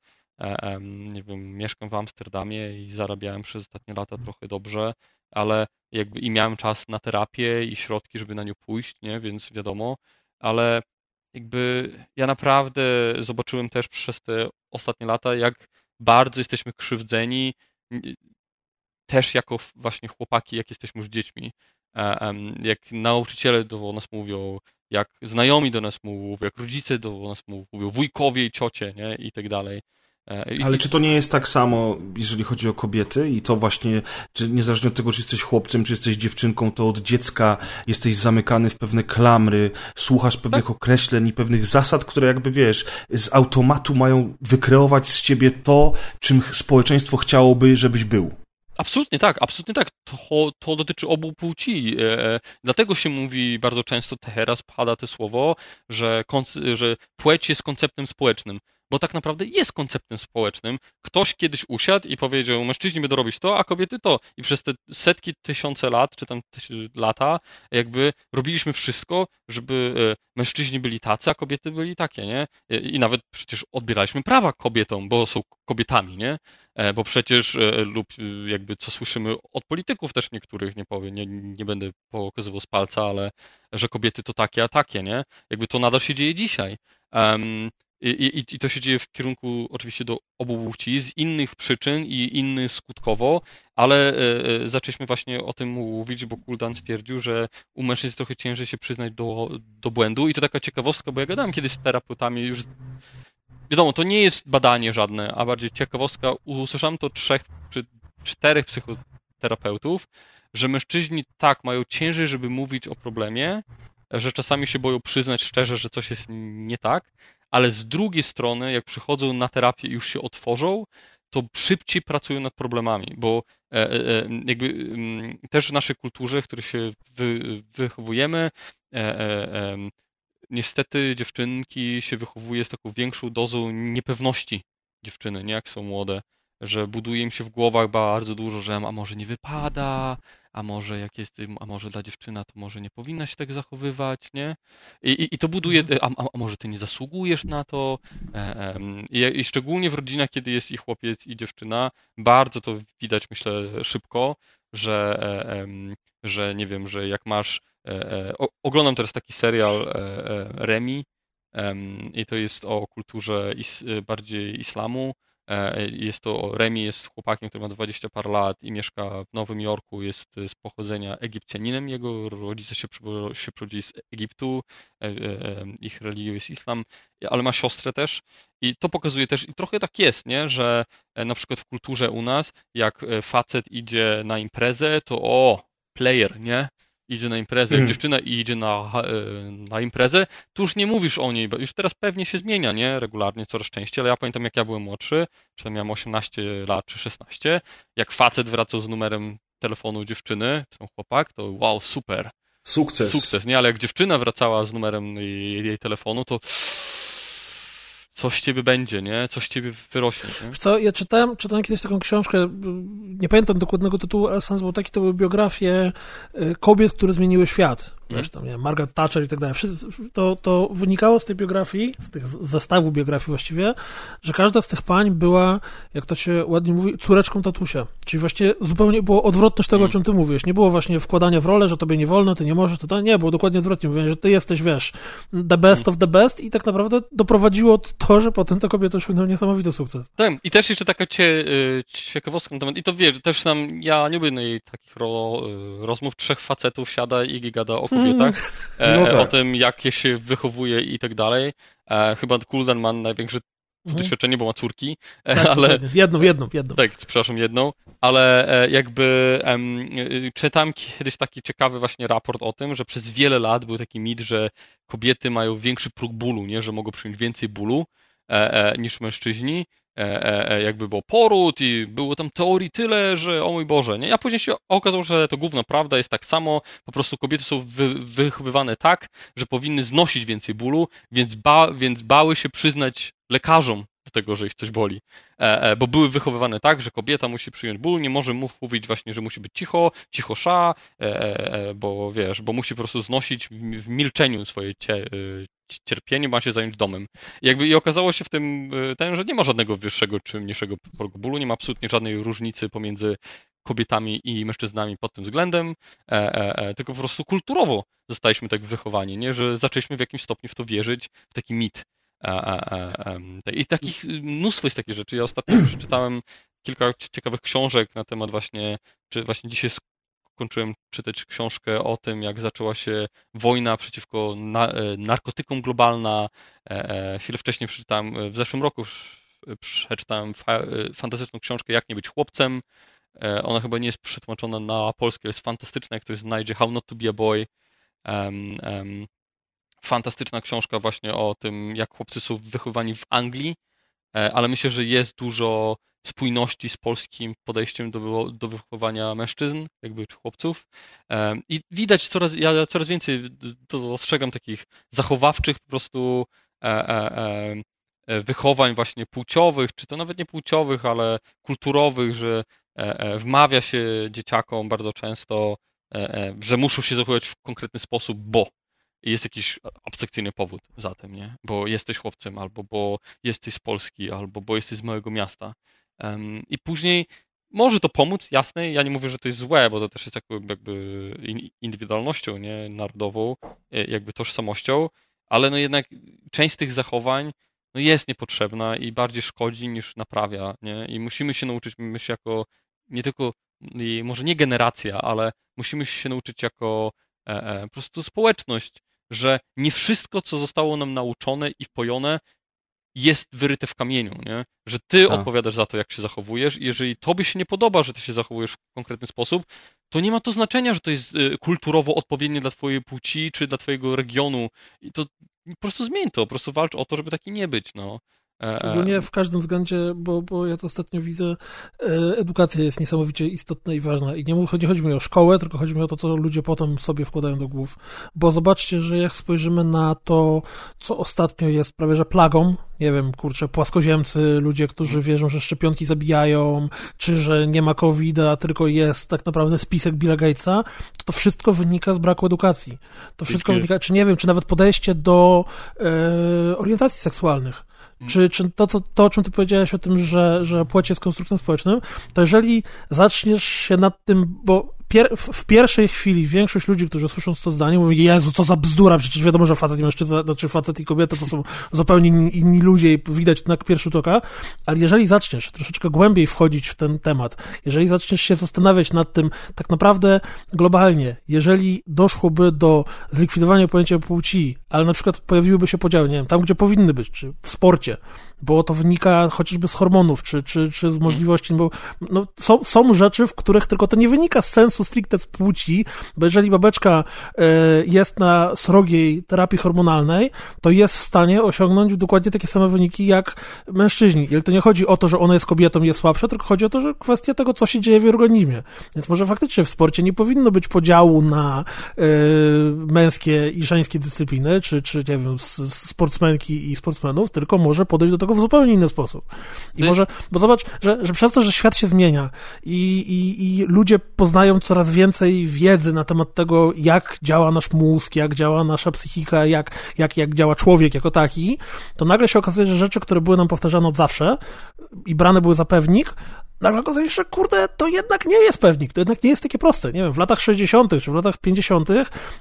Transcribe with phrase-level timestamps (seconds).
[0.80, 4.94] nie wiem, mieszkam w Amsterdamie i zarabiałem przez ostatnie lata trochę dobrze,
[5.32, 9.54] ale jakby i miałem czas na terapię i środki, żeby na nią pójść, nie, więc
[9.54, 9.96] wiadomo,
[10.40, 10.82] ale
[11.34, 12.84] jakby ja naprawdę
[13.20, 15.68] zobaczyłem też przez te ostatnie lata, jak
[16.00, 17.54] bardzo jesteśmy krzywdzeni,
[19.06, 21.52] też jako właśnie chłopaki, jak jesteśmy już dziećmi.
[21.96, 22.34] E,
[22.64, 24.58] jak nauczyciele do nas mówią,
[24.90, 29.32] jak znajomi do nas mówią, jak rodzice do nas mówią, wujkowie i ciocie, nie, i
[29.32, 29.82] tak dalej.
[30.32, 34.02] E, Ale czy to nie jest tak samo, jeżeli chodzi o kobiety i to właśnie,
[34.34, 37.58] czy niezależnie od tego, czy jesteś chłopcem, czy jesteś dziewczynką, to od dziecka
[37.88, 40.72] jesteś zamykany w pewne klamry, słuchasz pewnych tak?
[40.72, 46.42] określeń i pewnych zasad, które jakby, wiesz, z automatu mają wykreować z ciebie to, czym
[46.52, 48.32] społeczeństwo chciałoby, żebyś był.
[48.78, 49.90] Absolutnie tak, absolutnie tak.
[50.04, 51.96] To, to dotyczy obu płci.
[52.00, 55.56] E, e, dlatego się mówi bardzo często teraz, pada to słowo,
[55.90, 56.24] że,
[56.74, 58.60] że płeć jest konceptem społecznym
[58.92, 60.78] bo tak naprawdę jest konceptem społecznym.
[61.02, 64.20] Ktoś kiedyś usiadł i powiedział, mężczyźni będą robić to, a kobiety to.
[64.38, 66.42] I przez te setki, tysiące lat, czy tam
[66.96, 67.40] lata,
[67.72, 72.48] jakby robiliśmy wszystko, żeby e, mężczyźni byli tacy, a kobiety byli takie, nie?
[72.70, 76.38] I nawet przecież odbieraliśmy prawa kobietom, bo są kobietami, nie?
[76.76, 78.08] E, bo przecież e, lub
[78.48, 83.04] jakby co słyszymy od polityków też niektórych, nie powiem, nie, nie będę pokazywał z palca,
[83.04, 83.32] ale
[83.74, 85.24] że kobiety to takie, a takie, nie?
[85.50, 86.78] Jakby to nadal się dzieje dzisiaj.
[88.06, 92.04] I, i, I, to się dzieje w kierunku oczywiście do obu płci z innych przyczyn
[92.04, 93.42] i innych skutkowo,
[93.76, 98.36] ale e, e, zaczęliśmy właśnie o tym mówić, bo Kuldan stwierdził, że u mężczyzn trochę
[98.36, 101.78] ciężej się przyznać do, do błędu i to taka ciekawostka, bo ja gadałem kiedyś z
[101.78, 102.64] terapeutami już
[103.72, 106.34] wiadomo, to nie jest badanie żadne, a bardziej ciekawostka.
[106.46, 107.86] Usłyszałem to trzech czy
[108.24, 110.08] czterech psychoterapeutów,
[110.54, 113.64] że mężczyźni tak mają ciężej, żeby mówić o problemie,
[114.12, 117.12] że czasami się boją przyznać szczerze, że coś jest nie tak,
[117.56, 120.84] ale z drugiej strony, jak przychodzą na terapię i już się otworzą,
[121.30, 126.42] to szybciej pracują nad problemami, bo e, e, e, jakby mm, też w naszej kulturze,
[126.42, 126.92] w której się
[127.78, 128.50] wychowujemy,
[130.50, 134.62] niestety dziewczynki się wychowuje z taką większą dozą niepewności
[135.04, 135.54] dziewczyny, nie?
[135.54, 136.22] Jak są młode
[136.62, 140.18] że buduje im się w głowach bardzo dużo, że a może nie wypada,
[140.54, 144.34] a może jak jest, a może dla dziewczyna to może nie powinna się tak zachowywać,
[144.34, 144.56] nie?
[145.02, 146.14] I, i, i to buduje, mhm.
[146.18, 148.00] a, a, może ty nie zasługujesz na to.
[148.34, 148.78] E,
[149.10, 153.84] I, I, szczególnie w rodzinach, kiedy jest i chłopiec, i dziewczyna, bardzo to widać, myślę,
[153.84, 154.36] szybko,
[154.74, 155.20] że,
[156.24, 157.62] że nie wiem, że jak masz.
[158.64, 159.94] Oglądam teraz taki serial
[160.54, 161.06] Remi
[162.14, 163.54] i to jest o kulturze
[164.08, 165.35] bardziej islamu E,
[165.92, 170.02] jest to, Remi jest chłopakiem, który ma 20 par lat i mieszka w Nowym Jorku,
[170.02, 172.88] jest z pochodzenia Egipcjaninem, jego rodzice się,
[173.34, 174.62] się z Egiptu,
[175.04, 176.84] e, e, ich religią jest islam,
[177.30, 178.22] ale ma siostrę też
[178.62, 180.86] i to pokazuje też, i trochę tak jest, nie, że
[181.16, 186.68] na przykład w kulturze u nas, jak facet idzie na imprezę, to o, player, nie?
[187.10, 187.88] Idzie na imprezę, jak mm.
[187.88, 189.12] dziewczyna idzie na, e,
[189.52, 193.00] na imprezę, to już nie mówisz o niej, bo już teraz pewnie się zmienia, nie?
[193.00, 196.86] Regularnie, coraz częściej, ale ja pamiętam jak ja byłem młodszy, czy tam miałem 18 lat,
[196.86, 197.62] czy 16,
[197.96, 202.30] jak facet wracał z numerem telefonu dziewczyny, czy tam chłopak, to wow, super.
[202.64, 203.12] Sukces.
[203.12, 203.58] Sukces, nie?
[203.58, 206.40] Ale jak dziewczyna wracała z numerem jej, jej telefonu, to
[208.16, 209.28] coś ciebie będzie, nie?
[209.28, 210.30] Coś ciebie wyrośnie.
[210.44, 210.56] Nie?
[210.56, 212.50] Co, ja czytałem, czytałem kiedyś taką książkę,
[213.22, 215.92] nie pamiętam dokładnego tytułu, ale sens był taki, to były biografie
[216.36, 217.96] y, kobiet, które zmieniły świat.
[218.10, 219.56] Wiesz, tam, nie, Margaret Thatcher i tak dalej.
[220.14, 223.74] To, to wynikało z tej biografii, z tych zestawu biografii właściwie,
[224.22, 225.60] że każda z tych pań była,
[225.94, 227.88] jak to się ładnie mówi, córeczką tatusia.
[228.06, 230.46] Czyli właściwie zupełnie było odwrotność tego, o czym ty mówisz.
[230.46, 233.02] Nie było właśnie wkładania w rolę, że tobie nie wolno, ty nie możesz, to, to
[233.02, 233.90] nie, było dokładnie odwrotnie.
[233.90, 234.92] Mówię, że ty jesteś, wiesz,
[235.50, 239.28] the best of the best i tak naprawdę doprowadziło to, że potem ta kobieta osiągnęła
[239.28, 240.10] niesamowity sukces.
[240.16, 243.82] Tak, i też jeszcze taka cie, y, ciekawostka na temat, i to wiesz, też nam,
[243.82, 245.42] ja nie lubię takich ro,
[245.84, 249.00] y, rozmów trzech facetów siada i gada o kobietach, mm.
[249.00, 249.16] no tak.
[249.16, 251.54] o tym, jak je się wychowuje i tak dalej.
[251.90, 253.40] E, chyba Kuldan ma największe
[253.86, 254.04] mhm.
[254.04, 255.80] doświadczenie, bo ma córki, e, tak, ale...
[255.94, 256.76] Jedną, jedną, jedną.
[256.76, 257.72] Tak, przepraszam, jedną,
[258.02, 259.90] ale e, jakby um,
[260.34, 264.20] czytałem kiedyś taki ciekawy właśnie raport o tym, że przez wiele lat był taki mit,
[264.20, 264.50] że
[264.86, 267.86] kobiety mają większy próg bólu, nie, że mogą przyjąć więcej bólu
[268.78, 269.66] niż mężczyźni, E, e, e,
[270.64, 274.14] jakby było poród i było tam teorii tyle, że o mój Boże, nie?
[274.14, 277.60] A później się okazało, że to główna prawda jest tak samo, po prostu kobiety są
[277.60, 283.86] wy, wychowywane tak, że powinny znosić więcej bólu, więc, ba, więc bały się przyznać lekarzom
[284.06, 285.00] do tego, że ich coś boli.
[285.78, 289.40] bo były wychowywane tak, że kobieta musi przyjąć ból, nie może mówić właśnie, że musi
[289.40, 290.74] być cicho, cichosza,
[291.76, 294.74] bo wiesz, bo musi po prostu znosić w milczeniu swoje
[295.86, 297.08] cierpienie ma się zająć domem.
[297.42, 300.40] I jakby i okazało się w tym, y, ten, że nie ma żadnego wyższego czy
[300.40, 303.16] mniejszego progu bólu, nie ma absolutnie żadnej różnicy pomiędzy
[303.64, 305.76] kobietami i mężczyznami pod tym względem, e,
[306.12, 309.34] e, e, tylko po prostu kulturowo zostaliśmy tak wychowani, nie?
[309.34, 311.84] że zaczęliśmy w jakimś stopniu w to wierzyć, w taki mit.
[312.24, 312.30] E,
[313.46, 315.16] e, I takich mnóstwo jest takich rzeczy.
[315.16, 316.22] Ja ostatnio przeczytałem
[316.64, 318.78] kilka ciekawych książek na temat właśnie,
[319.10, 319.70] czy właśnie dzisiaj
[320.36, 326.28] kończyłem czytać książkę o tym, jak zaczęła się wojna przeciwko na, e, narkotykom globalna.
[326.70, 328.84] E, e, chwilę wcześniej przeczytałem, w zeszłym roku
[329.60, 330.62] przeczytałem fa,
[330.94, 332.62] fantastyczną książkę Jak nie być chłopcem.
[333.44, 337.10] Ona chyba nie jest przetłumaczona na polskie, jest fantastyczna, ktoś znajdzie How Not to Be
[337.10, 337.48] a Boy.
[338.08, 339.08] Um, um,
[339.84, 343.56] fantastyczna książka właśnie o tym, jak chłopcy są wychowani w Anglii,
[344.14, 345.78] ale myślę, że jest dużo
[346.08, 350.68] spójności z polskim podejściem do, do wychowania mężczyzn, jakby czy chłopców.
[351.50, 353.20] I widać coraz, ja coraz więcej
[353.70, 356.26] dostrzegam takich zachowawczych po prostu
[356.64, 357.56] e, e,
[358.08, 362.44] e, wychowań właśnie płciowych, czy to nawet nie płciowych, ale kulturowych, że
[363.18, 365.56] wmawia się dzieciakom bardzo często,
[366.42, 368.48] że muszą się zachować w konkretny sposób, bo
[369.06, 371.36] jest jakiś abstrakcyjny powód za tym, nie?
[371.44, 375.54] Bo jesteś chłopcem, albo bo jesteś z Polski, albo bo jesteś z małego miasta.
[376.50, 377.06] I później
[377.52, 380.16] może to pomóc, jasne, ja nie mówię, że to jest złe, bo to też jest
[380.50, 383.36] jakby indywidualnością, nie, narodową,
[383.72, 384.90] e, jakby tożsamością,
[385.28, 385.86] ale no jednak
[386.32, 387.32] część z tych zachowań
[387.76, 392.46] no jest niepotrzebna i bardziej szkodzi niż naprawia, nie, i musimy się nauczyć, myślę, jako
[392.90, 393.34] nie tylko,
[394.04, 396.92] może nie generacja, ale musimy się nauczyć jako
[397.30, 398.74] e, e, po prostu społeczność,
[399.12, 402.20] że nie wszystko, co zostało nam nauczone i wpojone,
[402.96, 404.46] jest wyryte w kamieniu, nie?
[404.68, 405.14] że ty A.
[405.14, 408.14] odpowiadasz za to, jak się zachowujesz i jeżeli tobie się nie podoba, że ty się
[408.14, 409.44] zachowujesz w konkretny sposób,
[409.90, 413.48] to nie ma to znaczenia, że to jest y, kulturowo odpowiednie dla twojej płci czy
[413.48, 414.48] dla twojego regionu
[414.82, 415.06] i to
[415.46, 418.00] po prostu zmień to, po prostu walcz o to, żeby taki nie być, no.
[418.58, 419.02] Szczególnie e, e.
[419.02, 421.36] w każdym względzie, bo, bo ja to ostatnio widzę,
[421.80, 424.16] e, edukacja jest niesamowicie istotna i ważna.
[424.16, 426.80] I nie chodzi, chodzi mi o szkołę, tylko chodzi mi o to, co ludzie potem
[426.80, 427.78] sobie wkładają do głów.
[428.16, 430.42] Bo zobaczcie, że jak spojrzymy na to,
[430.80, 435.86] co ostatnio jest prawie że plagą, nie wiem, kurczę, płaskoziemcy, ludzie, którzy wierzą, że szczepionki
[435.86, 440.64] zabijają, czy że nie ma covid a tylko jest tak naprawdę spisek Billa Gatesa,
[440.98, 442.78] to to wszystko wynika z braku edukacji.
[443.16, 445.46] To wszystko wynika, czy nie wiem, czy nawet podejście do
[445.80, 447.66] e, orientacji seksualnych.
[448.08, 451.02] Czy, czy to, to, to, o czym ty powiedziałeś o tym, że, że płeć jest
[451.02, 451.82] konstruktem społecznym,
[452.14, 457.34] to jeżeli zaczniesz się nad tym, bo pier w pierwszej chwili większość ludzi, którzy słyszą
[457.44, 460.80] to zdanie, mówią, Jezu, co za bzdura, przecież wiadomo, że facet i mężczyzna, znaczy facet
[460.80, 464.22] i kobieta to są zupełnie inni, ludzie i widać na pierwszy rzut oka,
[464.66, 469.30] ale jeżeli zaczniesz troszeczkę głębiej wchodzić w ten temat, jeżeli zaczniesz się zastanawiać nad tym
[469.56, 470.20] tak naprawdę
[470.54, 476.26] globalnie, jeżeli doszłoby do zlikwidowania pojęcia płci, ale na przykład pojawiłyby się podziały, nie wiem,
[476.26, 477.98] tam gdzie powinny być, czy w sporcie,
[478.46, 481.70] bo to wynika chociażby z hormonów, czy, czy, czy z możliwości, bo
[482.12, 485.86] no, są, są rzeczy, w których tylko to nie wynika z sensu stricte z płci,
[486.18, 487.04] bo jeżeli babeczka
[487.38, 487.44] e,
[487.86, 490.32] jest na srogiej terapii hormonalnej,
[490.62, 493.36] to jest w stanie osiągnąć dokładnie takie same wyniki jak
[493.72, 494.28] mężczyźni.
[494.32, 496.66] I to nie chodzi o to, że ona jest kobietą i jest słabsza, tylko chodzi
[496.66, 498.64] o to, że kwestia tego, co się dzieje w organizmie.
[498.96, 501.66] Więc może faktycznie w sporcie nie powinno być podziału na
[501.98, 502.04] y,
[502.76, 505.38] męskie i żeńskie dyscypliny, czy, czy nie wiem,
[505.70, 509.26] sportsmenki i sportsmenów, tylko może podejść do tego w zupełnie inny sposób.
[509.78, 512.30] I może, bo zobacz, że, że przez to, że świat się zmienia
[512.64, 518.16] i, i, i ludzie poznają coraz więcej wiedzy na temat tego, jak działa nasz mózg,
[518.16, 521.58] jak działa nasza psychika, jak, jak, jak działa człowiek jako taki,
[521.98, 524.38] to nagle się okazuje, że rzeczy, które były nam powtarzane od zawsze
[525.06, 526.16] i brane były za pewnik,
[526.62, 529.58] nagle okazuje się, że kurde, to jednak nie jest pewnik, to jednak nie jest takie
[529.58, 529.94] proste.
[529.94, 530.92] Nie wiem, w latach 60.
[531.02, 531.90] czy w latach 50.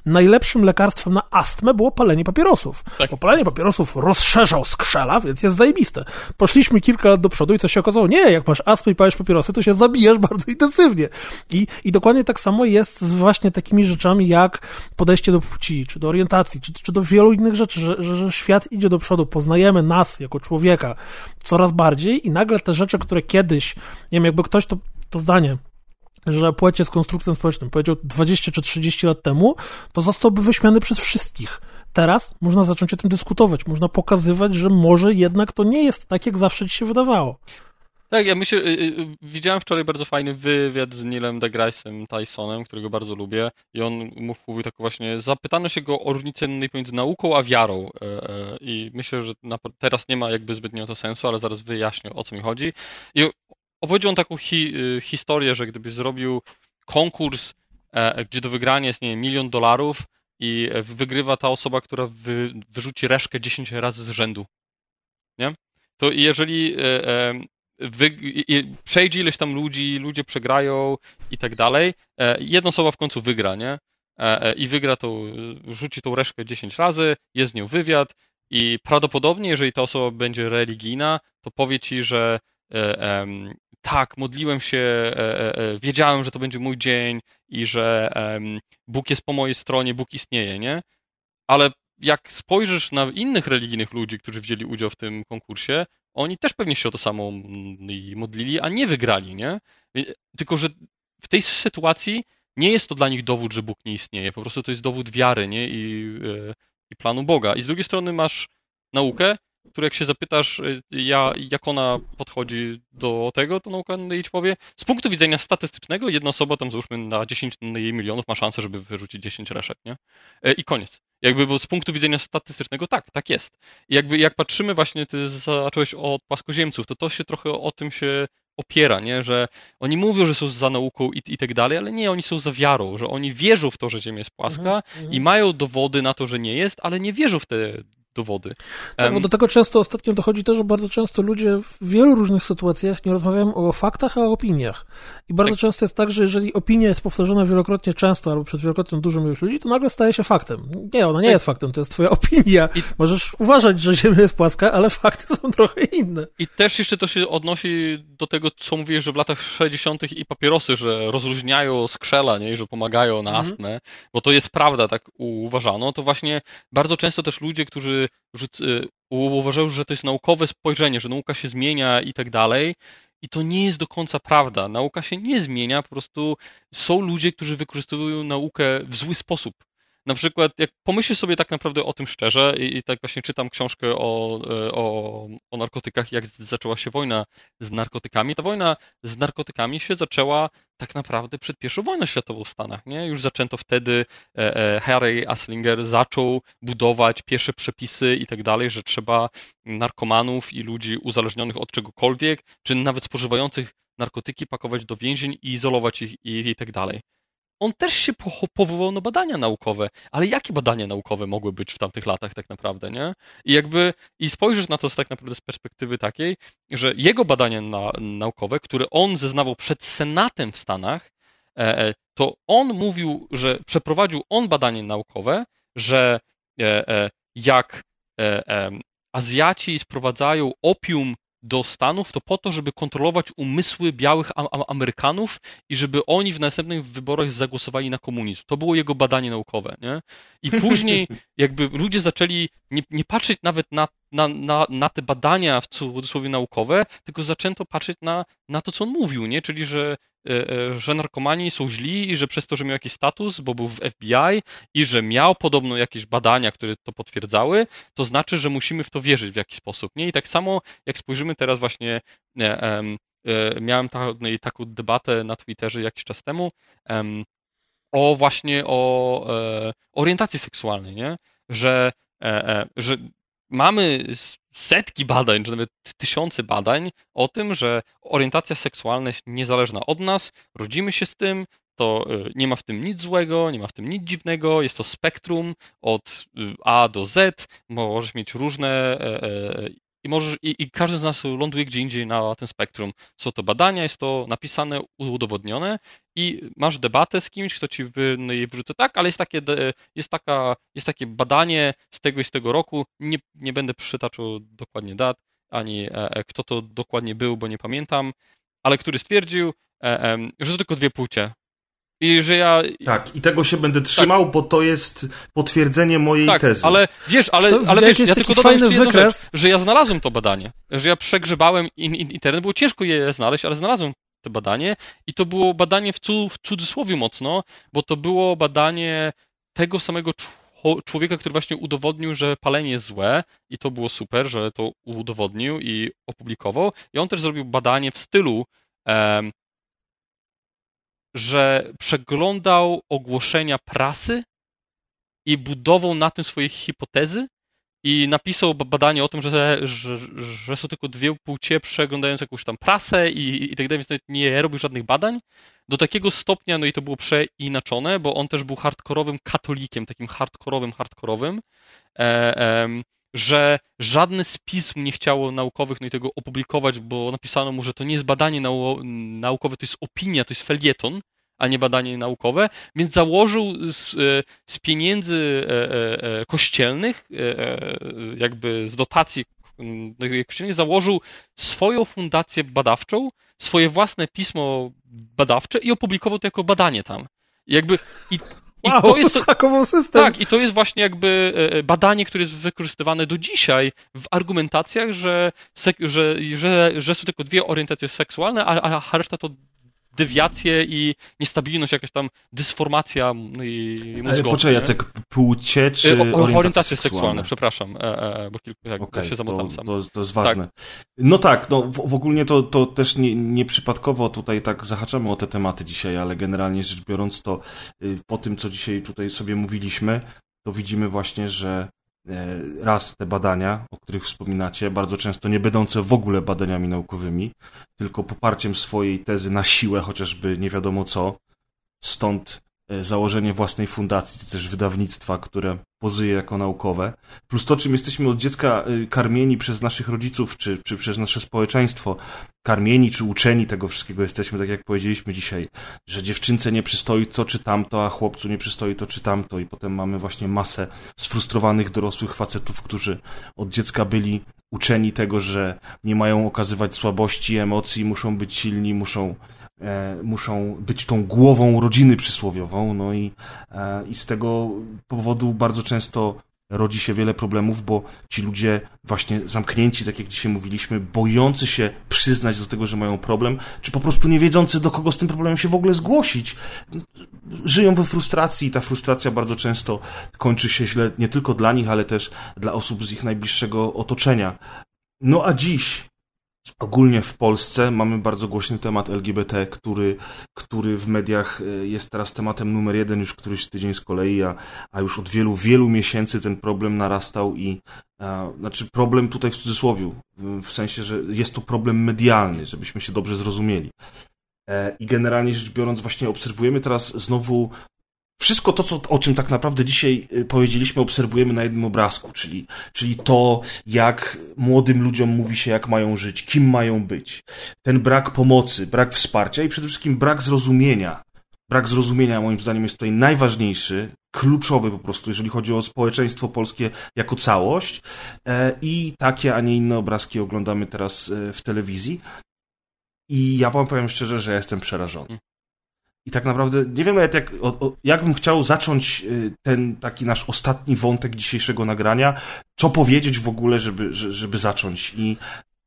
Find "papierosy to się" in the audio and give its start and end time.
9.16-9.74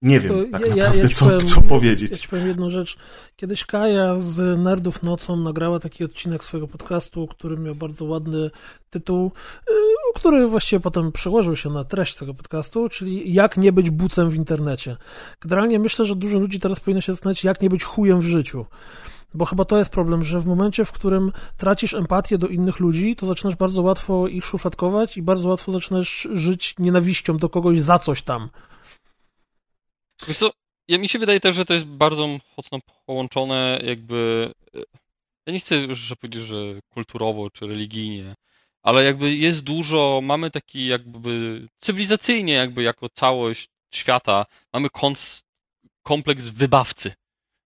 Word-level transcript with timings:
nie 0.02 0.20
wiem 0.20 0.32
to 0.32 0.52
tak 0.52 0.62
ja, 0.62 0.68
naprawdę, 0.68 1.02
ja 1.02 1.10
co, 1.10 1.26
powiem, 1.26 1.48
co 1.48 1.62
powiedzieć. 1.62 2.12
Ja 2.12 2.18
ci 2.18 2.28
powiem 2.28 2.48
jedną 2.48 2.70
rzecz. 2.70 2.98
Kiedyś 3.36 3.66
Kaja 3.66 4.20
z 4.20 4.60
Nerdów 4.60 5.04
Nocą 5.04 5.36
nagrała 5.36 5.80
taki 5.80 6.04
odcinek 6.04 6.44
swojego 6.44 6.68
podcastu, 6.68 7.28
który 7.28 7.58
miał 7.58 7.76
bardzo 7.76 8.06
ładny 8.06 8.52
tytuł, 8.90 9.32
y, 9.70 9.74
który 10.16 10.48
właściwie 10.48 10.80
potem 10.80 11.12
przełożył 11.12 11.56
się 11.56 11.70
na 11.70 11.84
treść 11.84 12.16
tego 12.16 12.34
podcastu, 12.34 12.90
czyli 12.90 13.34
jak 13.34 13.58
nie 13.58 13.72
być 13.72 13.90
bucem 13.90 14.30
w 14.30 14.36
internecie. 14.36 14.98
Generalnie 15.42 15.80
myślę, 15.80 16.06
że 16.06 16.16
dużo 16.16 16.40
ludzi 16.40 16.60
teraz 16.60 16.80
powinno 16.80 17.02
się 17.02 17.14
zastanawiać, 17.14 17.44
jak 17.44 17.62
nie 17.62 17.70
być 17.70 17.84
chujem 17.84 18.22
w 18.22 18.26
życiu. 18.26 18.66
Bo 19.34 19.46
chyba 19.46 19.66
to 19.66 19.78
jest 19.78 19.92
problem, 19.92 20.24
że 20.24 20.40
w 20.40 20.46
momencie, 20.46 20.86
w 20.86 20.92
którym 20.92 21.32
tracisz 21.58 21.94
empatię 21.94 22.38
do 22.38 22.48
innych 22.48 22.80
ludzi, 22.80 23.16
to 23.16 23.26
zaczynasz 23.26 23.56
bardzo 23.56 23.82
łatwo 23.82 24.28
ich 24.28 24.46
szufladkować 24.46 25.18
i 25.18 25.22
bardzo 25.22 25.50
łatwo 25.50 25.72
zaczynasz 25.72 26.28
żyć 26.32 26.76
nienawiścią 26.80 27.38
do 27.38 27.50
kogoś 27.50 27.82
za 27.82 28.00
coś 28.00 28.22
tam. 28.22 28.50
Wiesz 30.28 30.38
co, 30.38 30.52
ja 30.88 30.98
mi 30.98 31.10
się 31.10 31.20
wydaje 31.20 31.40
też, 31.40 31.56
że 31.56 31.66
to 31.66 31.74
jest 31.74 31.86
bardzo 31.86 32.28
mocno 32.28 32.80
połączone 33.06 33.82
jakby... 33.84 34.52
Ja 35.46 35.54
nie 35.54 35.60
chcę 35.60 35.76
już 35.76 36.16
powiedzieć, 36.22 36.44
że 36.44 36.56
kulturowo 36.90 37.50
czy 37.50 37.68
religijnie, 37.68 38.36
ale 38.84 39.04
jakby 39.04 39.36
jest 39.36 39.64
dużo, 39.64 40.20
mamy 40.24 40.52
taki 40.52 40.88
jakby 40.88 41.62
cywilizacyjnie 41.80 42.54
jakby 42.54 42.84
jako 42.84 43.10
całość 43.10 43.70
świata, 43.94 44.46
mamy 44.74 44.88
kompleks 46.04 46.46
wybawcy, 46.50 47.14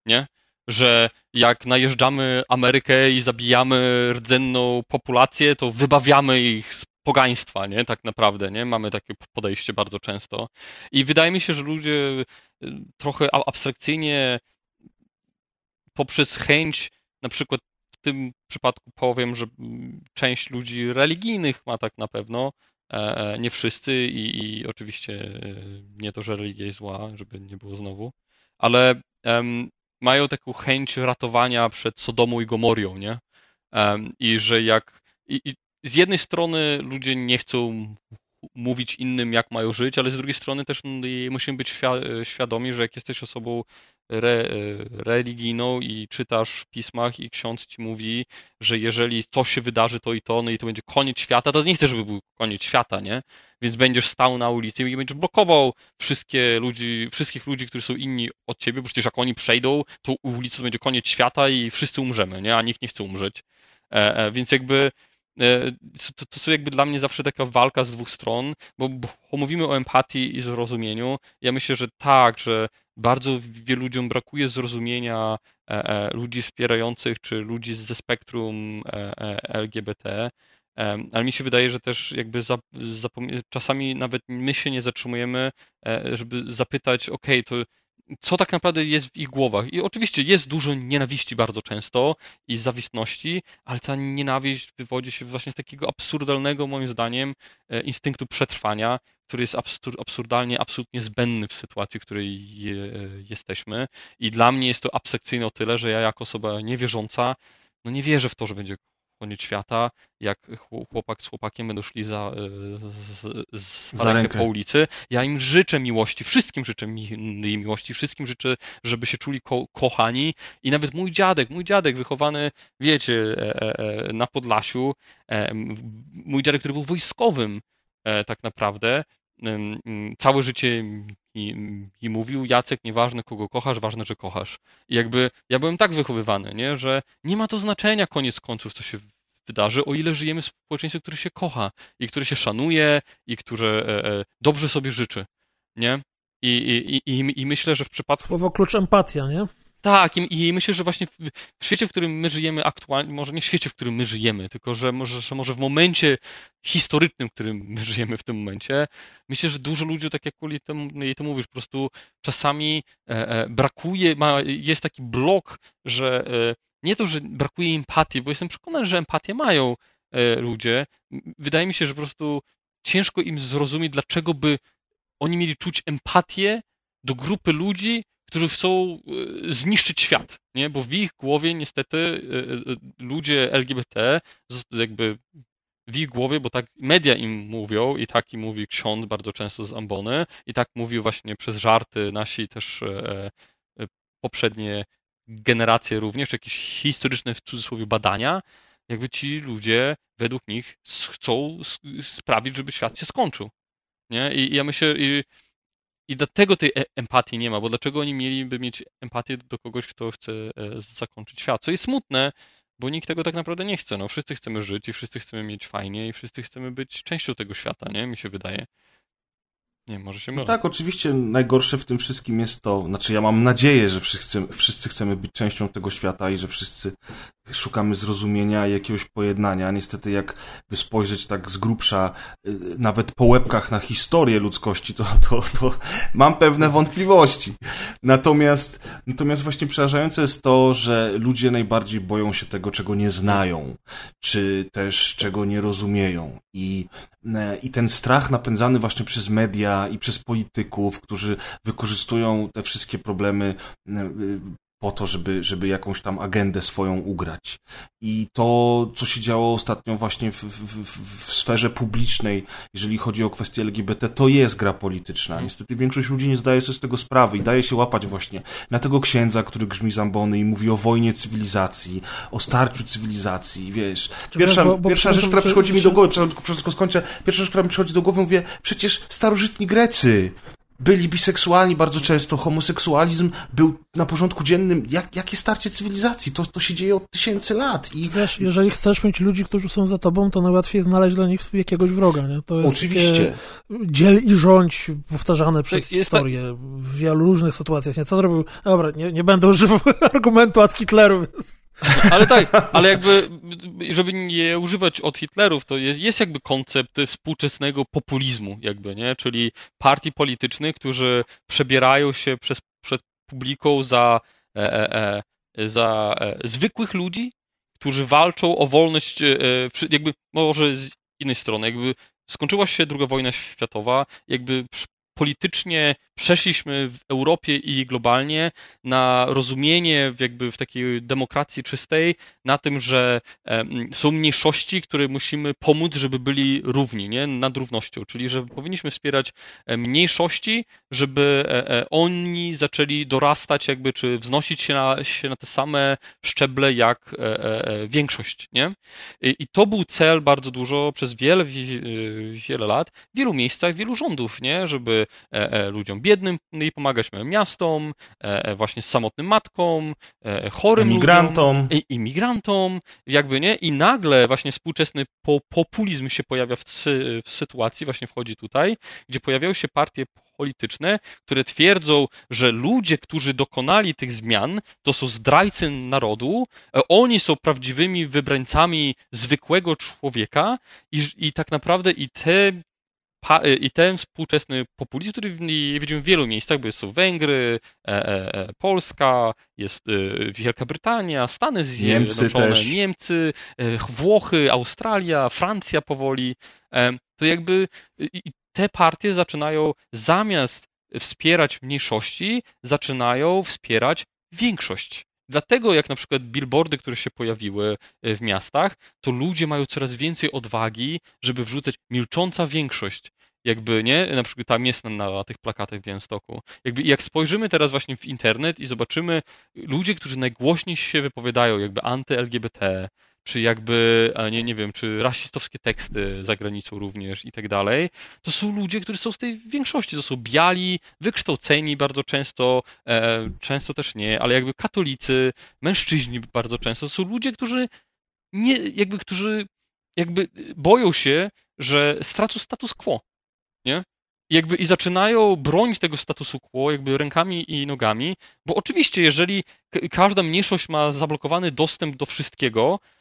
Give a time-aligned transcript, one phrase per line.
[0.05, 0.27] nie?
[0.71, 7.85] Że jak najeżdżamy Amerykę i zabijamy rdzenną populację, to wybawiamy ich z pogaństwa, nie?
[7.85, 8.65] Tak naprawdę, nie?
[8.65, 10.47] Mamy takie podejście bardzo często.
[10.91, 12.25] I wydaje mi się, że ludzie y,
[12.97, 14.39] trochę abstrakcyjnie
[15.93, 16.91] poprzez chęć,
[17.21, 17.61] na przykład
[17.91, 19.45] w tym przypadku powiem, że
[20.13, 22.51] część ludzi religijnych ma tak na pewno,
[22.93, 25.39] e, e, nie wszyscy i, i oczywiście e,
[25.97, 28.11] nie to, że religia jest zła, żeby nie było znowu,
[28.57, 29.01] ale
[30.01, 33.19] mają taką chęć ratowania przed Sodomą i Gomorią, nie?
[34.19, 35.01] I że jak.
[35.27, 37.95] I, i z jednej strony ludzie nie chcą
[38.55, 40.81] mówić innym, jak mają żyć, ale z drugiej strony też
[41.31, 41.73] musimy być
[42.23, 43.63] świadomi, że jak jesteś osobą
[44.09, 44.47] re,
[44.91, 48.25] religijną i czytasz w pismach i ksiądz ci mówi,
[48.61, 51.63] że jeżeli to się wydarzy, to i to, no i to będzie koniec świata, to
[51.63, 53.21] nie chcesz, żeby był koniec świata, nie?
[53.61, 58.29] Więc będziesz stał na ulicy i będziesz blokował wszystkie ludzi, wszystkich ludzi, którzy są inni
[58.47, 62.01] od ciebie, bo przecież jak oni przejdą, to ulicy to będzie koniec świata i wszyscy
[62.01, 62.55] umrzemy, nie?
[62.55, 63.43] A nikt nie chce umrzeć.
[63.93, 65.10] E, e, więc jakby E,
[66.15, 69.67] to, to są jakby dla mnie zawsze taka walka z dwóch stron, bo, bo mówimy
[69.67, 71.17] o empatii i zrozumieniu.
[71.41, 72.67] Ja myślę, że tak, że
[72.97, 75.37] bardzo wielu ludziom brakuje zrozumienia
[75.69, 78.83] e, e, ludzi wspierających czy ludzi ze spektrum
[79.49, 80.29] LGBT.
[81.11, 82.57] Ale mi się wydaje, że też jakby za,
[83.49, 85.51] czasami nawet my się nie zatrzymujemy,
[86.13, 87.55] żeby zapytać, ok, to
[88.19, 89.73] co tak naprawdę jest w ich głowach.
[89.73, 92.15] I oczywiście jest dużo nienawiści bardzo często
[92.47, 97.33] i zawistności, ale ta nienawiść wywodzi się właśnie z takiego absurdalnego, moim zdaniem,
[97.69, 99.55] e, instynktu przetrwania, który jest
[99.99, 102.47] absurdalnie, absolutnie zbędny w sytuacji, w której
[103.29, 103.87] jesteśmy.
[104.19, 107.35] I dla mnie jest to abstrakcyjne o tyle, że ja jako osoba niewierząca,
[107.85, 108.75] no nie wierzę w to, że będzie
[109.21, 110.39] koniec świata, jak
[110.89, 112.49] chłopak z chłopakiem będą szli za, e,
[112.89, 113.21] z,
[113.53, 114.87] z za rękę po ulicy.
[115.09, 117.17] Ja im życzę miłości, wszystkim życzę mi,
[117.57, 120.33] miłości, wszystkim życzę, żeby się czuli ko kochani
[120.63, 124.93] i nawet mój dziadek, mój dziadek wychowany, wiecie, e, e, na Podlasiu,
[126.11, 127.61] mój dziadek, który był wojskowym
[128.27, 129.03] tak naprawdę,
[130.17, 130.83] całe życie
[131.35, 131.55] i,
[132.01, 134.59] i mówił Jacek, nieważne kogo kochasz, ważne, że kochasz.
[134.89, 138.83] I jakby ja byłem tak wychowywany, nie, że nie ma to znaczenia koniec końców, co
[138.83, 138.97] się
[139.47, 143.67] wydarzy, o ile żyjemy w społeczeństwie, które się kocha i które się szanuje i które
[143.67, 145.25] e, e, dobrze sobie życzy,
[145.75, 146.01] nie?
[146.43, 146.49] I,
[147.05, 148.27] i, i, I myślę, że w przypadku...
[148.27, 149.47] Słowo klucz empatia, nie?
[149.81, 151.17] Tak, i, i myślę, że właśnie w,
[151.59, 154.49] w, świecie, w którym my żyjemy aktualnie, może nie w świecie, w którym my żyjemy,
[154.49, 156.17] tylko że może, że może w momencie
[156.65, 158.87] historycznym, w którym my żyjemy w tym momencie,
[159.29, 160.73] myślę, że dużo ludzi, tak jak Uli to,
[161.17, 161.89] to mówisz, po prostu
[162.21, 168.21] czasami e, e, brakuje, ma, jest taki blok, że e, nie to, że brakuje empatii,
[168.21, 169.75] bo jestem przekonany, że empatię mają
[170.11, 170.85] e, ludzie.
[171.39, 172.41] Wydaje mi się, że po prostu
[172.83, 174.59] ciężko im zrozumieć, dlaczego by
[175.19, 176.61] oni mieli czuć empatię
[177.03, 178.99] do grupy ludzi, którzy chcą
[179.47, 180.69] e, zniszczyć świat, nie?
[180.69, 184.21] Bo w ich głowie niestety e, e, ludzie LGBT
[184.71, 185.17] jakby
[185.87, 189.63] w ich głowie, bo tak media im mówią i tak im mówi ksiądz bardzo często
[189.63, 192.83] z ambony i tak mówił właśnie przez żarty nasi też
[194.23, 194.83] poprzednie
[195.27, 198.41] generacje również, jakieś historyczne w cudzysłowie badania,
[198.89, 200.75] jakby ci ludzie według nich
[201.11, 201.59] chcą
[202.01, 203.49] sprawić, żeby świat się skończył.
[204.09, 204.33] Nie?
[204.33, 205.23] I ja myślę, i
[206.11, 209.87] I dlatego tej e, empatii nie ma, bo dlaczego oni mieliby mieć empatię do kogoś,
[209.87, 210.31] kto chce
[210.77, 211.61] zakończyć świat?
[211.61, 212.31] Co jest smutne,
[212.79, 213.97] bo nikt tego tak naprawdę nie chce.
[213.97, 217.53] No, wszyscy chcemy żyć i wszyscy chcemy mieć fajnie i wszyscy chcemy być częścią tego
[217.53, 218.07] świata, nie?
[218.07, 218.65] Mi się wydaje.
[219.87, 220.43] Nie, może się mylę.
[220.43, 224.47] No tak, oczywiście najgorsze w tym wszystkim jest to, znaczy ja mam nadzieję, że wszyscy,
[224.53, 226.93] wszyscy chcemy być częścią tego świata i że wszyscy
[227.51, 229.71] szukamy zrozumienia i jakiegoś pojednania.
[229.71, 230.35] Niestety jak
[230.69, 232.13] by spojrzeć tak z grubsza,
[232.47, 235.75] y, nawet po łebkach na historię ludzkości, to, to, to
[236.13, 237.53] mam pewne wątpliwości.
[238.03, 243.75] Natomiast, natomiast właśnie przerażające jest to, że ludzie najbardziej boją się tego, czego nie znają,
[244.19, 246.39] czy też czego nie rozumieją.
[246.53, 246.85] I,
[247.35, 252.99] e, i ten strach napędzany właśnie przez media i przez polityków, którzy wykorzystują te wszystkie
[252.99, 253.55] problemy
[253.87, 254.09] e,
[254.81, 257.59] po to, żeby, żeby jakąś tam agendę swoją ugrać.
[258.01, 263.29] I to, co się działo ostatnio właśnie w, w, w, sferze publicznej, jeżeli chodzi o
[263.29, 265.35] kwestie LGBT, to jest gra polityczna.
[265.35, 265.43] Mhm.
[265.43, 268.41] Niestety większość ludzi nie zdaje sobie z tego sprawy i daje się łapać właśnie
[268.71, 272.01] na tego księdza, który grzmi zambony i mówi o wojnie cywilizacji,
[272.31, 274.09] o starciu cywilizacji, wiesz.
[274.37, 277.63] Pierwsza, bo, bo pierwsza rzecz, która przychodzi mi do głowy, przepraszam, skończę, pierwsza rzecz, która
[277.63, 280.31] mi przychodzi do głowy, mówię, przecież starożytni Grecy
[280.81, 284.85] byli biseksualni bardzo często, homoseksualizm był na porządku dziennym.
[284.89, 286.31] Jak, jakie starcie cywilizacji?
[286.31, 287.95] To, to się dzieje od tysięcy lat.
[287.95, 291.41] I wiesz, jeżeli chcesz mieć ludzi, którzy są za tobą, to najłatwiej znaleźć dla nich
[291.53, 292.21] jakiegoś wroga.
[292.21, 292.41] Nie?
[292.45, 293.33] To jest Oczywiście.
[293.85, 296.81] Dziel i rządź powtarzane przez historię tak...
[296.81, 297.97] w wielu różnych sytuacjach.
[297.97, 298.05] Nie?
[298.05, 298.45] Co zrobił?
[298.63, 299.79] Dobra, nie, nie będę używał
[300.13, 301.19] argumentu od Hitleru.
[301.19, 301.60] Więc...
[302.11, 303.29] Ale tak, ale jakby,
[303.89, 309.15] żeby nie używać od Hitlerów, to jest, jest jakby koncept współczesnego populizmu, jakby, nie?
[309.15, 314.21] Czyli partii politycznych, którzy przebierają się przez, przed publiką za,
[314.57, 315.23] e, e,
[315.57, 317.31] e za e, zwykłych ludzi,
[317.75, 319.37] którzy walczą o wolność, e,
[319.89, 321.95] jakby może z innej strony, jakby
[322.29, 324.65] skończyła się II wojna światowa, jakby
[325.17, 328.51] politycznie przeszliśmy w Europie i globalnie
[328.83, 332.15] na rozumienie jakby w takiej demokracji czystej
[332.45, 333.21] na tym, że
[333.91, 337.27] są mniejszości, które musimy pomóc, żeby byli równi, nie?
[337.27, 339.33] nad równością, czyli że powinniśmy wspierać
[339.65, 345.35] e, mniejszości, żeby e, e, oni zaczęli dorastać jakby, czy wznosić się na, się na
[345.35, 347.15] te same szczeble jak
[347.87, 348.69] większość, nie?
[349.21, 351.45] I to był cel bardzo dużo przez wiele,
[352.49, 354.67] wiele lat, w wielu miejscach, wielu rządów, nie?
[354.67, 355.07] Żeby
[355.71, 357.93] ludziom biednym i pomagać miastom,
[358.55, 359.93] właśnie samotnym matkom,
[360.51, 361.61] chorym imigrantom.
[361.61, 365.05] ludziom, imigrantom, jakby nie, i nagle właśnie współczesny
[365.49, 366.63] populizm się pojawia w,
[367.25, 368.77] w sytuacji, właśnie wchodzi tutaj,
[369.09, 370.05] gdzie pojawiają się partie
[370.37, 376.47] polityczne, które twierdzą, że ludzie, którzy dokonali tych zmian, to są zdrajcy narodu,
[376.89, 380.57] oni są prawdziwymi wybrańcami zwykłego człowieka
[380.91, 382.51] i, i tak naprawdę i te
[383.59, 385.29] i ten współczesny populizm, który
[385.79, 391.27] widzimy w wielu miejscach, bo są Węgry, e, e, e, Polska, jest y, Wielka Brytania,
[391.27, 393.33] Stany Zjednoczone, Niemcy, Niemcy
[393.89, 396.35] Włochy, Australia, Francja powoli,
[397.15, 397.67] to jakby
[398.51, 400.67] te partie zaczynają zamiast
[400.99, 405.05] wspierać mniejszości, zaczynają wspierać większość.
[405.31, 409.95] Dlatego jak na przykład billboardy, które się pojawiły e, w miastach, to ludzie mają coraz
[409.95, 413.11] więcej odwagi, żeby wrzucać milcząca większość.
[413.45, 414.07] Jakby, nie?
[414.15, 416.39] Na przykład tam jest na, na tych plakatach w Białymstoku.
[416.65, 419.21] Jakby jak spojrzymy teraz właśnie w internet i zobaczymy
[419.55, 422.89] ludzie, którzy najgłośniej się wypowiadają, jakby anty-LGBT,
[423.23, 427.89] czy jakby, nie, nie wiem, czy rasistowskie teksty za granicą również i tak dalej,
[428.21, 433.29] to są ludzie, którzy są z tej większości, to są biali, wykształceni bardzo często, e,
[433.39, 437.67] często też nie, ale jakby katolicy, mężczyźni bardzo często, to są ludzie, którzy
[438.33, 439.45] nie, jakby, którzy
[439.97, 443.01] jakby boją się, że stracą status quo,
[443.65, 443.83] nie?
[444.29, 448.15] Jakby i zaczynają bronić tego statusu quo jakby rękami i nogami,
[448.45, 449.43] bo oczywiście jeżeli
[449.91, 453.00] każda mniejszość ma zablokowany dostęp do wszystkiego, E,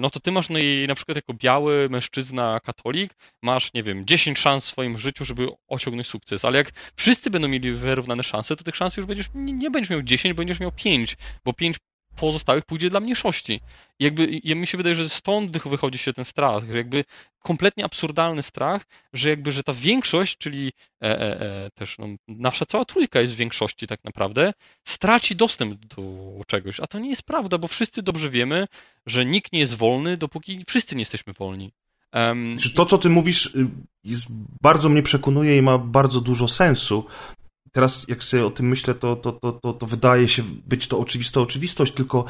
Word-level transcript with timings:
no 0.00 0.10
to 0.10 0.20
ty 0.20 0.32
masz 0.32 0.50
no 0.50 0.58
i 0.58 0.84
na 0.88 0.94
przykład 0.94 1.16
jako 1.16 1.34
biały 1.34 1.88
mężczyzna 1.88 2.60
katolik, 2.60 3.14
masz, 3.42 3.74
nie 3.74 3.82
wiem, 3.82 4.06
10 4.06 4.38
szans 4.38 4.64
w 4.66 4.68
swoim 4.68 4.98
życiu, 4.98 5.24
żeby 5.24 5.48
osiągnąć 5.68 6.06
sukces, 6.06 6.44
ale 6.44 6.58
jak 6.58 6.72
wszyscy 6.96 7.30
będą 7.30 7.48
mieli 7.48 7.72
wyrównane 7.72 8.22
szanse, 8.22 8.56
to 8.56 8.64
tych 8.64 8.76
szans 8.76 8.96
już 8.96 9.06
będziesz, 9.06 9.26
nie 9.34 9.70
będziesz 9.70 9.90
miał 9.90 10.02
10, 10.02 10.36
będziesz 10.36 10.60
miał 10.60 10.72
5, 10.72 11.16
bo 11.44 11.52
5 11.52 11.76
pozostałych 12.14 12.64
pójdzie 12.64 12.90
dla 12.90 13.00
mniejszości. 13.00 13.60
I 13.98 14.04
jakby 14.04 14.40
ja 14.44 14.54
mi 14.54 14.66
się 14.66 14.76
wydaje, 14.76 14.94
że 14.94 15.08
stąd 15.08 15.58
wychodzi 15.58 15.98
się 15.98 16.12
ten 16.12 16.24
strach, 16.24 16.64
że 16.72 16.78
jakby 16.78 17.04
kompletnie 17.38 17.84
absurdalny 17.84 18.42
strach, 18.42 18.86
że 19.12 19.30
jakby, 19.30 19.52
że 19.52 19.62
ta 19.62 19.72
większość, 19.72 20.36
czyli 20.38 20.72
e, 21.02 21.20
e, 21.20 21.40
e, 21.40 21.70
też 21.70 21.98
no, 21.98 22.06
nasza 22.28 22.66
cała 22.66 22.84
trójka 22.84 23.20
jest 23.20 23.32
w 23.32 23.36
większości 23.36 23.86
tak 23.86 24.04
naprawdę, 24.04 24.52
straci 24.84 25.36
dostęp 25.36 25.74
do 25.74 26.02
czegoś, 26.46 26.80
a 26.80 26.86
to 26.86 26.98
nie 26.98 27.10
jest 27.10 27.22
prawda, 27.22 27.58
bo 27.58 27.68
wszyscy 27.68 28.02
dobrze 28.02 28.30
wiemy, 28.30 28.66
że 29.06 29.24
nikt 29.24 29.52
nie 29.52 29.58
jest 29.58 29.74
wolny, 29.74 30.16
dopóki 30.16 30.64
wszyscy 30.68 30.94
nie 30.94 31.02
jesteśmy 31.02 31.32
wolni. 31.32 31.72
Um, 32.12 32.56
to, 32.74 32.86
co 32.86 32.98
ty 32.98 33.10
mówisz, 33.10 33.46
y, 33.46 33.66
jest, 34.04 34.26
bardzo 34.62 34.88
mnie 34.88 35.02
przekonuje 35.02 35.56
i 35.56 35.62
ma 35.62 35.78
bardzo 35.78 36.20
dużo 36.20 36.48
sensu, 36.48 37.06
teraz 37.74 38.08
jak 38.08 38.24
sobie 38.24 38.46
o 38.46 38.50
tym 38.50 38.68
myślę, 38.68 38.94
to, 38.94 39.16
to, 39.16 39.32
to, 39.32 39.52
to, 39.52 39.72
to 39.72 39.86
wydaje 39.86 40.28
się 40.28 40.42
być 40.66 40.88
to 40.88 40.98
oczywista 40.98 41.40
oczywistość, 41.40 41.92
tylko 41.92 42.24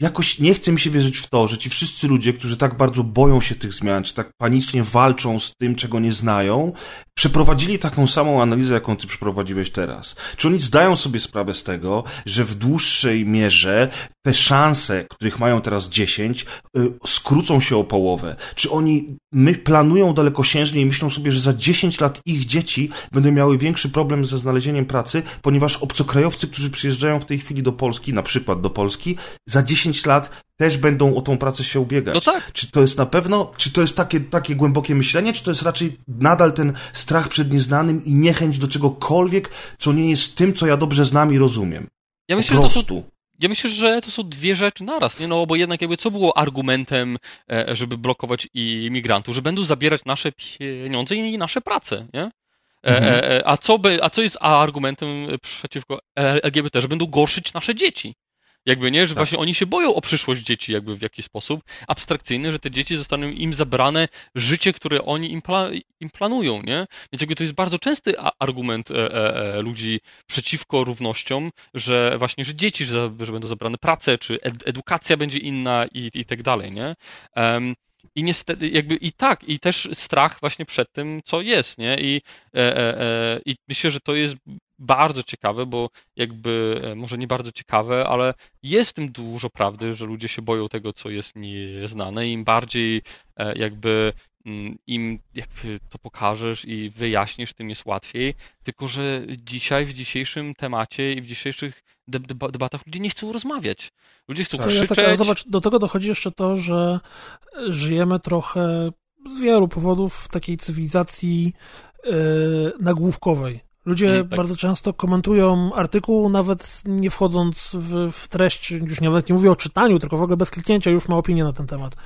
jakoś 0.00 0.38
nie 0.38 0.54
chce 0.54 0.72
mi 0.72 0.80
się 0.80 0.90
wierzyć 0.90 1.18
w 1.18 1.26
to, 1.26 1.48
że 1.48 1.58
ci 1.58 1.70
wszyscy 1.70 2.08
ludzie, 2.08 2.32
którzy 2.32 2.56
tak 2.56 2.76
bardzo 2.76 3.04
boją 3.04 3.40
się 3.40 3.54
tych 3.54 3.74
zmian, 3.74 4.02
czy 4.02 4.14
tak 4.14 4.30
panicznie 4.38 4.82
walczą 4.82 5.40
z 5.40 5.54
tym, 5.56 5.74
czego 5.74 6.00
nie 6.00 6.12
znają, 6.12 6.72
przeprowadzili 7.14 7.78
taką 7.78 8.06
samą 8.06 8.42
analizę, 8.42 8.74
jaką 8.74 8.96
ty 8.96 9.06
przeprowadziłeś 9.06 9.70
teraz. 9.70 10.16
Czy 10.36 10.48
oni 10.48 10.60
zdają 10.60 10.96
sobie 10.96 11.20
sprawę 11.20 11.54
z 11.54 11.64
tego, 11.64 12.04
że 12.26 12.44
w 12.44 12.54
dłuższej 12.54 13.26
mierze 13.26 13.88
te 14.24 14.34
szanse, 14.34 15.04
których 15.10 15.38
mają 15.38 15.60
teraz 15.60 15.88
10, 15.88 16.46
y, 16.78 16.92
skrócą 17.06 17.60
się 17.60 17.76
o 17.76 17.84
połowę? 17.84 18.36
Czy 18.54 18.70
oni 18.70 19.16
my 19.32 19.54
planują 19.54 20.14
dalekosiężnie 20.14 20.82
i 20.82 20.86
myślą 20.86 21.10
sobie, 21.10 21.32
że 21.32 21.40
za 21.40 21.52
10 21.52 22.00
lat 22.00 22.20
ich 22.26 22.44
dzieci 22.44 22.90
będą 23.12 23.32
miały 23.32 23.58
większy 23.58 23.90
problem 23.90 24.26
ze 24.26 24.38
znalezieniem 24.38 24.86
pracy, 24.86 25.22
ponieważ 25.42 25.76
obcokrajowcy, 25.76 26.48
którzy 26.48 26.70
przyjeżdżają 26.70 27.20
w 27.20 27.26
tej 27.26 27.38
chwili 27.38 27.62
do 27.62 27.72
Polski, 27.72 28.12
na 28.12 28.22
przykład 28.22 28.60
do 28.60 28.70
Polski, 28.70 29.16
za 29.46 29.62
10 29.62 29.85
lat 30.06 30.30
też 30.56 30.78
będą 30.78 31.16
o 31.16 31.22
tą 31.22 31.38
pracę 31.38 31.64
się 31.64 31.80
ubiegać. 31.80 32.14
No 32.14 32.20
tak. 32.20 32.52
Czy 32.52 32.70
to 32.70 32.80
jest 32.80 32.98
na 32.98 33.06
pewno, 33.06 33.52
czy 33.56 33.72
to 33.72 33.80
jest 33.80 33.96
takie, 33.96 34.20
takie 34.20 34.56
głębokie 34.56 34.94
myślenie, 34.94 35.32
czy 35.32 35.44
to 35.44 35.50
jest 35.50 35.62
raczej 35.62 35.96
nadal 36.08 36.52
ten 36.52 36.72
strach 36.92 37.28
przed 37.28 37.52
nieznanym 37.52 38.04
i 38.04 38.14
niechęć 38.14 38.58
do 38.58 38.68
czegokolwiek, 38.68 39.50
co 39.78 39.92
nie 39.92 40.10
jest 40.10 40.36
tym, 40.36 40.54
co 40.54 40.66
ja 40.66 40.76
dobrze 40.76 41.04
znam 41.04 41.34
i 41.34 41.38
rozumiem? 41.38 41.86
Ja 42.28 42.36
myślę, 42.36 42.56
po 42.56 42.62
prostu. 42.62 42.80
że 42.80 42.86
to 42.86 42.94
są 42.94 43.16
ja 43.40 43.48
myślę, 43.48 43.70
że 43.70 44.00
to 44.00 44.10
są 44.10 44.28
dwie 44.28 44.56
rzeczy 44.56 44.84
naraz, 44.84 45.20
nie? 45.20 45.28
No 45.28 45.46
bo 45.46 45.56
jednak 45.56 45.80
jakby 45.80 45.96
co 45.96 46.10
było 46.10 46.38
argumentem, 46.38 47.16
e, 47.52 47.76
żeby 47.76 47.98
blokować 47.98 48.48
imigrantów, 48.54 49.34
że 49.34 49.42
będą 49.42 49.62
zabierać 49.62 50.04
nasze 50.04 50.32
pieniądze 50.32 51.16
i 51.16 51.38
nasze 51.38 51.60
prace, 51.60 52.06
nie? 52.14 52.22
E, 52.22 52.30
mhm. 52.82 53.24
E, 53.24 53.48
a, 53.48 53.56
co 53.56 53.78
by, 53.78 53.98
a 54.02 54.10
co 54.10 54.22
jest 54.22 54.38
argumentem 54.40 55.08
przeciwko 55.42 55.98
LGBT, 56.16 56.80
że 56.80 56.88
będą 56.88 57.06
gorszyć 57.06 57.54
nasze 57.54 57.74
dzieci? 57.74 58.14
Jakby 58.66 58.90
nie, 58.90 59.06
że 59.06 59.14
tak. 59.14 59.18
właśnie 59.18 59.38
oni 59.38 59.54
się 59.54 59.66
boją 59.66 59.94
o 59.94 60.00
przyszłość 60.00 60.42
dzieci 60.42 60.72
jakby 60.72 60.96
w 60.96 61.02
jakiś 61.02 61.24
sposób 61.24 61.60
abstrakcyjny, 61.88 62.52
że 62.52 62.58
te 62.58 62.70
dzieci 62.70 62.96
zostaną 62.96 63.28
im 63.28 63.54
zabrane 63.54 64.08
życie, 64.34 64.72
które 64.72 65.04
oni 65.04 65.32
im, 65.32 65.42
pla 65.42 65.70
im 66.00 66.10
planują, 66.10 66.62
nie? 66.62 66.86
Więc 67.12 67.20
jakby 67.20 67.34
to 67.34 67.42
jest 67.42 67.54
bardzo 67.54 67.78
częsty 67.78 68.14
argument 68.38 68.90
e, 68.90 68.94
e, 68.94 69.54
e, 69.54 69.62
ludzi 69.62 70.00
przeciwko 70.26 70.84
równościom, 70.84 71.50
że 71.74 72.16
właśnie, 72.18 72.44
że 72.44 72.54
dzieci, 72.54 72.84
że, 72.84 73.10
że 73.20 73.32
będą 73.32 73.48
zabrane 73.48 73.78
pracę, 73.78 74.18
czy 74.18 74.38
ed 74.42 74.68
edukacja 74.68 75.16
będzie 75.16 75.38
inna 75.38 75.86
i, 75.94 76.10
i 76.14 76.24
tak 76.24 76.42
dalej, 76.42 76.70
nie? 76.70 76.94
Um, 77.36 77.74
i 78.14 78.22
niestety, 78.22 78.68
jakby 78.68 78.94
i 78.96 79.12
tak, 79.12 79.48
i 79.48 79.58
też 79.58 79.88
strach 79.92 80.40
właśnie 80.40 80.64
przed 80.64 80.92
tym, 80.92 81.20
co 81.24 81.40
jest, 81.40 81.78
nie? 81.78 81.96
I, 82.00 82.22
e, 82.54 82.76
e, 82.76 83.00
e, 83.00 83.40
i 83.46 83.56
myślę, 83.68 83.90
że 83.90 84.00
to 84.00 84.14
jest 84.14 84.36
bardzo 84.78 85.22
ciekawe, 85.22 85.66
bo 85.66 85.90
jakby, 86.16 86.80
e, 86.84 86.94
może 86.94 87.18
nie 87.18 87.26
bardzo 87.26 87.52
ciekawe, 87.52 88.06
ale 88.08 88.34
jest 88.62 88.90
w 88.90 88.94
tym 88.94 89.12
dużo 89.12 89.50
prawdy, 89.50 89.94
że 89.94 90.06
ludzie 90.06 90.28
się 90.28 90.42
boją 90.42 90.68
tego, 90.68 90.92
co 90.92 91.10
jest 91.10 91.36
nieznane. 91.36 92.28
Im 92.28 92.44
bardziej 92.44 93.02
e, 93.36 93.58
jakby 93.58 94.12
mm, 94.46 94.78
im 94.86 95.18
jakby 95.34 95.78
to 95.90 95.98
pokażesz 95.98 96.64
i 96.64 96.90
wyjaśnisz, 96.90 97.54
tym 97.54 97.68
jest 97.68 97.86
łatwiej. 97.86 98.34
Tylko, 98.62 98.88
że 98.88 99.22
dzisiaj, 99.28 99.86
w 99.86 99.92
dzisiejszym 99.92 100.54
temacie 100.54 101.12
i 101.12 101.22
w 101.22 101.26
dzisiejszych 101.26 101.82
debatach 102.08 102.86
ludzie 102.86 103.00
nie 103.00 103.10
chcą 103.10 103.32
rozmawiać. 103.32 103.92
Ludzie 104.28 104.44
chcą 104.44 104.56
tak. 104.56 104.66
krzyczeć. 104.66 104.98
Ja 104.98 105.04
tak, 105.04 105.16
zobacz, 105.16 105.48
do 105.48 105.60
tego 105.60 105.78
dochodzi 105.78 106.08
jeszcze 106.08 106.32
to, 106.32 106.56
że 106.56 107.00
żyjemy 107.68 108.20
trochę 108.20 108.90
z 109.26 109.40
wielu 109.40 109.68
powodów 109.68 110.14
w 110.14 110.28
takiej 110.28 110.56
cywilizacji 110.56 111.52
yy, 112.04 112.72
nagłówkowej. 112.80 113.65
Ludzie 113.86 114.10
mm, 114.10 114.28
tak. 114.28 114.36
bardzo 114.36 114.56
często 114.56 114.92
komentują 114.92 115.74
artykuł, 115.74 116.28
nawet 116.28 116.82
nie 116.84 117.10
wchodząc 117.10 117.76
w, 117.78 118.12
w, 118.12 118.28
treść, 118.28 118.70
już 118.70 119.00
nawet 119.00 119.28
nie 119.28 119.34
mówię 119.34 119.50
o 119.50 119.56
czytaniu, 119.56 119.98
tylko 119.98 120.16
w 120.16 120.22
ogóle 120.22 120.36
bez 120.36 120.50
kliknięcia 120.50 120.90
już 120.90 121.08
ma 121.08 121.16
opinię 121.16 121.44
na 121.44 121.52
ten 121.52 121.66
temat. 121.66 121.96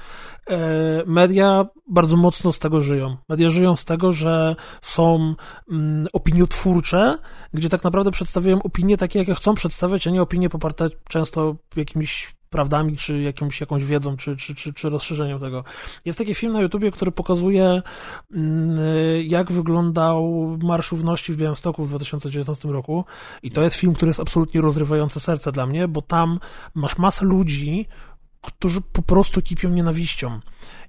E, 0.51 0.59
media 1.07 1.66
bardzo 1.89 2.16
mocno 2.16 2.52
z 2.52 2.59
tego 2.59 2.81
żyją. 2.81 3.16
Media 3.28 3.51
żyją 3.51 3.77
z 3.77 3.85
tego, 3.85 4.12
że 4.12 4.57
są 4.82 5.35
mm, 5.70 6.07
opiniotwórcze, 6.12 7.19
gdzie 7.55 7.69
tak 7.69 7.85
naprawdę 7.85 8.11
przedstawiają 8.11 8.62
opinie 8.62 8.97
takie, 8.97 9.19
jakie 9.19 9.35
chcą 9.35 9.55
przedstawiać, 9.55 10.07
a 10.07 10.11
nie 10.11 10.23
opinie 10.23 10.48
poparte 10.48 10.90
często 11.09 11.57
jakimiś 11.77 12.39
prawdami, 12.51 12.97
czy 12.97 13.20
jakimś, 13.20 13.60
jakąś 13.60 13.85
wiedzą, 13.85 14.16
czy, 14.16 14.36
czy, 14.36 14.55
czy, 14.55 14.72
czy 14.72 14.90
rozszerzeniem 14.90 15.40
tego. 15.40 15.64
Jest 16.05 16.18
taki 16.18 16.35
film 16.35 16.52
na 16.52 16.60
YouTubie, 16.60 16.90
który 16.90 17.12
pokazuje, 17.12 17.82
mm, 18.32 18.78
jak 19.27 19.52
wyglądał 19.52 20.47
Marsz 20.62 20.90
Równości 20.93 21.32
w 21.32 21.36
Białymstoku 21.36 21.85
w 21.85 21.89
2019 21.89 22.68
roku 22.68 23.05
i 23.43 23.51
to 23.51 23.62
jest 23.62 23.77
film, 23.77 23.94
który 23.94 24.10
jest 24.10 24.20
absolutnie 24.20 24.60
rozrywający 24.60 25.20
serce 25.20 25.52
dla 25.52 25.66
mnie, 25.66 25.89
bo 25.89 26.02
tam 26.02 26.40
masz 26.74 26.98
masę 26.98 27.24
ludzi, 27.24 27.86
którzy 28.40 28.81
po 28.81 29.02
prostu 29.02 29.43
kipią 29.43 29.70
nienawiścią. 29.70 30.40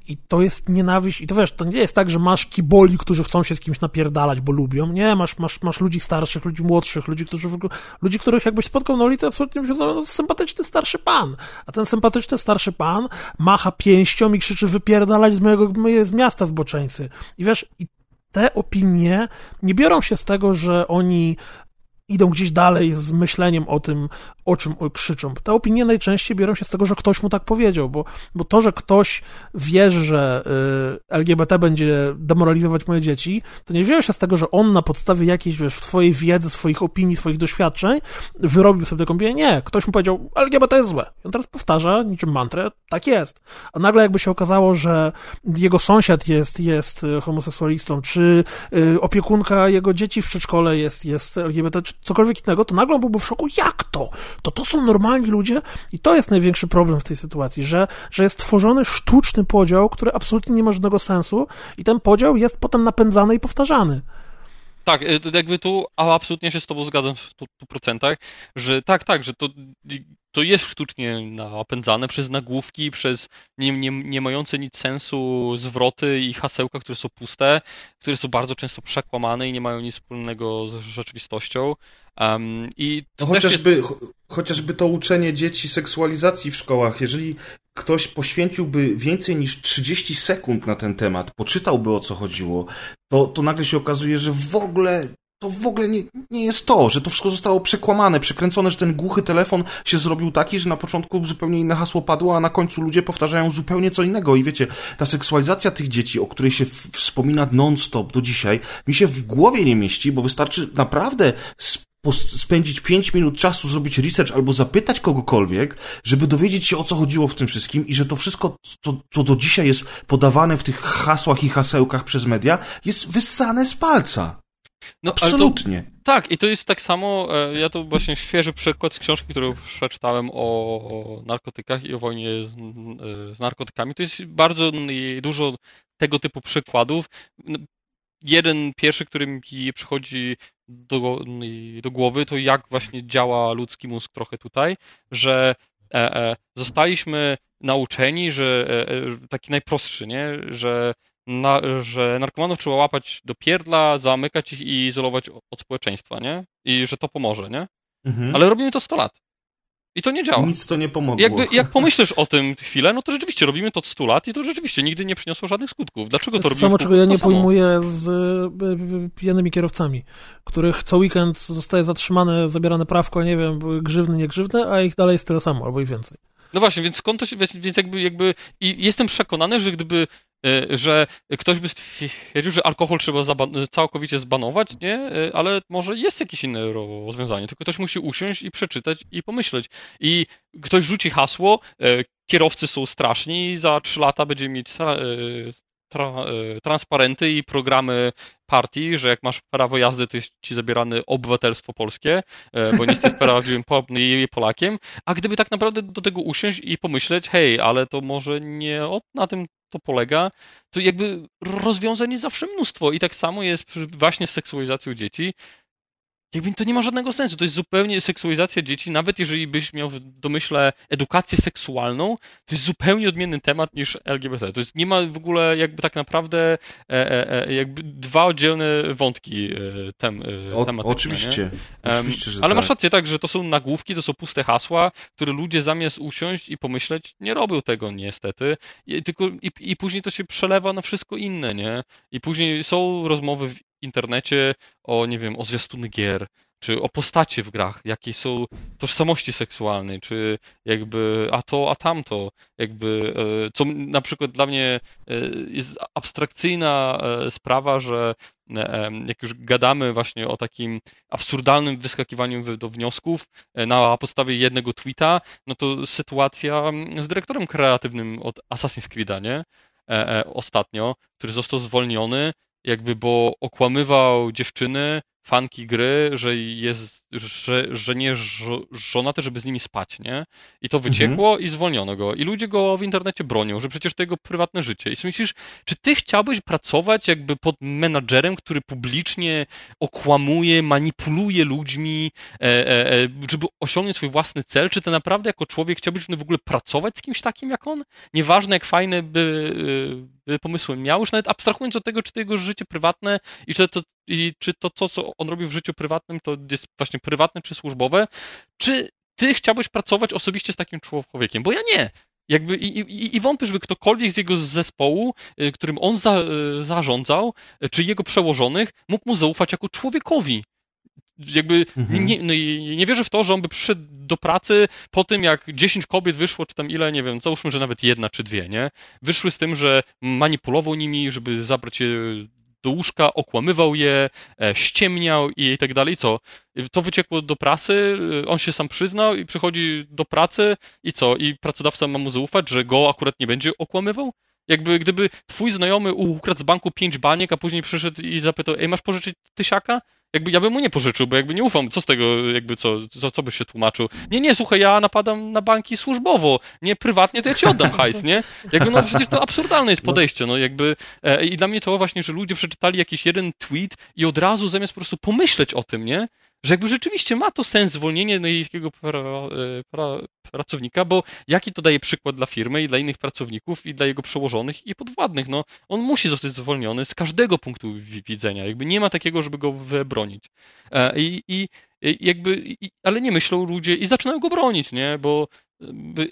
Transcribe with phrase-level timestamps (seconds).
[0.07, 3.23] I to jest nienawiść, i to wiesz, to nie jest tak, że masz kiboli, którzy
[3.23, 4.87] chcą się z kimś napierdalać, bo lubią.
[4.87, 8.65] Nie, masz, masz, masz ludzi starszych, ludzi młodszych, ludzi, którzy w ogóle, ludzi, których jakbyś
[8.65, 11.35] spotkał na ulicy, absolutnie myślą, no, sympatyczny starszy pan.
[11.65, 13.07] A ten sympatyczny starszy pan
[13.39, 15.73] macha pięścią i krzyczy wypierdalać z mojego,
[16.03, 17.09] z miasta zboczeńcy.
[17.37, 17.87] I wiesz, i
[18.31, 19.27] te opinie
[19.63, 21.37] nie biorą się z tego, że oni
[22.13, 24.09] idą gdzieś dalej z myśleniem o tym,
[24.45, 25.33] o czym krzyczą.
[25.43, 28.05] Te opinie najczęściej biorą się z tego, że ktoś mu tak powiedział, bo,
[28.35, 29.21] bo to, że ktoś
[29.53, 30.43] wierzy, że
[30.95, 34.81] y, LGBT będzie demoralizować moje dzieci, to nie wzięło się z tego, że on na
[34.81, 37.99] podstawie jakiejś, wiesz, swojej wiedzy, swoich opinii, swoich doświadczeń
[38.39, 39.33] wyrobił sobie taką opinię.
[39.33, 41.11] Nie, ktoś mu powiedział, LGBT jest złe.
[41.23, 43.41] I on teraz powtarza niczym mantrę, tak jest.
[43.73, 45.11] A nagle jakby się okazało, że
[45.57, 48.43] jego sąsiad jest, jest homoseksualistą, czy
[48.73, 53.01] y, opiekunka jego dzieci w przedszkole jest, jest LGBT, czy cokolwiek innego, to nagle on
[53.01, 54.09] byłby w szoku, jak to?
[54.41, 55.61] To to są normalni ludzie
[55.93, 60.11] i to jest największy problem w tej sytuacji, że, że jest tworzony sztuczny podział, który
[60.13, 61.47] absolutnie nie ma żadnego sensu
[61.77, 64.01] i ten podział jest potem napędzany i powtarzany.
[64.83, 67.31] Tak, y, jakby tu absolutnie się z Tobą zgadzam w
[67.71, 68.17] 100%,
[68.55, 69.47] że tak, tak, że to,
[70.31, 76.33] to jest sztucznie napędzane przez nagłówki, przez nie, nie, nie mające nic sensu zwroty i
[76.33, 77.61] hasełka, które są puste,
[77.99, 81.75] które są bardzo często przekłamane i nie mają nic wspólnego z rzeczywistością.
[82.19, 83.87] Um, i no chociażby, jest...
[84.29, 87.35] chociażby to uczenie dzieci seksualizacji w szkołach, jeżeli
[87.73, 92.65] ktoś poświęciłby więcej niż 30 sekund na ten temat, poczytałby o co chodziło,
[93.11, 95.07] to, to nagle się okazuje, że w ogóle
[95.41, 98.93] to w ogóle nie, nie jest to, że to wszystko zostało przekłamane, przekręcone, że ten
[98.93, 102.81] głuchy telefon się zrobił taki, że na początku zupełnie inne hasło padło, a na końcu
[102.81, 104.35] ludzie powtarzają zupełnie co innego.
[104.35, 109.07] I wiecie, ta seksualizacja tych dzieci, o której się wspomina non-stop do dzisiaj, mi się
[109.07, 111.33] w głowie nie mieści, bo wystarczy naprawdę
[112.37, 117.27] spędzić 5 minut czasu, zrobić research albo zapytać kogokolwiek, żeby dowiedzieć się o co chodziło
[117.27, 120.79] w tym wszystkim i że to wszystko, co, co do dzisiaj jest podawane w tych
[120.81, 124.41] hasłach i hasełkach przez media, jest wyssane z palca.
[125.03, 125.83] No, Absolutnie.
[125.83, 129.27] To, tak, i to jest tak samo, e, ja to właśnie świeży przykład z książki,
[129.27, 130.33] którą przeczytałem o,
[130.87, 132.55] o narkotykach i o wojnie z,
[133.37, 133.95] z narkotykami.
[133.95, 134.71] To jest bardzo
[135.21, 135.55] dużo
[135.97, 137.05] tego typu przykładów
[138.23, 140.37] jeden pierwszy, który mi przychodzi
[140.67, 141.19] do,
[141.81, 144.75] do głowy, to jak właśnie działa ludzki mózg trochę tutaj,
[145.11, 145.55] że
[146.55, 148.67] zostaliśmy nauczeni, że
[149.29, 150.93] taki najprostszy, nie, że
[151.27, 156.43] na, że narkomanów trzeba łapać do pierdla, zamykać ich i izolować od społeczeństwa, nie?
[156.65, 157.67] I że to pomoże, nie?
[158.05, 158.35] Mhm.
[158.35, 159.11] Ale robimy to 100 lat.
[159.95, 160.45] I to nie działa.
[160.45, 161.23] Nic to nie pomogło.
[161.23, 164.33] Jakby, jak pomyślisz o tym chwilę, no to rzeczywiście robimy to od 100 lat i
[164.33, 166.09] to rzeczywiście nigdy nie przyniosło żadnych skutków.
[166.09, 166.67] Dlaczego to, to robimy?
[166.67, 170.03] Samo, czego ja nie pojmuję z e, pijanymi kierowcami,
[170.43, 175.13] których co weekend zostaje zatrzymane, zabierane prawko, nie wiem, grzywny, nie grzywny, a ich dalej
[175.13, 176.17] jest tyle samo, albo i więcej.
[176.53, 180.07] No właśnie, więc skąd to się, więc jakby, jakby i jestem przekonany, że gdyby
[180.45, 181.07] E, że
[181.37, 183.23] ktoś by stwierdził, że alkohol trzeba
[183.71, 184.95] całkowicie zbanować, nie?
[184.95, 189.69] E, ale może jest jakieś inne rozwiązanie, tylko ktoś musi usiąść i przeczytać i pomyśleć.
[189.99, 190.25] I
[190.61, 194.69] ktoś rzuci hasło, e, kierowcy są straszni za trzy lata będzie mieć
[195.91, 196.25] tra,
[196.63, 198.11] transparenty i programy
[198.45, 202.23] partii, że jak masz prawo jazdy, to jest ci zabierane obywatelstwo polskie,
[202.77, 203.63] bo nie jesteś prawdziwym
[204.31, 208.81] Polakiem, a gdyby tak naprawdę do tego usiąść i pomyśleć, hej, ale to może nie
[209.15, 210.31] na tym to polega,
[210.69, 212.91] to jakby rozwiązań jest zawsze mnóstwo.
[212.91, 215.33] I tak samo jest właśnie z seksualizacją dzieci
[216.35, 217.37] jakby to nie ma żadnego sensu.
[217.37, 222.63] To jest zupełnie seksualizacja dzieci, nawet jeżeli byś miał w domyśle edukację seksualną, to jest
[222.63, 224.51] zupełnie odmienny temat niż LGBT.
[224.51, 226.57] To jest, nie ma w ogóle jakby tak naprawdę
[226.89, 229.57] e, e, e jakby dwa oddzielne wątki e,
[229.97, 230.91] tem, e, o, tematyczne.
[230.91, 231.49] Oczywiście,
[231.83, 232.55] oczywiście Ale tak.
[232.55, 236.49] masz rację tak, że to są nagłówki, to są puste hasła, które ludzie zamiast usiąść
[236.49, 240.81] i pomyśleć, nie robią tego niestety, I, tylko i, i później to się przelewa na
[240.81, 241.83] wszystko inne, nie?
[242.11, 246.27] I później są rozmowy w internecie o, nie wiem, o zwiastuny gier,
[246.61, 248.45] czy o postacie w grach, jakie są
[248.77, 253.13] tożsamości seksualnej, czy jakby a to, a tamto, jakby,
[253.47, 255.13] e, co na przykład dla mnie e,
[255.47, 258.15] jest abstrakcyjna e, sprawa, że
[259.07, 260.79] jak już gadamy właśnie o takim
[261.09, 263.25] absurdalnym wyskakiwaniu do wniosków
[263.55, 266.63] na podstawie jednego tweeta, no to sytuacja
[266.99, 269.43] z dyrektorem kreatywnym od Assassin's Creed'a, nie?
[270.25, 272.33] Ostatnio, który został zwolniony
[272.63, 278.15] jakby, bo okłamywał dziewczyny, fanki gry, że jest, że, że nie
[278.71, 280.25] żonaty, żeby z nimi spać, nie?
[280.61, 281.45] I to wyciekło mhm.
[281.45, 282.15] i zwolniono go.
[282.15, 284.89] I ludzie go w internecie bronią, że przecież to jego prywatne życie.
[284.89, 285.33] I sobie myślisz,
[285.65, 289.45] czy ty chciałbyś pracować jakby pod menadżerem, który publicznie
[289.79, 292.11] okłamuje, manipuluje ludźmi,
[292.41, 294.69] e, e, e żeby osiągnąć swój własny cel?
[294.69, 297.83] Czy ty naprawdę jako człowiek chciałbyś w ogóle pracować z kimś takim jak on?
[298.13, 299.55] Nieważne jak fajne by,
[300.27, 303.67] by pomysły miał, już nawet abstrahując od tego, czy to jego życie prywatne i czy
[303.67, 307.41] to, i czy to, to, co on robi w życiu prywatnym, to jest właśnie prywatne
[307.41, 308.07] czy służbowe,
[308.57, 311.43] czy ty chciałbyś pracować osobiście z takim człowiekiem?
[311.43, 311.89] Bo ja nie.
[312.29, 316.21] Jakby i, i, i wątpię, żeby ktokolwiek z jego zespołu, y, którym on za,
[316.61, 317.33] y, zarządzał,
[317.65, 320.43] y, czy jego przełożonych, mógł mu zaufać jako człowiekowi.
[321.17, 322.05] Jakby mhm.
[322.05, 322.33] nie, no,
[322.77, 326.15] nie wierzę w to, że on by przyszedł do pracy po tym, jak 10 kobiet
[326.15, 328.69] wyszło, czy tam ile, nie wiem, załóżmy, że nawet jedna czy dwie, nie?
[329.01, 331.87] Wyszły z tym, że manipulował nimi, żeby zabrać je
[332.63, 334.09] do łóżka, okłamywał je,
[334.41, 335.97] e, ściemniał i tak dalej.
[335.97, 336.19] Co?
[336.71, 341.15] To wyciekło do prasy, e, on się sam przyznał i przychodzi do pracy i co?
[341.15, 344.13] I pracodawca ma mu zaufać, że go akurat nie będzie okłamywał?
[344.47, 348.67] Jakby gdyby twój znajomy ukradł z banku pięć baniek, a później przyszedł i zapytał, ej,
[348.67, 349.81] masz pożyczyć tysiaka?
[350.13, 352.87] Jakby ja bym mu nie pożyczył, bo jakby nie ufam, co z tego, jakby co,
[352.87, 353.89] co, co byś się tłumaczył.
[354.11, 358.03] Nie, nie, słuchaj, ja napadam na banki służbowo, nie prywatnie, to ja ci oddam hajs,
[358.03, 358.23] nie?
[358.51, 362.03] Jakby, no przecież to absurdalne jest podejście, no jakby e, i dla mnie to właśnie,
[362.03, 365.85] że ludzie przeczytali jakiś jeden tweet i od razu zamiast po prostu pomyśleć o tym,
[365.85, 366.07] nie?
[366.43, 369.29] Że jakby rzeczywiście ma to sens zwolnienie jakiego pra, e,
[369.69, 369.97] pra,
[370.31, 374.01] pracownika, bo jaki to daje przykład dla firmy i dla innych pracowników i dla jego
[374.01, 375.27] przełożonych i podwładnych.
[375.27, 377.73] No, on musi zostać zwolniony z każdego punktu
[378.07, 378.45] widzenia.
[378.45, 380.25] Jakby nie ma takiego, żeby go wybronić.
[380.71, 381.47] E, I, i
[381.81, 384.97] jakby, i, ale nie myślą ludzie i zaczynają go bronić, nie?
[385.01, 385.27] Bo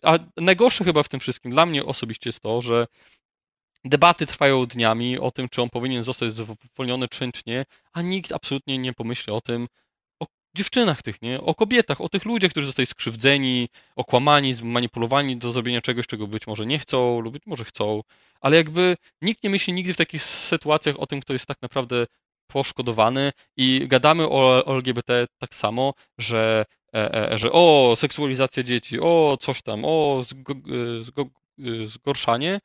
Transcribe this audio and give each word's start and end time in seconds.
a 0.03 0.19
najgorsze 0.37 0.83
chyba 0.83 1.03
w 1.03 1.09
tym 1.09 1.19
wszystkim 1.19 1.51
dla 1.51 1.65
mnie 1.65 1.85
osobiście 1.85 2.29
jest 2.29 2.39
to, 2.39 2.61
że 2.61 2.87
Debaty 3.85 4.25
trwają 4.25 4.65
dniami 4.65 5.19
o 5.19 5.31
tym, 5.31 5.49
czy 5.49 5.61
on 5.61 5.69
powinien 5.69 6.03
zostać 6.03 6.33
zwolniony, 6.33 7.07
czy 7.07 7.31
nie, 7.47 7.65
a 7.93 8.01
nikt 8.01 8.31
absolutnie 8.31 8.77
nie 8.77 8.93
pomyśli 8.93 9.33
o 9.33 9.41
tym, 9.41 9.67
dziewczynach 10.59 11.01
tych, 11.01 11.21
nie? 11.21 11.41
O 11.41 11.55
kobietach, 11.55 12.01
o 12.01 12.09
tych 12.09 12.25
ludziach, 12.25 12.51
którzy 12.51 12.65
zostali 12.67 12.85
skrzywdzeni, 12.85 13.69
okłamani, 13.95 14.53
zmanipulowani 14.53 15.37
do 15.37 15.51
zrobienia 15.51 15.81
czegoś, 15.81 16.07
czego 16.07 16.27
być 16.27 16.47
może 16.47 16.65
nie 16.65 16.79
chcą 16.79 17.19
lub 17.19 17.33
być 17.33 17.43
może 17.45 17.65
chcą, 17.65 18.01
ale 18.41 18.57
jakby 18.57 18.97
nikt 19.21 19.43
nie 19.43 19.49
myśli 19.49 19.73
nigdy 19.73 19.93
w 19.93 19.97
takich 19.97 20.23
sytuacjach 20.23 20.99
o 20.99 21.07
tym, 21.07 21.19
kto 21.19 21.33
jest 21.33 21.45
tak 21.45 21.61
naprawdę 21.61 22.05
poszkodowany 22.47 23.31
i 23.57 23.87
gadamy 23.87 24.29
o, 24.29 24.67
LGBT 24.77 25.27
tak 25.37 25.55
samo, 25.55 25.93
że, 26.17 26.65
e, 26.93 27.31
e, 27.31 27.37
że 27.37 27.51
o, 27.51 27.93
seksualizacja 27.97 28.63
dzieci, 28.63 28.99
o, 28.99 29.37
coś 29.39 29.61
tam, 29.61 29.81
o, 29.85 30.23
zgo, 30.27 30.53
zgo, 31.01 31.25
zgorszanie, 31.85 32.59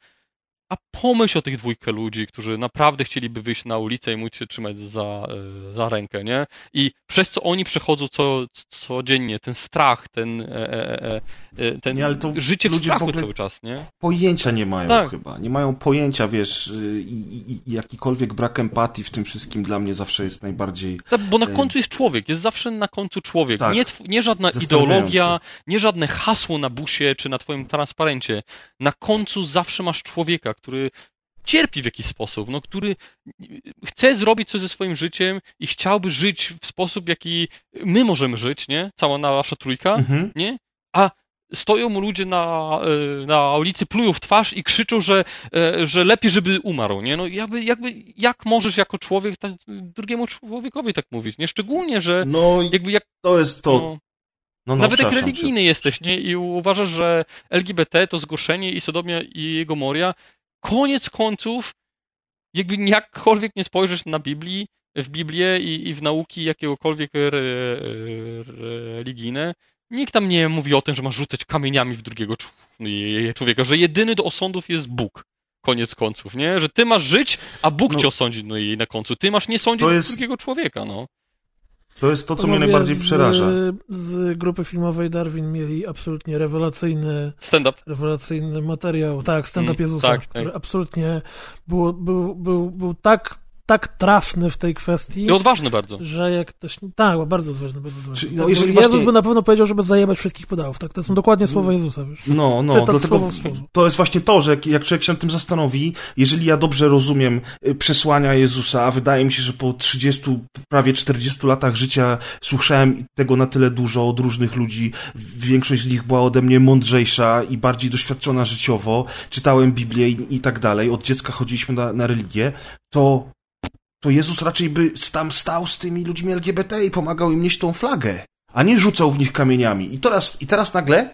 a 0.69 0.77
pomyśl 0.91 1.39
o 1.39 1.43
tych 1.43 1.57
dwójkę 1.57 1.93
ludzi, 1.93 2.27
którzy 2.27 2.59
naprawdę 2.59 3.05
chcieliby 3.05 3.43
wyjść 3.43 3.65
na 3.65 3.79
ulicę 3.79 4.13
i 4.13 4.17
móc 4.17 4.37
się 4.37 4.47
trzymać 4.47 4.79
za, 4.79 5.03
e, 5.03 5.75
za 5.75 5.89
rękę, 5.89 6.25
nie? 6.25 6.47
I 6.73 6.91
przez 7.07 7.31
co 7.31 7.43
oni 7.43 7.65
przechodzą 7.65 8.09
co, 8.09 8.45
codziennie, 8.69 9.39
ten 9.39 9.55
strach, 9.55 10.09
ten, 10.09 10.41
e, 10.41 11.21
e, 11.59 11.79
ten 11.83 11.97
nie, 11.97 12.07
życie 12.37 12.69
w 12.69 12.77
strachu 12.77 13.07
w 13.07 13.21
cały 13.21 13.35
czas, 13.35 13.63
nie? 13.63 13.85
Pojęcia 13.99 14.51
nie 14.51 14.67
mają 14.67 14.89
tak. 14.89 15.11
chyba. 15.11 15.39
Nie 15.39 15.51
mają 15.51 15.75
pojęcia, 15.75 16.29
wiesz, 16.29 16.73
i, 17.07 17.13
i, 17.13 17.53
i, 17.53 17.73
jakikolwiek 17.73 18.35
brak 18.35 18.59
empatii 18.59 19.05
w 19.05 19.11
tym 19.11 19.25
wszystkim 19.25 19.63
dla 19.63 19.79
mnie 19.79 19.95
zawsze 19.95 20.25
jest 20.25 20.43
najbardziej... 20.43 21.01
Tak, 21.11 21.21
bo 21.21 21.39
na 21.39 21.47
końcu 21.47 21.79
jest 21.79 21.91
człowiek, 21.91 22.29
jest 22.29 22.43
zawsze 22.43 22.71
na 22.71 22.89
końcu 22.89 23.21
człowiek. 23.21 23.59
Tak. 23.61 23.75
Nie, 23.75 23.85
nie 24.09 24.23
żadna 24.23 24.51
ideologia, 24.63 25.41
nie 25.67 25.81
żadne 25.81 26.07
hasło 26.07 26.59
na 26.59 26.71
busie 26.71 27.15
czy 27.19 27.29
na 27.29 27.39
twoim 27.39 27.67
transparencie. 27.67 28.43
Na 28.81 28.93
końcu 28.93 29.45
zawsze 29.45 29.83
masz 29.83 30.03
człowieka, 30.03 30.54
który 30.55 30.91
cierpi 31.45 31.83
w 31.83 31.85
jakiś 31.85 32.07
sposób, 32.07 32.49
no, 32.49 32.61
który 32.61 32.97
chce 33.85 34.15
zrobić 34.15 34.49
coś 34.49 34.61
ze 34.61 34.69
swoim 34.69 34.97
życiem 34.97 35.41
i 35.59 35.67
chciałby 35.67 36.11
żyć 36.11 36.55
w 36.63 36.67
sposób, 36.67 37.09
jaki 37.09 37.49
my 37.73 38.05
możemy 38.05 38.37
żyć, 38.37 38.69
nie? 38.69 38.91
Cała 38.95 39.19
nasza 39.19 39.57
trójka, 39.57 39.95
mhm. 39.95 40.33
nie? 40.37 40.59
A 40.93 41.11
stoją 41.55 41.89
mu 41.89 42.01
ludzie 42.01 42.27
na, 42.27 42.79
e, 43.23 43.27
na 43.27 43.57
ulicy, 43.57 43.87
plują 43.87 44.13
w 44.13 44.21
twarz 44.21 44.53
i 44.53 44.65
krzyczą, 44.65 45.01
że, 45.01 45.25
e, 45.57 45.87
że 45.87 46.05
lepiej, 46.05 46.31
żeby 46.31 46.61
umarł, 46.61 47.01
nie? 47.01 47.17
No 47.17 47.27
jakby, 47.27 47.65
jakby 47.65 47.95
jak 48.17 48.47
możesz 48.47 48.77
jako 48.77 48.99
człowiek 48.99 49.37
tak, 49.37 49.53
drugiemu 49.69 50.27
człowiekowi 50.27 50.93
tak 50.93 51.05
mówić, 51.11 51.39
nie? 51.39 51.49
Szczególnie, 51.49 52.01
że 52.01 52.25
no, 52.27 52.59
jakby 52.73 52.91
jak... 52.91 53.05
To 53.21 53.39
jest 53.39 53.63
to... 53.63 53.73
No, 53.73 53.99
no, 54.67 54.77
no, 54.77 54.83
Nawet 54.83 55.01
jak 55.01 55.13
religijny 55.13 55.61
cię. 55.61 55.65
jesteś, 55.65 56.01
nie? 56.01 56.21
I 56.21 56.37
uważasz, 56.37 56.89
że 56.89 57.25
LGBT 57.51 58.07
to 58.07 58.19
zgorszenie 58.19 58.73
i 58.73 58.81
Sodomia 58.81 59.23
i 59.23 59.67
Moria, 59.77 60.15
koniec 60.65 61.11
końców, 61.11 61.75
jakby 62.55 62.77
jakkolwiek 62.77 63.53
nie 63.57 63.65
spojrzysz 63.65 64.05
na 64.07 64.19
Biblii, 64.19 64.67
w 64.97 65.09
Biblię 65.09 65.61
i, 65.61 65.89
i 65.89 65.95
w 65.95 66.03
nauki 66.03 66.45
jakiegokolwiek 66.45 67.11
re, 67.15 67.31
religijne, 68.95 69.55
nikt 69.91 70.13
tam 70.13 70.29
nie 70.29 70.49
mówi 70.49 70.75
o 70.75 70.83
tym, 70.83 70.95
że 70.95 71.03
masz 71.03 71.15
rzucać 71.15 71.45
kamieniami 71.45 71.95
w 71.95 72.03
drugiego 72.03 72.35
człowieka, 73.35 73.65
że 73.65 73.77
jedyny 73.77 74.15
do 74.15 74.25
osądów 74.25 74.69
jest 74.69 74.89
Bóg. 74.89 75.25
Koniec 75.65 75.95
końców, 75.95 76.35
nie? 76.35 76.61
Że 76.61 76.69
ty 76.69 76.85
masz 76.85 77.03
żyć, 77.03 77.39
a 77.63 77.71
Bóg 77.71 77.93
no, 77.93 77.99
cię 77.99 78.09
osądzi 78.09 78.45
no 78.45 78.57
i 78.57 78.77
na 78.77 78.87
końcu. 78.87 79.17
Ty 79.17 79.31
masz 79.31 79.49
nie 79.49 79.59
sądzić 79.59 79.89
jest... 79.89 80.09
drugiego 80.09 80.37
człowieka, 80.37 80.85
no. 80.85 81.07
To 82.01 82.11
jest 82.11 82.29
to, 82.29 82.37
co 82.37 82.47
mnie 82.47 82.59
najbardziej 82.59 82.97
przeraża. 82.97 83.51
Z, 83.51 83.97
z 83.97 84.39
grupy 84.39 84.65
filmowej 84.65 85.11
Darwin 85.11 85.53
mieli 85.53 85.87
absolutnie 85.87 86.39
rewelacyjny 86.39 87.33
stand-up. 87.41 87.79
Rewelacyjny 87.87 88.63
materiał. 88.63 89.23
Tak, 89.23 89.49
stand-up 89.49 89.79
mm, 89.79 89.83
Jezusa, 89.83 90.09
tak, 90.09 90.21
który 90.21 90.45
tak. 90.45 90.57
absolutnie 90.57 91.23
był, 91.69 91.93
był, 91.93 92.35
był, 92.35 92.71
był 92.71 92.95
tak 92.95 93.44
tak 93.67 93.89
trafny 93.89 94.51
w 94.51 94.57
tej 94.57 94.75
kwestii. 94.75 95.25
I 95.25 95.31
odważny 95.31 95.71
bardzo. 95.71 95.99
Że 96.01 96.31
jak 96.31 96.49
ktoś. 96.49 96.77
Tak, 96.95 97.25
bardzo 97.27 97.51
odważny. 97.51 97.81
Bardzo 97.81 97.99
odważny. 97.99 98.29
no, 98.33 98.49
jeżeli 98.49 98.75
Jezus 98.75 98.91
właśnie... 98.91 99.07
by 99.07 99.13
na 99.13 99.23
pewno 99.23 99.43
powiedział, 99.43 99.67
żeby 99.67 99.83
zajebać 99.83 100.19
wszystkich 100.19 100.47
podałów. 100.47 100.79
Tak? 100.79 100.93
To 100.93 101.03
są 101.03 101.15
dokładnie 101.15 101.47
słowa 101.47 101.73
Jezusa. 101.73 102.05
Wiesz? 102.05 102.27
No, 102.27 102.63
no, 102.63 102.73
Cytat 102.73 102.91
dlatego 102.91 103.19
słowo 103.19 103.33
słowo. 103.33 103.57
to 103.73 103.85
jest 103.85 103.97
właśnie 103.97 104.21
to, 104.21 104.43
że 104.43 104.51
jak, 104.51 104.67
jak 104.67 104.85
człowiek 104.85 105.03
się 105.03 105.13
nad 105.13 105.21
tym 105.21 105.31
zastanowi, 105.31 105.95
jeżeli 106.17 106.47
ja 106.47 106.57
dobrze 106.57 106.89
rozumiem 106.89 107.41
y, 107.69 107.75
przesłania 107.75 108.35
Jezusa, 108.35 108.85
a 108.85 108.91
wydaje 108.91 109.25
mi 109.25 109.33
się, 109.33 109.43
że 109.43 109.53
po 109.53 109.73
30, 109.73 110.39
prawie 110.69 110.93
40 110.93 111.47
latach 111.47 111.77
życia 111.77 112.19
słyszałem 112.43 113.05
tego 113.15 113.37
na 113.37 113.47
tyle 113.47 113.71
dużo 113.71 114.09
od 114.09 114.21
różnych 114.21 114.57
ludzi, 114.57 114.93
większość 115.37 115.83
z 115.83 115.87
nich 115.87 116.03
była 116.03 116.23
ode 116.23 116.43
mnie 116.43 116.61
mądrzejsza 116.61 117.43
i 117.43 117.59
bardziej 117.59 117.91
doświadczona 117.91 118.45
życiowo, 118.45 119.05
czytałem 119.31 119.73
Biblię 119.73 120.09
i, 120.09 120.35
i 120.35 120.41
tak 120.41 120.59
dalej, 120.59 120.91
od 120.91 121.03
dziecka 121.03 121.33
chodziliśmy 121.33 121.75
na, 121.75 121.93
na 121.93 122.07
religię, 122.07 122.53
to 122.93 123.35
to 124.05 124.11
Jezus 124.11 124.43
raczej 124.43 124.71
by 124.71 124.93
tam 125.13 125.33
stał 125.33 125.67
z 125.67 125.79
tymi 125.79 126.05
ludźmi 126.05 126.33
LGBT 126.33 126.85
i 126.85 126.91
pomagał 126.91 127.33
im 127.33 127.43
nieść 127.43 127.59
tą 127.59 127.73
flagę, 127.73 128.25
a 128.53 128.63
nie 128.63 128.79
rzucał 128.79 129.11
w 129.11 129.19
nich 129.19 129.33
kamieniami. 129.33 129.95
I 129.95 129.99
teraz, 129.99 130.43
i 130.43 130.47
teraz 130.47 130.75
nagle 130.75 131.13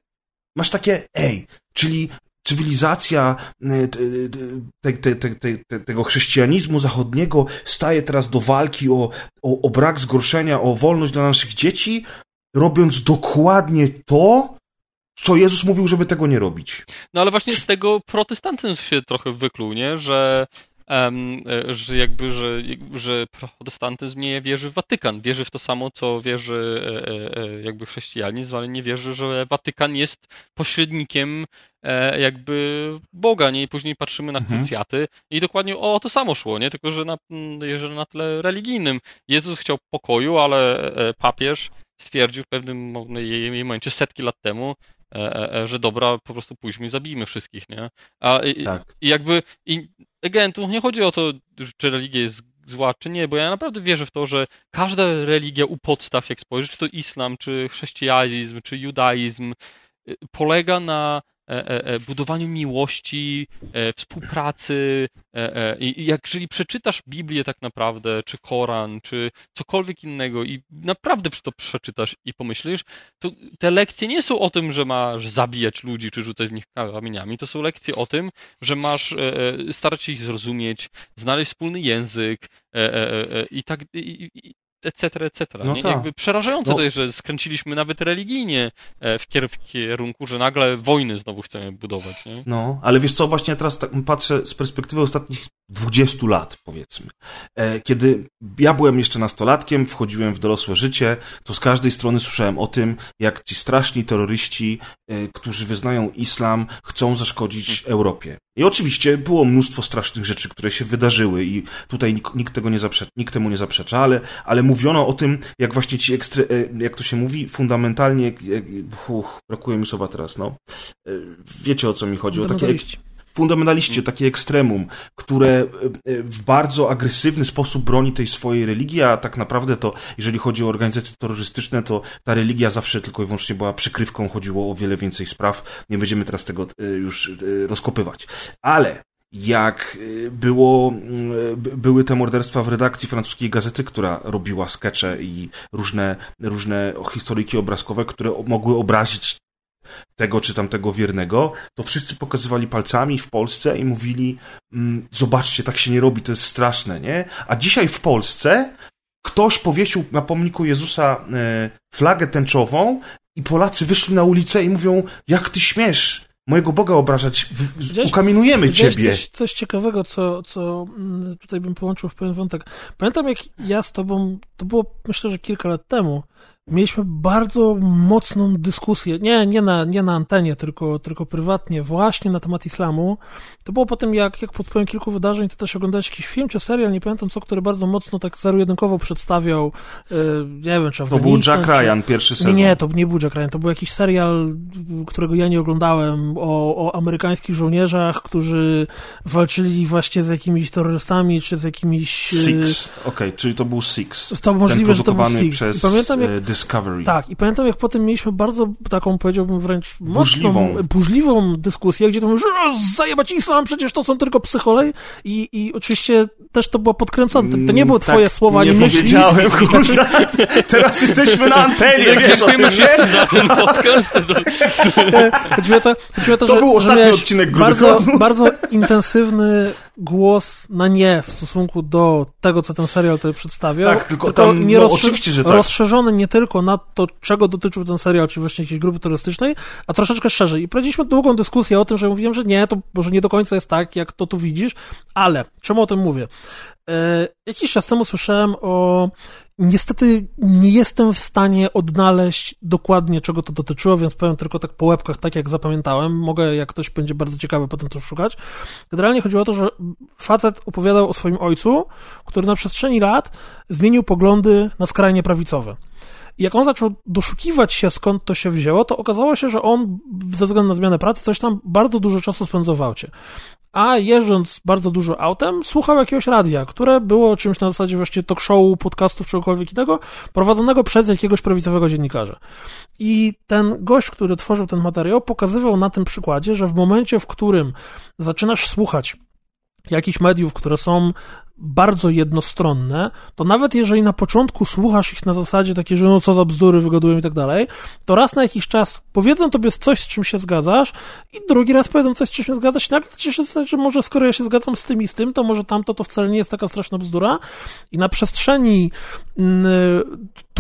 masz 0.57 0.71
takie, 0.71 1.03
ej, 1.15 1.47
czyli 1.73 2.09
cywilizacja 2.47 3.37
e, 3.63 3.89
te, 4.81 5.15
te, 5.15 5.15
te, 5.69 5.81
tego 5.81 6.05
chrześcijanizmu 6.05 6.81
zachodniego 6.81 7.47
staje 7.65 8.03
teraz 8.03 8.31
do 8.31 8.41
walki 8.41 8.91
o, 8.91 9.11
o, 9.43 9.63
o 9.63 9.71
brak 9.71 10.01
zgorszenia, 10.01 10.61
o 10.61 10.75
wolność 10.75 11.13
dla 11.13 11.23
naszych 11.23 11.55
dzieci, 11.55 12.05
robiąc 12.55 13.03
dokładnie 13.03 13.89
to, 13.89 14.55
co 15.23 15.37
Jezus 15.37 15.65
mówił, 15.65 15.89
żeby 15.89 16.07
tego 16.07 16.27
nie 16.27 16.39
robić. 16.39 16.85
No 17.15 17.21
ale 17.21 17.31
właśnie 17.31 17.55
z 17.55 17.67
tego 17.67 18.01
protestantyzm 18.01 18.83
się 18.83 19.03
trochę 19.03 19.33
wykluł, 19.33 19.73
nie? 19.73 19.99
Że 19.99 20.47
E, 20.91 21.11
że 21.75 21.97
jakby, 21.97 22.31
że, 22.31 22.63
że 22.95 23.27
protestantyzm 23.27 24.21
nie 24.21 24.41
wierzy 24.41 24.71
w 24.71 24.75
Watykan. 24.75 25.21
Wierzy 25.21 25.45
w 25.45 25.51
to 25.51 25.59
samo, 25.59 25.91
co 25.91 26.21
wierzy 26.21 26.83
e, 27.07 27.43
e, 27.43 27.63
jakby 27.63 27.87
chrześcijanizm, 27.87 28.57
ale 28.57 28.69
nie 28.69 28.83
wierzy, 28.83 29.15
że 29.15 29.47
Watykan 29.47 29.97
jest 29.97 30.27
pośrednikiem 30.55 31.47
jakby 32.19 32.89
Boga, 33.13 33.51
nie? 33.51 33.63
I 33.63 33.69
później 33.69 33.97
patrzymy 33.97 34.33
na 34.33 34.39
mhm. 34.39 34.61
krucjaty 34.61 35.09
i 35.31 35.41
dokładnie 35.41 35.77
o 35.77 36.01
to 36.01 36.09
samo 36.09 36.35
szło, 36.35 36.59
nie? 36.59 36.71
Tylko, 36.71 36.91
że 36.91 37.05
na, 37.05 37.19
że 37.77 37.89
na 37.89 38.07
tle 38.07 38.43
religijnym. 38.43 39.01
Jezus 39.29 39.59
chciał 39.59 39.79
pokoju, 39.91 40.39
ale 40.39 40.93
papież 41.19 41.71
stwierdził 42.01 42.45
w 42.45 42.49
pewnym 42.49 42.93
momencie 43.65 43.91
setki 43.91 44.23
lat 44.23 44.35
temu, 44.41 44.75
że 45.65 45.79
dobra, 45.79 46.19
po 46.19 46.33
prostu 46.33 46.57
pójdźmy 46.57 46.87
i 46.87 46.89
zabijmy 46.89 47.27
wszystkich, 47.27 47.69
nie? 47.69 47.91
A 48.21 48.41
tak. 48.65 48.95
i 49.01 49.09
jakby 49.09 49.43
i 49.67 49.89
again, 50.23 50.53
tu 50.53 50.69
nie 50.69 50.81
chodzi 50.81 51.03
o 51.03 51.13
to, 51.13 51.33
czy 51.77 51.91
religia 51.91 52.21
jest 52.21 52.43
zła, 52.67 52.95
czy 52.95 53.11
nie, 53.11 53.29
bo 53.29 53.37
ja 53.37 53.51
naprawdę 53.51 53.81
wierzę 53.81 54.07
w 54.07 54.11
to, 54.11 54.27
że 54.27 54.47
każda 54.71 55.25
religia 55.25 55.65
u 55.65 55.77
podstaw, 55.77 56.31
jak 56.31 56.41
spojrzysz, 56.41 56.71
czy 56.71 56.79
to 56.79 56.87
islam, 56.87 57.37
czy 57.37 57.69
chrześcijanizm, 57.69 58.61
czy 58.65 58.79
judaizm, 58.79 59.55
y, 60.09 60.17
polega 60.33 60.81
na 60.81 61.23
E, 61.23 61.23
e, 61.23 61.23
e, 61.25 61.30
budowaniu 62.07 62.49
miłości, 62.49 63.47
współpracy. 63.97 65.09
I 65.81 66.07
jeżeli 66.07 66.49
przeczytasz 66.49 67.03
Biblię 67.09 67.45
tak 67.45 67.63
naprawdę, 67.63 68.23
czy 68.27 68.39
Koran, 68.39 69.01
czy 69.01 69.31
cokolwiek 69.53 70.05
innego 70.05 70.45
i 70.45 70.63
naprawdę 70.71 71.31
to 71.43 71.53
przeczytasz 71.53 72.17
i 72.25 72.35
pomyślisz, 72.35 72.81
to 73.19 73.31
te 73.59 73.71
lekcje 73.71 74.09
nie 74.09 74.23
są 74.23 74.39
o 74.39 74.51
tym, 74.51 74.73
że 74.73 74.85
masz 74.85 75.29
zabijać 75.29 75.85
ludzi, 75.85 76.11
czy 76.11 76.23
rzucać 76.23 76.49
w 76.49 76.53
nich 76.53 76.65
kamieniami. 76.75 77.39
To 77.39 77.47
są 77.47 77.63
lekcje 77.63 77.95
o 77.95 78.07
tym, 78.07 78.31
że 78.61 78.77
masz 78.77 79.15
starać 79.73 80.03
się 80.03 80.13
ich 80.13 80.21
zrozumieć, 80.21 80.89
znaleźć 81.17 81.51
wspólny 81.51 81.81
język 81.81 82.49
i 83.51 83.65
tak 83.65 83.81
etc., 84.83 85.25
etc. 85.25 85.47
No 85.65 85.75
nie? 85.75 85.83
Tak. 85.83 85.93
Jakby 85.93 86.13
przerażające 86.13 86.71
no. 86.71 86.77
to 86.77 86.83
jest, 86.83 86.97
że 86.97 87.13
skręciliśmy 87.13 87.75
nawet 87.75 88.01
religijnie 88.01 88.71
e, 89.01 89.19
w 89.19 89.59
kierunku, 89.65 90.27
że 90.27 90.39
nagle 90.39 90.77
wojny 90.77 91.19
znowu 91.19 91.43
chcemy 91.43 91.73
budować. 91.73 92.27
Nie? 92.27 92.43
No, 92.47 92.81
ale 92.83 93.01
wiesz 93.01 93.15
co, 93.15 93.29
właśnie 93.29 93.57
teraz 93.57 93.79
tak 93.79 93.91
patrzę 94.07 94.47
z 94.47 94.55
perspektywy 94.55 95.03
ostatnich 95.03 95.47
20 95.69 96.27
lat, 96.27 96.57
powiedzmy. 96.65 97.07
E, 97.57 97.81
kiedy 97.81 98.29
ja 98.59 98.75
byłem 98.75 98.99
jeszcze 98.99 99.19
nastolatkiem, 99.19 99.87
wchodziłem 99.87 100.35
w 100.35 100.39
dorosłe 100.39 100.77
życie, 100.77 101.17
to 101.45 101.55
z 101.55 101.61
każdej 101.61 101.91
strony 101.91 102.21
słyszałem 102.21 102.59
o 102.59 102.67
tym, 102.67 102.97
jak 103.21 103.45
ci 103.45 103.55
straszni 103.55 104.05
terroryści, 104.05 104.79
e, 105.09 105.29
którzy 105.35 105.67
wyznają 105.67 106.11
islam, 106.11 106.67
chcą 106.85 107.17
zaszkodzić 107.17 107.85
Europie. 107.87 108.39
I 108.57 108.65
oczywiście 108.65 109.19
było 109.19 109.45
mnóstwo 109.45 109.83
strasznych 109.83 110.25
rzeczy, 110.25 110.49
które 110.49 110.71
się 110.71 110.85
wydarzyły 110.85 111.45
i 111.45 111.63
tutaj 111.89 112.15
nikt, 112.15 112.35
nikt 112.35 112.55
tego 112.55 112.71
nie 112.71 112.79
zaprzecza, 112.79 113.11
nikt 113.17 113.35
temu 113.35 113.51
nie 113.51 113.57
zaprzecza, 113.57 113.99
ale, 113.99 114.21
ale 114.45 114.63
mówiono 114.63 115.07
o 115.07 115.13
tym, 115.13 115.39
jak 115.59 115.75
właśnie 115.75 115.99
ci 115.99 116.15
ekstre, 116.15 116.45
e, 116.45 116.83
jak 116.83 116.97
to 116.97 117.03
się 117.03 117.17
mówi, 117.17 117.49
fundamentalnie, 117.49 118.25
jak, 118.25 118.65
uch, 119.09 119.39
brakuje 119.51 119.79
mi 119.79 119.87
słowa 119.87 120.09
teraz, 120.09 120.39
no. 120.39 120.57
Wiecie 121.63 121.89
o 121.89 121.93
co 121.93 122.07
mi 122.07 122.17
chodzi, 122.17 122.41
o 122.41 122.47
takie 122.47 122.75
fundamentaliści, 123.35 124.03
takie 124.03 124.27
ekstremum, 124.27 124.87
które 125.15 125.49
e, 125.49 125.67
w 126.23 126.43
bardzo 126.43 126.91
agresywny 126.91 127.45
sposób 127.45 127.85
broni 127.85 128.13
tej 128.13 128.27
swojej 128.27 128.67
religii, 128.67 129.03
a 129.03 129.17
tak 129.17 129.37
naprawdę 129.37 129.77
to, 129.77 129.95
jeżeli 130.19 130.39
chodzi 130.39 130.65
o 130.65 130.69
organizacje 130.69 131.15
terrorystyczne, 131.19 131.83
to 131.83 132.03
ta 132.25 132.35
religia 132.35 132.71
zawsze 132.71 133.01
tylko 133.01 133.23
i 133.23 133.27
wyłącznie 133.27 133.55
była 133.55 133.73
przykrywką, 133.73 134.29
chodziło 134.29 134.71
o 134.71 134.75
wiele 134.75 134.97
więcej 134.97 135.27
spraw. 135.27 135.85
Nie 135.91 135.99
będziemy 135.99 136.25
teraz 136.25 136.45
tego 136.45 136.67
e, 136.79 136.85
już 136.85 137.29
e, 137.29 137.67
rozkopywać. 137.67 138.27
Ale 138.63 139.03
jak 139.33 139.99
było, 140.31 140.95
były 141.57 142.05
te 142.05 142.15
morderstwa 142.15 142.63
w 142.63 142.69
redakcji 142.69 143.09
francuskiej 143.09 143.51
gazety, 143.51 143.85
która 143.85 144.21
robiła 144.25 144.69
skecze 144.69 145.23
i 145.23 145.49
różne, 145.73 146.17
różne 146.41 146.93
historyjki 147.13 147.59
obrazkowe, 147.59 148.05
które 148.05 148.31
mogły 148.47 148.77
obrazić 148.77 149.41
tego 150.17 150.41
czy 150.41 150.55
tamtego 150.55 150.93
wiernego, 150.93 151.53
to 151.75 151.83
wszyscy 151.83 152.17
pokazywali 152.17 152.67
palcami 152.67 153.19
w 153.19 153.31
Polsce 153.31 153.79
i 153.79 153.85
mówili 153.85 154.39
mm, 154.73 155.09
zobaczcie, 155.13 155.63
tak 155.63 155.79
się 155.79 155.91
nie 155.91 156.01
robi, 156.01 156.23
to 156.23 156.33
jest 156.33 156.43
straszne, 156.43 157.01
nie? 157.01 157.25
A 157.47 157.57
dzisiaj 157.57 157.89
w 157.89 158.01
Polsce 158.01 158.75
ktoś 159.23 159.59
powiesił 159.59 160.05
na 160.13 160.23
pomniku 160.23 160.65
Jezusa 160.65 161.25
e, 161.33 161.71
flagę 161.95 162.27
tęczową 162.27 163.01
i 163.37 163.43
Polacy 163.43 163.87
wyszli 163.87 164.15
na 164.15 164.25
ulicę 164.25 164.65
i 164.65 164.71
mówią, 164.71 165.03
jak 165.29 165.51
ty 165.51 165.61
śmiesz 165.61 166.31
mojego 166.47 166.73
Boga 166.73 166.95
obrażać, 166.95 167.45
w, 167.45 168.07
ukamienujemy 168.07 168.73
ciebie. 168.73 169.11
Coś, 169.11 169.29
coś 169.29 169.53
ciekawego, 169.53 170.05
co, 170.05 170.43
co 170.43 170.87
mm, 170.97 171.37
tutaj 171.39 171.61
bym 171.61 171.75
połączył 171.75 172.09
w 172.09 172.15
pewien 172.15 172.35
wątek. 172.35 172.65
Pamiętam, 172.97 173.29
jak 173.29 173.39
ja 173.59 173.83
z 173.83 173.93
tobą, 173.93 174.39
to 174.57 174.65
było 174.65 174.85
myślę, 175.09 175.31
że 175.31 175.39
kilka 175.39 175.69
lat 175.69 175.89
temu, 175.89 176.23
mieliśmy 176.67 177.05
bardzo 177.07 177.77
mocną 177.81 178.55
dyskusję, 178.57 179.19
nie, 179.19 179.47
nie, 179.47 179.63
na, 179.63 179.85
nie 179.85 180.03
na 180.03 180.15
antenie, 180.15 180.57
tylko, 180.57 180.99
tylko 180.99 181.27
prywatnie, 181.27 181.83
właśnie 181.83 182.31
na 182.31 182.41
temat 182.41 182.67
islamu. 182.67 183.19
To 183.65 183.73
było 183.73 183.87
po 183.87 183.97
tym, 183.97 184.15
jak, 184.15 184.43
jak 184.43 184.53
pod 184.53 184.67
wpływem 184.67 184.87
kilku 184.87 185.11
wydarzeń 185.11 185.49
ty 185.49 185.57
też 185.57 185.77
oglądałeś 185.77 186.11
jakiś 186.11 186.27
film 186.27 186.49
czy 186.49 186.61
serial, 186.61 186.93
nie 186.93 187.01
pamiętam 187.01 187.31
co, 187.31 187.41
który 187.41 187.63
bardzo 187.63 187.87
mocno 187.87 188.19
tak 188.19 188.39
zero-jedynkowo 188.39 188.99
przedstawiał, 188.99 189.73
yy, 190.11 190.47
nie 190.49 190.63
wiem, 190.63 190.91
czy 190.91 191.07
To 191.07 191.19
był 191.19 191.37
Jack 191.37 191.67
czy... 191.67 191.73
Ryan, 191.73 192.03
pierwszy 192.03 192.37
sezon. 192.37 192.55
Nie, 192.55 192.63
nie, 192.63 192.77
to 192.77 192.89
nie 192.95 193.07
był 193.07 193.19
Jack 193.23 193.35
Ryan, 193.35 193.49
to 193.49 193.59
był 193.59 193.69
jakiś 193.69 193.93
serial, 193.93 194.55
którego 195.07 195.35
ja 195.35 195.49
nie 195.49 195.61
oglądałem, 195.61 196.39
o, 196.39 196.77
o 196.87 196.95
amerykańskich 196.97 197.57
żołnierzach, 197.57 198.23
którzy 198.23 198.87
walczyli 199.27 199.87
właśnie 199.87 200.23
z 200.23 200.29
jakimiś 200.29 200.71
terrorystami, 200.71 201.41
czy 201.41 201.57
z 201.57 201.63
jakimiś... 201.63 202.35
E, 202.35 202.37
Six, 202.37 202.89
okej, 203.01 203.29
okay, 203.29 203.33
czyli 203.33 203.55
to 203.55 203.65
był 203.65 203.83
Six. 203.83 204.33
To 204.43 204.55
możliwe, 204.55 204.95
że 204.95 205.03
to 205.03 205.15
był 205.15 205.25
Six. 205.25 205.57
Przez... 205.57 205.77
I 205.77 205.81
pamiętam, 205.81 206.21
jak 206.21 206.50
Discovery. 206.51 207.05
Tak, 207.05 207.29
i 207.29 207.37
pamiętam, 207.37 207.67
jak 207.67 207.77
potem 207.77 208.05
mieliśmy 208.05 208.33
bardzo 208.33 208.69
taką, 208.89 209.19
powiedziałbym 209.19 209.61
wręcz 209.61 209.97
burzliwą, 210.01 210.67
mocną, 210.67 210.83
burzliwą 210.83 211.55
dyskusję, 211.57 212.11
gdzie 212.11 212.21
to 212.21 212.29
mówisz, 212.29 212.43
zajebać 212.97 213.33
islam, 213.33 213.65
przecież 213.65 213.93
to 213.93 214.05
są 214.05 214.19
tylko 214.19 214.41
psycholej 214.41 214.93
i, 215.25 215.49
i 215.53 215.73
oczywiście 215.75 216.27
też 216.53 216.69
to 216.71 216.79
było 216.79 216.95
podkręcone. 216.95 217.51
To, 217.51 217.57
nie 217.57 217.87
były 217.87 217.97
mm, 217.97 218.01
twoje 218.01 218.27
tak, 218.27 218.33
słowa, 218.33 218.65
nie, 218.65 218.75
nie 218.75 218.81
powiedziałem, 218.81 219.51
kurde. 219.59 220.07
Teraz 220.69 221.03
jesteśmy 221.03 221.49
na 221.49 221.57
antenie, 221.57 222.17
wiesz 222.21 222.43
o 222.43 222.47
tym, 222.47 222.61
nie? 222.61 223.07
za 223.13 223.27
ten 223.27 223.49
podcast. 223.49 224.19
Chodziło 225.57 225.79
o 225.79 225.81
to, 225.81 225.95
chodziło 226.15 226.35
o 226.35 226.39
to, 226.39 226.47
to 226.47 226.55
że, 226.55 226.61
był 226.61 226.77
ostatni 226.77 227.11
odcinek 227.11 227.51
bardzo, 227.51 228.03
bardzo 228.19 228.47
intensywny 228.71 229.73
głos 230.01 230.67
na 230.71 230.89
nie 230.89 231.23
w 231.27 231.33
stosunku 231.33 231.83
do 231.83 232.27
tego, 232.41 232.63
co 232.63 232.75
ten 232.75 232.87
serial 232.87 233.17
tutaj 233.17 233.35
przedstawia. 233.35 233.87
Tak, 233.87 234.09
tylko, 234.09 234.27
tylko 234.27 234.47
tam, 234.47 234.67
nie 234.67 234.77
no, 234.77 234.81
rozszerz... 234.81 235.05
oczywiście, 235.05 235.31
że 235.31 235.45
tak. 235.45 235.53
rozszerzony 235.53 236.13
nie 236.13 236.29
tylko 236.29 236.63
na 236.63 236.79
to, 236.79 237.07
czego 237.21 237.49
dotyczył 237.49 237.85
ten 237.85 237.99
serial, 237.99 238.29
czyli 238.29 238.41
właśnie 238.41 238.65
jakiejś 238.65 238.81
grupy 238.81 239.01
terrorystycznej, 239.01 239.57
a 239.87 239.93
troszeczkę 239.93 240.31
szerzej. 240.31 240.63
I 240.63 240.69
prowadziliśmy 240.69 241.05
długą 241.05 241.37
dyskusję 241.37 241.81
o 241.81 241.85
tym, 241.85 241.99
że 241.99 242.09
mówiłem, 242.09 242.35
że 242.35 242.45
nie, 242.45 242.67
to 242.67 242.77
może 242.95 243.11
nie 243.11 243.21
do 243.21 243.29
końca 243.29 243.55
jest 243.55 243.69
tak, 243.69 243.97
jak 243.97 244.13
to 244.13 244.27
tu 244.27 244.39
widzisz, 244.39 244.73
ale 245.15 245.45
czemu 245.63 245.83
o 245.83 245.87
tym 245.87 245.99
mówię? 245.99 246.29
E, 246.91 247.29
jakiś 247.47 247.73
czas 247.73 247.87
temu 247.87 248.05
słyszałem 248.05 248.55
o. 248.61 249.09
Niestety 249.61 250.29
nie 250.39 250.71
jestem 250.71 251.13
w 251.13 251.19
stanie 251.19 251.73
odnaleźć 251.73 252.55
dokładnie, 252.63 253.21
czego 253.21 253.43
to 253.43 253.53
dotyczyło, 253.53 253.97
więc 253.97 254.15
powiem 254.15 254.37
tylko 254.37 254.59
tak 254.59 254.73
po 254.73 254.87
łebkach, 254.87 255.19
tak 255.19 255.37
jak 255.37 255.49
zapamiętałem. 255.49 256.19
Mogę, 256.19 256.57
jak 256.57 256.69
ktoś 256.69 256.91
będzie 256.91 257.15
bardzo 257.15 257.39
ciekawy, 257.39 257.69
potem 257.69 257.89
to 257.89 258.01
szukać. 258.01 258.37
Generalnie 258.91 259.23
chodziło 259.23 259.43
o 259.43 259.45
to, 259.45 259.53
że 259.53 259.69
facet 260.17 260.61
opowiadał 260.67 261.09
o 261.09 261.15
swoim 261.15 261.37
ojcu, 261.41 261.85
który 262.25 262.47
na 262.47 262.55
przestrzeni 262.55 263.01
lat 263.01 263.31
zmienił 263.69 264.03
poglądy 264.03 264.71
na 264.79 264.87
skrajnie 264.87 265.23
prawicowe. 265.23 265.77
I 266.39 266.43
jak 266.43 266.55
on 266.55 266.65
zaczął 266.65 266.95
doszukiwać 267.07 267.73
się, 267.73 267.91
skąd 267.91 268.25
to 268.25 268.35
się 268.35 268.51
wzięło, 268.51 268.85
to 268.85 268.97
okazało 268.97 269.37
się, 269.37 269.51
że 269.51 269.63
on 269.63 269.99
ze 270.35 270.47
względu 270.47 270.69
na 270.69 270.75
zmianę 270.75 270.99
pracy 270.99 271.25
coś 271.25 271.39
tam 271.39 271.61
bardzo 271.65 272.01
dużo 272.01 272.21
czasu 272.21 272.47
spędzał 272.47 272.77
w 272.77 272.83
aucie 272.83 273.11
a 273.73 273.99
jeżdżąc 273.99 274.61
bardzo 274.65 274.91
dużo 274.91 275.21
autem, 275.21 275.65
słuchał 275.65 275.97
jakiegoś 275.97 276.27
radia, 276.27 276.67
które 276.67 277.01
było 277.01 277.37
czymś 277.37 277.61
na 277.61 277.71
zasadzie 277.71 277.97
właśnie 277.97 278.23
talk 278.23 278.41
show, 278.41 278.79
podcastów, 278.79 279.27
czegokolwiek 279.27 279.73
innego, 279.73 279.99
prowadzonego 280.33 280.85
przez 280.85 281.09
jakiegoś 281.09 281.41
prawicowego 281.41 281.89
dziennikarza. 281.89 282.39
I 282.99 283.35
ten 283.47 283.85
gość, 283.85 284.11
który 284.11 284.37
tworzył 284.37 284.67
ten 284.67 284.81
materiał, 284.81 285.21
pokazywał 285.21 285.77
na 285.77 285.91
tym 285.91 286.05
przykładzie, 286.05 286.55
że 286.55 286.67
w 286.67 286.75
momencie, 286.75 287.21
w 287.21 287.27
którym 287.27 287.73
zaczynasz 288.19 288.67
słuchać 288.69 289.17
jakichś 289.91 290.21
mediów, 290.21 290.53
które 290.53 290.77
są 290.77 291.13
bardzo 291.61 292.11
jednostronne, 292.11 293.11
to 293.35 293.45
nawet 293.45 293.75
jeżeli 293.75 294.03
na 294.03 294.13
początku 294.13 294.65
słuchasz 294.65 295.13
ich 295.13 295.27
na 295.27 295.33
zasadzie 295.33 295.75
takiej, 295.75 295.97
że 295.97 296.05
no 296.05 296.21
co 296.21 296.35
za 296.35 296.45
bzdury 296.45 296.81
wygadują 296.81 297.19
i 297.19 297.23
tak 297.23 297.33
dalej, 297.33 297.67
to 298.07 298.15
raz 298.15 298.35
na 298.35 298.43
jakiś 298.43 298.69
czas 298.69 299.03
powiedzą 299.13 299.51
tobie 299.51 299.71
coś, 299.71 300.01
z 300.01 300.07
czym 300.07 300.25
się 300.25 300.39
zgadzasz 300.39 300.93
i 301.33 301.39
drugi 301.49 301.73
raz 301.73 301.89
powiedzą 301.89 302.15
coś, 302.15 302.29
z 302.29 302.33
czym 302.33 302.45
się 302.45 302.57
zgadzasz 302.57 302.89
i 302.89 302.93
nagle 302.93 303.11
się 303.19 303.45
zdaje, 303.45 303.67
że 303.67 303.77
może 303.77 304.03
skoro 304.03 304.27
ja 304.27 304.33
się 304.33 304.45
zgadzam 304.45 304.77
z 304.77 304.85
tym 304.85 305.03
i 305.03 305.09
z 305.09 305.15
tym, 305.15 305.33
to 305.33 305.45
może 305.45 305.65
tamto 305.65 305.95
to 305.95 306.05
wcale 306.05 306.29
nie 306.29 306.39
jest 306.39 306.51
taka 306.51 306.69
straszna 306.69 306.99
bzdura. 306.99 307.39
I 307.93 307.99
na 307.99 308.09
przestrzeni 308.09 308.91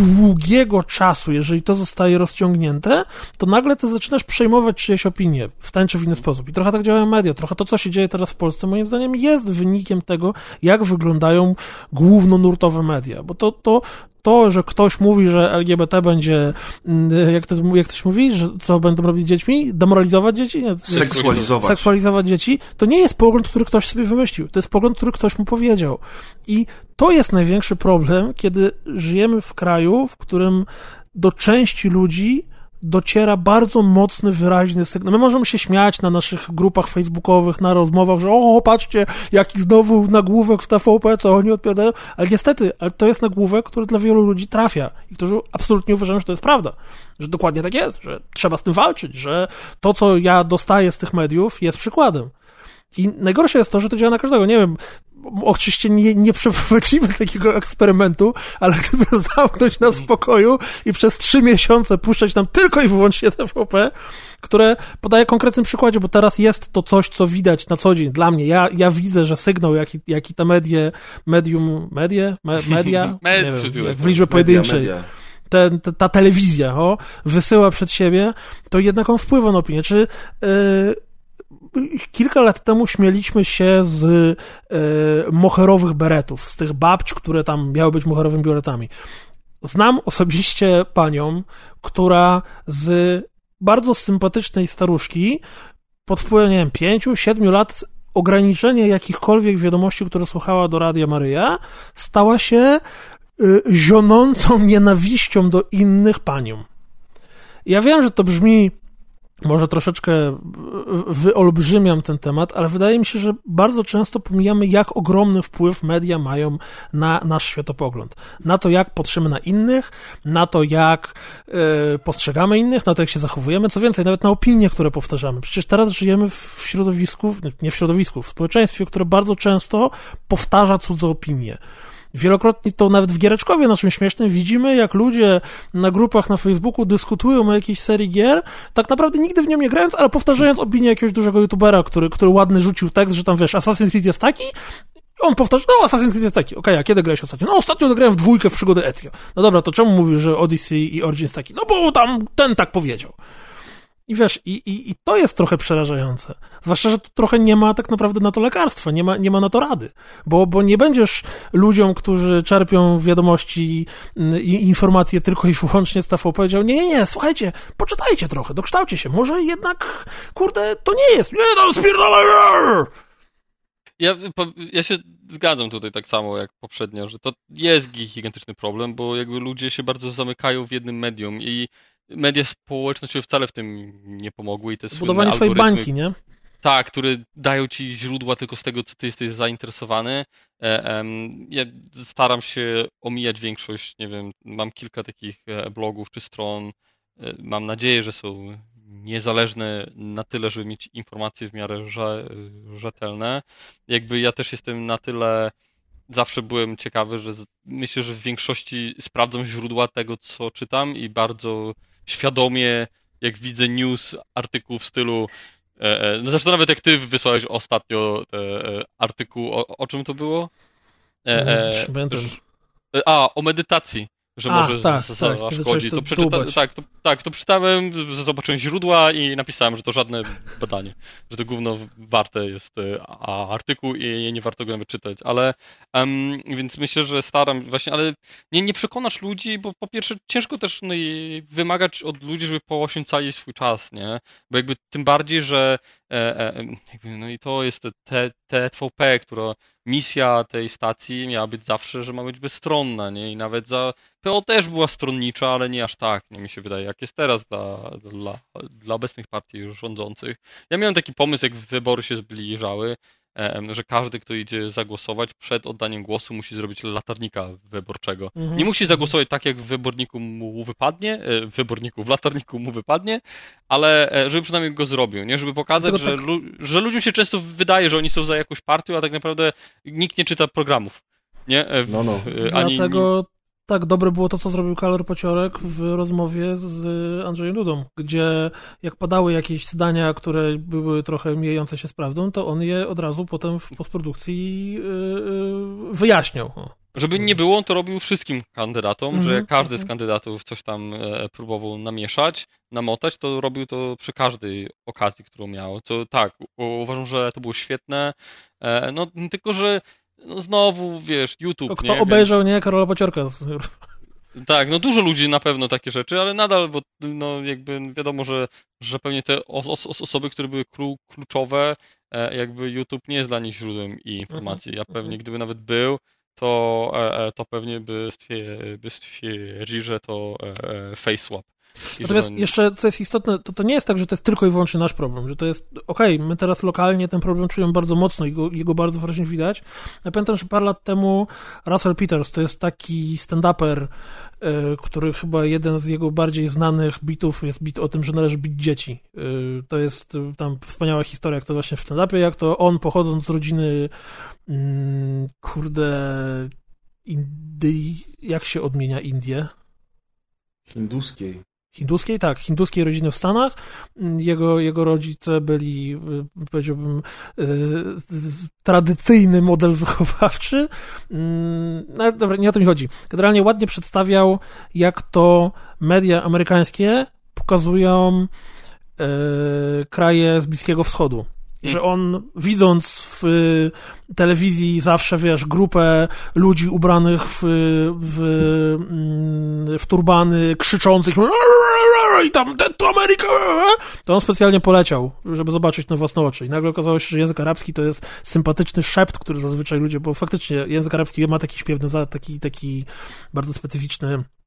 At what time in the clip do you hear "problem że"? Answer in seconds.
334.92-335.36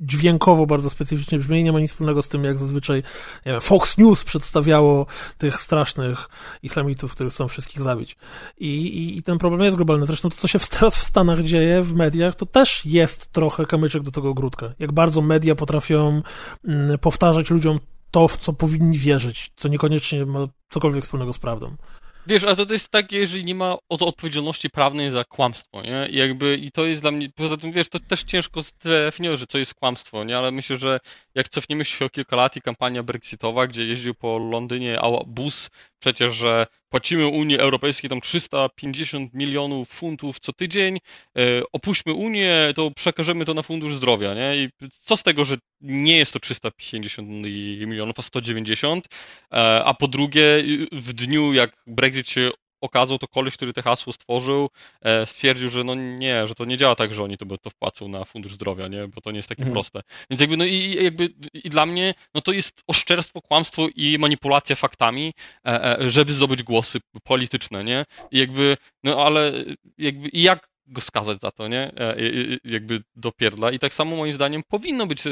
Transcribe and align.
dźwiękowo 0.00 0.66
bardzo 0.66 0.90
specyficznie 0.90 1.38
brzmi, 1.38 1.64
nie 1.64 1.72
ma 1.72 1.80
nic 1.80 1.90
wspólnego 1.90 2.22
z 2.22 2.28
tym, 2.28 2.44
jak 2.44 2.58
zazwyczaj 2.58 3.02
wiem, 3.46 3.60
Fox 3.60 3.98
News 3.98 4.24
przedstawiało 4.24 5.06
tych 5.38 5.60
strasznych 5.60 6.28
islamitów, 6.62 7.12
których 7.12 7.32
chcą 7.32 7.48
wszystkich 7.48 7.82
zabić. 7.82 8.16
I, 8.58 8.66
i, 8.66 9.18
I, 9.18 9.22
ten 9.22 9.38
problem 9.38 9.62
jest 9.62 9.76
globalny. 9.76 10.06
Zresztą 10.06 10.30
to, 10.30 10.36
co 10.36 10.48
się 10.48 10.58
teraz 10.78 10.96
w 10.96 11.04
Stanach 11.04 11.42
dzieje, 11.42 11.82
w 11.82 11.94
mediach, 11.94 12.34
to 12.34 12.46
też 12.46 12.86
jest 12.86 13.32
trochę 13.32 13.66
kamyczek 13.66 14.02
do 14.02 14.10
tego 14.10 14.28
ogródka. 14.28 14.72
Jak 14.78 14.92
bardzo 14.92 15.22
media 15.22 15.54
potrafią 15.54 16.22
mm, 16.64 16.98
powtarzać 16.98 17.50
ludziom 17.50 17.78
to, 18.10 18.28
w 18.28 18.36
co 18.36 18.52
powinni 18.52 18.98
wierzyć, 18.98 19.52
co 19.56 19.68
niekoniecznie 19.68 20.26
ma 20.26 20.46
cokolwiek 20.70 21.04
wspólnego 21.04 21.32
z 21.32 21.38
prawdą. 21.38 21.76
Wiesz, 22.30 22.44
a 22.44 22.54
to, 22.56 22.72
jest 22.72 22.88
takie, 22.88 23.18
jeżeli 23.18 23.44
nie 23.44 23.54
ma 23.54 23.76
odpowiedzialności 23.88 24.70
prawnej 24.70 25.10
za 25.10 25.24
kłamstwo, 25.24 25.82
nie? 25.82 26.08
I 26.10 26.16
jakby, 26.16 26.56
i 26.56 26.70
to 26.70 26.86
jest 26.86 27.02
dla 27.02 27.10
mnie, 27.10 27.30
poza 27.30 27.56
tym, 27.56 27.72
wiesz, 27.72 27.88
to 27.88 27.98
też 27.98 28.24
ciężko 28.24 28.62
zdefiniować, 28.62 29.40
że 29.40 29.46
co 29.46 29.58
jest 29.58 29.74
kłamstwo, 29.74 30.24
nie? 30.24 30.38
Ale 30.38 30.50
myślę, 30.50 30.76
że 30.76 31.00
jak 31.34 31.48
cofniemy 31.48 31.84
się 31.84 32.04
o 32.04 32.10
kilka 32.10 32.36
lat 32.36 32.56
i 32.56 32.60
kampania 32.60 33.02
brexitowa, 33.02 33.66
gdzie 33.66 33.86
jeździł 33.86 34.14
po 34.14 34.38
Londynie 34.38 34.98
bus 35.26 35.70
przecież, 35.98 36.36
że 36.36 36.66
płacimy 36.88 37.26
Unii 37.26 37.58
Europejskiej 37.58 38.10
tam 38.10 38.20
350 38.20 39.34
milionów 39.34 39.88
funtów 39.88 40.40
co 40.40 40.52
tydzień, 40.52 40.96
e, 40.96 41.40
opuśćmy 41.72 42.12
Unię, 42.12 42.72
to 42.76 42.90
przekażemy 42.90 43.44
to 43.44 43.54
na 43.54 43.62
Fundusz 43.62 43.94
Zdrowia, 43.94 44.34
nie? 44.34 44.56
I 44.56 44.68
co 44.90 45.16
z 45.16 45.22
tego, 45.22 45.44
że 45.44 45.56
nie 45.80 46.18
jest 46.18 46.32
to 46.32 46.40
350 46.40 47.28
milionów, 47.86 48.18
a 48.18 48.22
190, 48.22 49.08
e, 49.52 49.84
a 49.84 49.94
po 49.94 50.08
drugie 50.08 50.42
w 50.92 51.12
dniu 51.12 51.52
jak 51.52 51.76
Brexit 51.86 52.28
się 52.28 52.50
okazał, 52.80 53.18
to 53.18 53.28
koleś, 53.28 53.56
który 53.56 53.72
te 53.72 53.82
hasło 53.82 54.12
stworzył, 54.12 54.68
e, 55.02 55.26
stwierdził, 55.26 55.70
że 55.70 55.84
no 55.84 55.94
nie, 55.94 56.46
że 56.46 56.54
to 56.54 56.64
nie 56.64 56.76
działa 56.76 56.94
tak, 56.94 57.14
że 57.14 57.24
oni 57.24 57.38
to, 57.38 57.58
to 57.58 57.70
wpłacą 57.70 58.08
na 58.08 58.24
Fundusz 58.24 58.52
Zdrowia, 58.52 58.88
nie? 58.88 59.08
bo 59.08 59.20
to 59.20 59.30
nie 59.30 59.36
jest 59.36 59.48
takie 59.48 59.62
mhm. 59.62 59.72
proste. 59.72 60.00
Więc 60.30 60.40
jakby, 60.40 60.56
no 60.56 60.64
i 60.64 61.04
jakby 61.04 61.28
i 61.54 61.70
dla 61.70 61.86
mnie, 61.86 62.14
no 62.34 62.40
to 62.40 62.52
jest 62.52 62.82
oszczerstwo, 62.86 63.42
kłamstwo 63.42 63.88
i 63.96 64.18
manipulacja 64.18 64.76
faktami, 64.76 65.32
e, 65.66 65.98
e, 66.00 66.10
żeby 66.10 66.32
zdobyć 66.32 66.62
głosy 66.62 66.98
polityczne, 67.24 67.84
nie? 67.84 68.04
I 68.30 68.38
jakby, 68.38 68.76
no 69.04 69.24
ale 69.24 69.52
jakby 69.98 70.28
i 70.28 70.42
jak 70.42 70.70
go 70.86 71.00
skazać 71.00 71.40
za 71.40 71.50
to, 71.50 71.68
nie? 71.68 71.92
Jakby 72.64 73.02
dopierdla. 73.16 73.70
I 73.70 73.78
tak 73.78 73.94
samo 73.94 74.16
moim 74.16 74.32
zdaniem 74.32 74.62
powinno 74.68 75.06
być 75.06 75.22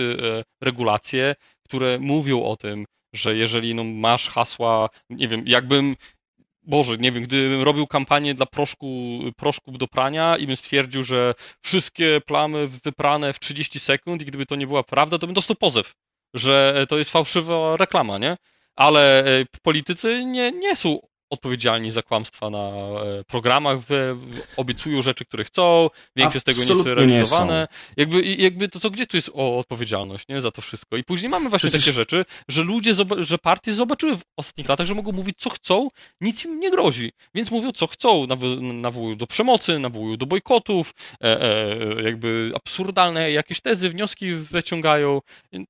regulacje, 0.60 1.34
które 1.64 1.98
mówią 1.98 2.42
o 2.42 2.56
tym, 2.56 2.84
że 3.14 3.36
jeżeli 3.36 3.74
no, 3.74 3.84
masz 3.84 4.28
hasła, 4.28 4.88
nie 5.10 5.28
wiem, 5.28 5.42
jakbym 5.46 5.96
Boże, 6.68 6.96
nie 6.96 7.12
wiem, 7.12 7.22
gdybym 7.22 7.62
robił 7.62 7.86
kampanię 7.86 8.34
dla 8.34 8.46
proszku, 8.46 9.20
proszków 9.36 9.78
do 9.78 9.88
prania 9.88 10.36
i 10.36 10.46
bym 10.46 10.56
stwierdził, 10.56 11.04
że 11.04 11.34
wszystkie 11.62 12.20
plamy 12.26 12.68
wyprane 12.68 13.32
w 13.32 13.40
30 13.40 13.80
sekund 13.80 14.22
i 14.22 14.24
gdyby 14.24 14.46
to 14.46 14.56
nie 14.56 14.66
była 14.66 14.82
prawda, 14.82 15.18
to 15.18 15.26
bym 15.26 15.34
dostał 15.34 15.56
pozew, 15.56 15.94
że 16.34 16.86
to 16.88 16.98
jest 16.98 17.10
fałszywa 17.10 17.76
reklama, 17.76 18.18
nie? 18.18 18.36
Ale 18.76 19.24
e, 19.24 19.44
politycy 19.62 20.24
nie, 20.24 20.52
nie 20.52 20.76
są 20.76 20.98
odpowiedzialni 21.30 21.90
za 21.90 22.02
kłamstwa 22.02 22.50
na 22.50 22.68
e, 22.68 23.24
programach, 23.26 23.78
obiecują 24.56 25.02
rzeczy, 25.02 25.24
które 25.24 25.44
chcą, 25.44 25.90
większość 26.16 26.42
z 26.42 26.44
tego 26.44 26.64
nie 26.64 26.74
jest 26.74 26.86
realizowane. 26.86 27.68
Jakby, 27.96 28.22
jakby 28.22 28.68
to 28.68 28.80
co, 28.80 28.90
gdzie 28.90 29.06
tu 29.06 29.16
jest 29.16 29.30
o 29.34 29.58
odpowiedzialność 29.58 30.28
nie, 30.28 30.40
za 30.40 30.50
to 30.50 30.62
wszystko? 30.62 30.96
I 30.96 31.04
później 31.04 31.30
mamy 31.30 31.50
właśnie 31.50 31.70
Przecież... 31.70 31.84
takie 31.84 31.96
rzeczy, 31.96 32.24
że 32.48 32.62
ludzie, 32.62 32.92
że 33.18 33.38
partie 33.38 33.72
zobaczyły 33.72 34.16
w 34.16 34.22
ostatnich 34.36 34.68
latach, 34.68 34.86
że 34.86 34.94
mogą 34.94 35.12
mówić 35.12 35.36
co 35.38 35.50
chcą, 35.50 35.88
nic 36.20 36.44
im 36.44 36.60
nie 36.60 36.70
grozi. 36.70 37.12
Więc 37.34 37.50
mówią 37.50 37.72
co 37.72 37.86
chcą, 37.86 38.26
nawołują 38.60 39.16
do 39.16 39.26
przemocy, 39.26 39.78
nawołują 39.78 40.16
do 40.16 40.26
bojkotów, 40.26 40.94
e, 41.22 41.42
e, 41.42 42.02
jakby 42.02 42.52
absurdalne 42.54 43.32
jakieś 43.32 43.60
tezy, 43.60 43.88
wnioski 43.88 44.34
wyciągają 44.34 45.20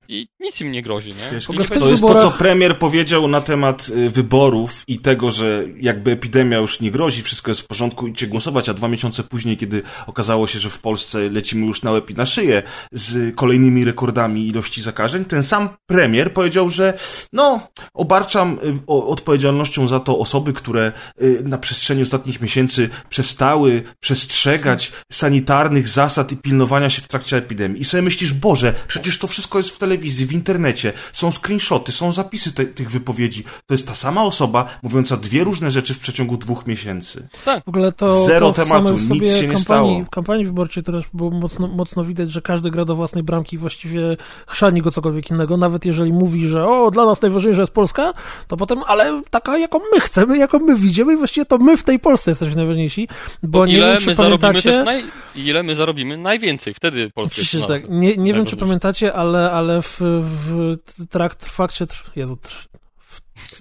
i 0.09 0.29
nic 0.41 0.61
im 0.61 0.73
nie 0.73 0.83
grozi. 0.83 1.15
Nie? 1.15 1.31
Wiesz, 1.33 1.47
to 1.69 1.89
jest 1.89 2.03
to, 2.03 2.23
co 2.23 2.31
premier 2.31 2.79
powiedział 2.79 3.29
na 3.29 3.41
temat 3.41 3.89
y, 3.89 4.11
wyborów 4.11 4.85
i 4.89 4.99
tego, 4.99 5.31
że 5.31 5.48
jakby 5.81 6.11
epidemia 6.11 6.59
już 6.59 6.81
nie 6.81 6.91
grozi, 6.91 7.23
wszystko 7.23 7.51
jest 7.51 7.61
w 7.61 7.67
porządku, 7.67 8.07
idźcie 8.07 8.27
głosować, 8.27 8.69
a 8.69 8.75
dwa 8.75 8.89
miesiące 8.89 9.25
później, 9.25 9.57
kiedy 9.57 9.83
okazało 10.07 10.47
się, 10.47 10.59
że 10.59 10.71
w 10.71 10.79
Polsce 10.79 11.31
lecimy 11.31 11.67
już 11.67 11.83
na 11.83 11.91
łeb 11.91 12.11
i 12.11 12.15
na 12.15 12.27
szyję 12.27 12.63
z 12.93 13.37
kolejnymi 13.37 13.85
rekordami 13.85 14.49
ilości 14.49 14.83
zakażeń, 14.83 15.25
ten 15.25 15.43
sam 15.43 15.69
premier 15.87 16.33
powiedział, 16.33 16.71
że 16.71 16.99
no, 17.33 17.69
obarczam 17.95 18.59
y, 18.65 18.87
odpowiedzialnością 18.87 19.89
za 19.89 20.01
to 20.01 20.19
osoby, 20.19 20.53
które 20.53 20.93
y, 21.23 21.43
na 21.45 21.59
przestrzeni 21.59 22.03
ostatnich 22.03 22.41
miesięcy 22.41 22.89
przestały 23.09 23.83
przestrzegać 24.01 24.93
sanitarnych 25.13 25.89
zasad 25.89 26.33
i 26.33 26.37
pilnowania 26.37 26.91
się 26.91 27.03
w 27.03 27.09
trakcie 27.09 27.37
epidemii. 27.37 27.81
I 27.81 27.85
sobie 27.85 28.03
myślisz, 28.03 28.33
Boże, 28.33 28.75
przecież 28.89 29.19
to 29.19 29.27
wszystko 29.27 29.59
jest 29.59 29.71
w 29.71 29.79
telewizji, 29.79 30.27
w 30.27 30.33
internecie, 30.33 30.93
są 31.13 31.33
screenshoty, 31.33 31.93
są 31.93 32.13
zapisy 32.13 32.53
te, 32.53 32.67
tych 32.67 32.91
wypowiedzi. 32.91 33.45
To 33.67 33.75
jest 33.75 33.87
ta 33.87 33.95
sama 33.95 34.23
osoba 34.23 34.79
mówiąca 34.83 35.17
dwie 35.17 35.38
dwie 35.39 35.45
różne 35.45 35.71
rzeczy 35.71 35.95
w 35.95 35.99
przeciągu 35.99 36.37
dwóch 36.37 36.67
miesięcy. 36.67 37.29
Tak. 37.45 37.65
W 37.65 37.69
ogóle 37.69 37.93
to, 37.93 38.25
Zero 38.25 38.53
to 38.53 38.65
tematu, 38.65 38.93
nic 38.93 39.09
się 39.09 39.17
nie 39.19 39.23
kampanii, 39.41 39.57
stało. 39.57 40.05
W 40.05 40.11
kampanii 40.11 40.45
wyborczej 40.45 40.83
też 40.83 41.05
było 41.13 41.31
mocno, 41.31 41.69
mocno 41.69 42.05
widać, 42.05 42.33
że 42.33 42.43
każdy 42.43 42.71
gra 42.71 42.85
do 42.85 42.97
własnej 42.97 43.25
bramki 43.25 43.57
i 43.57 43.59
właściwie 43.59 44.17
chrzani 44.47 44.83
go 44.83 44.91
cokolwiek 44.91 45.31
innego, 45.31 45.57
nawet 45.57 45.85
jeżeli 45.85 46.13
mówi, 46.13 46.47
że 46.47 46.69
o, 46.69 46.91
dla 46.91 47.07
nas 47.07 47.23
najważniejsza 47.23 47.61
jest 47.61 47.73
Polska, 47.73 48.13
to 48.49 48.57
potem, 48.57 48.79
ale 48.87 49.23
taka, 49.31 49.59
jaką 49.59 49.79
my 49.95 50.01
chcemy, 50.01 50.39
jaką 50.39 50.59
my 50.59 50.77
widzimy 50.77 51.15
i 51.15 51.17
właściwie 51.17 51.47
to 51.47 51.59
my 51.59 51.77
w 51.77 51.85
tej 51.85 51.99
Polsce 51.99 52.31
jesteśmy 52.31 52.57
najważniejsi, 52.57 53.09
bo 53.43 53.67
nie 53.67 53.77
ile 53.77 53.89
wiem, 53.89 53.99
czy 53.99 54.15
pamiętacie... 54.15 54.85
Naj... 54.85 55.05
Ile 55.37 55.63
my 55.63 55.75
zarobimy 55.75 56.17
najwięcej, 56.17 56.75
wtedy 56.75 57.11
Polska 57.11 57.43
jest 57.57 57.67
tak. 57.67 57.83
Nie, 57.89 58.17
nie 58.17 58.35
wiem, 58.35 58.47
czy 58.47 58.57
pamiętacie, 58.57 59.13
ale, 59.13 59.51
ale 59.51 59.83
w, 59.83 60.01
w 60.01 60.77
trakt, 61.11 61.47
fakcie, 61.47 61.87
Jezu, 62.17 62.39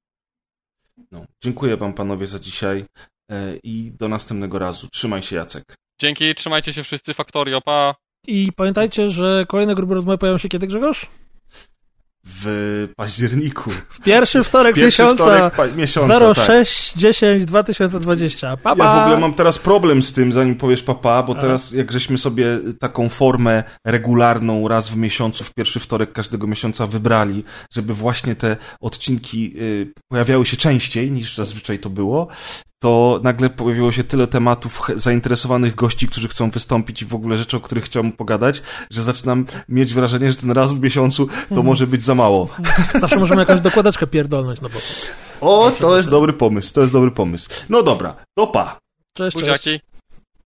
No, 1.12 1.26
dziękuję 1.44 1.78
wam 1.78 1.94
panowie 1.94 2.28
za 2.28 2.40
dzisiaj 2.40 2.86
e, 3.32 3.58
i 3.64 3.92
do 3.92 4.08
następnego 4.08 4.60
razu. 4.60 4.88
Trzymaj 4.88 5.24
się, 5.24 5.36
Jacek. 5.36 5.76
Dzięki, 6.02 6.36
trzymajcie 6.36 6.74
się 6.74 6.84
wszyscy, 6.84 7.14
Factorio, 7.14 7.62
pa! 7.62 7.96
I 8.28 8.52
pamiętajcie, 8.56 9.12
że 9.12 9.46
kolejne 9.48 9.76
gruby 9.76 9.96
rozmowy 9.96 10.18
pojawią 10.18 10.38
się 10.38 10.50
kiedy, 10.50 10.68
Grzegorz? 10.68 11.08
W 12.28 12.88
październiku. 12.96 13.72
W 13.90 14.00
pierwszy 14.00 14.44
wtorek 14.44 14.76
Pierwszy 14.76 15.02
miesiąca. 15.04 15.50
wtorek 15.50 15.76
miesiąca, 15.76 16.20
tak. 16.20 16.46
06 16.46 16.94
10 16.94 17.46
2020. 17.46 18.58
Pa, 18.58 18.76
pa. 18.76 18.86
Ja 18.86 19.00
w 19.00 19.04
ogóle 19.04 19.20
mam 19.20 19.34
teraz 19.34 19.60
problem 19.60 20.04
z 20.04 20.14
tym, 20.14 20.34
zanim 20.34 20.56
powiesz 20.56 20.84
papa, 20.84 21.24
bo 21.24 21.38
A. 21.38 21.42
teraz 21.42 21.72
jak 21.72 21.92
żeśmy 21.92 22.18
sobie 22.18 22.60
taką 22.80 23.10
formę 23.10 23.64
regularną 23.86 24.68
raz 24.68 24.90
w 24.90 24.98
miesiącu, 24.98 25.44
w 25.44 25.54
pierwszy 25.54 25.80
wtorek 25.80 26.14
każdego 26.14 26.48
miesiąca 26.48 26.88
wybrali, 26.88 27.44
żeby 27.74 27.94
właśnie 27.94 28.36
te 28.36 28.58
odcinki 28.82 29.54
y, 29.62 29.94
pojawiały 30.12 30.46
się 30.46 30.58
częściej 30.58 31.12
niż 31.12 31.36
zazwyczaj 31.36 31.80
to 31.80 31.90
było, 31.90 32.28
to 32.86 33.20
nagle 33.24 33.50
pojawiło 33.50 33.92
się 33.92 34.04
tyle 34.04 34.28
tematów 34.28 34.80
ch- 34.80 34.92
zainteresowanych 34.96 35.76
gości, 35.76 36.08
którzy 36.08 36.28
chcą 36.28 36.52
wystąpić 36.52 37.02
i 37.02 37.06
w 37.06 37.16
ogóle 37.16 37.38
rzeczy, 37.38 37.58
o 37.58 37.60
których 37.60 37.84
chciałbym 37.84 38.12
pogadać, 38.12 38.62
że 38.92 39.04
zaczynam 39.04 39.46
mieć 39.70 39.94
wrażenie, 39.94 40.32
że 40.32 40.38
ten 40.38 40.52
raz 40.52 40.74
w 40.74 40.80
miesiącu 40.80 41.28
to 41.56 41.64
może 41.64 41.88
być 41.88 42.04
za 42.04 42.16
mało. 42.16 42.50
Zawsze 43.02 43.20
możemy 43.20 43.42
jakąś 43.42 43.60
dokładeczkę 43.60 44.08
pierdolnąć 44.08 44.62
na 44.62 44.70
boku. 44.70 44.82
O, 45.42 45.72
to 45.80 45.98
jest 45.98 46.10
dobry 46.10 46.34
pomysł, 46.34 46.74
to 46.74 46.82
jest 46.82 46.94
dobry 46.94 47.12
pomysł. 47.12 47.50
No 47.70 47.84
dobra, 47.84 48.16
to 48.38 48.48
pa. 48.48 48.78
Cześć, 49.18 49.38
cześć. 49.38 49.48
Buziaki! 49.48 49.95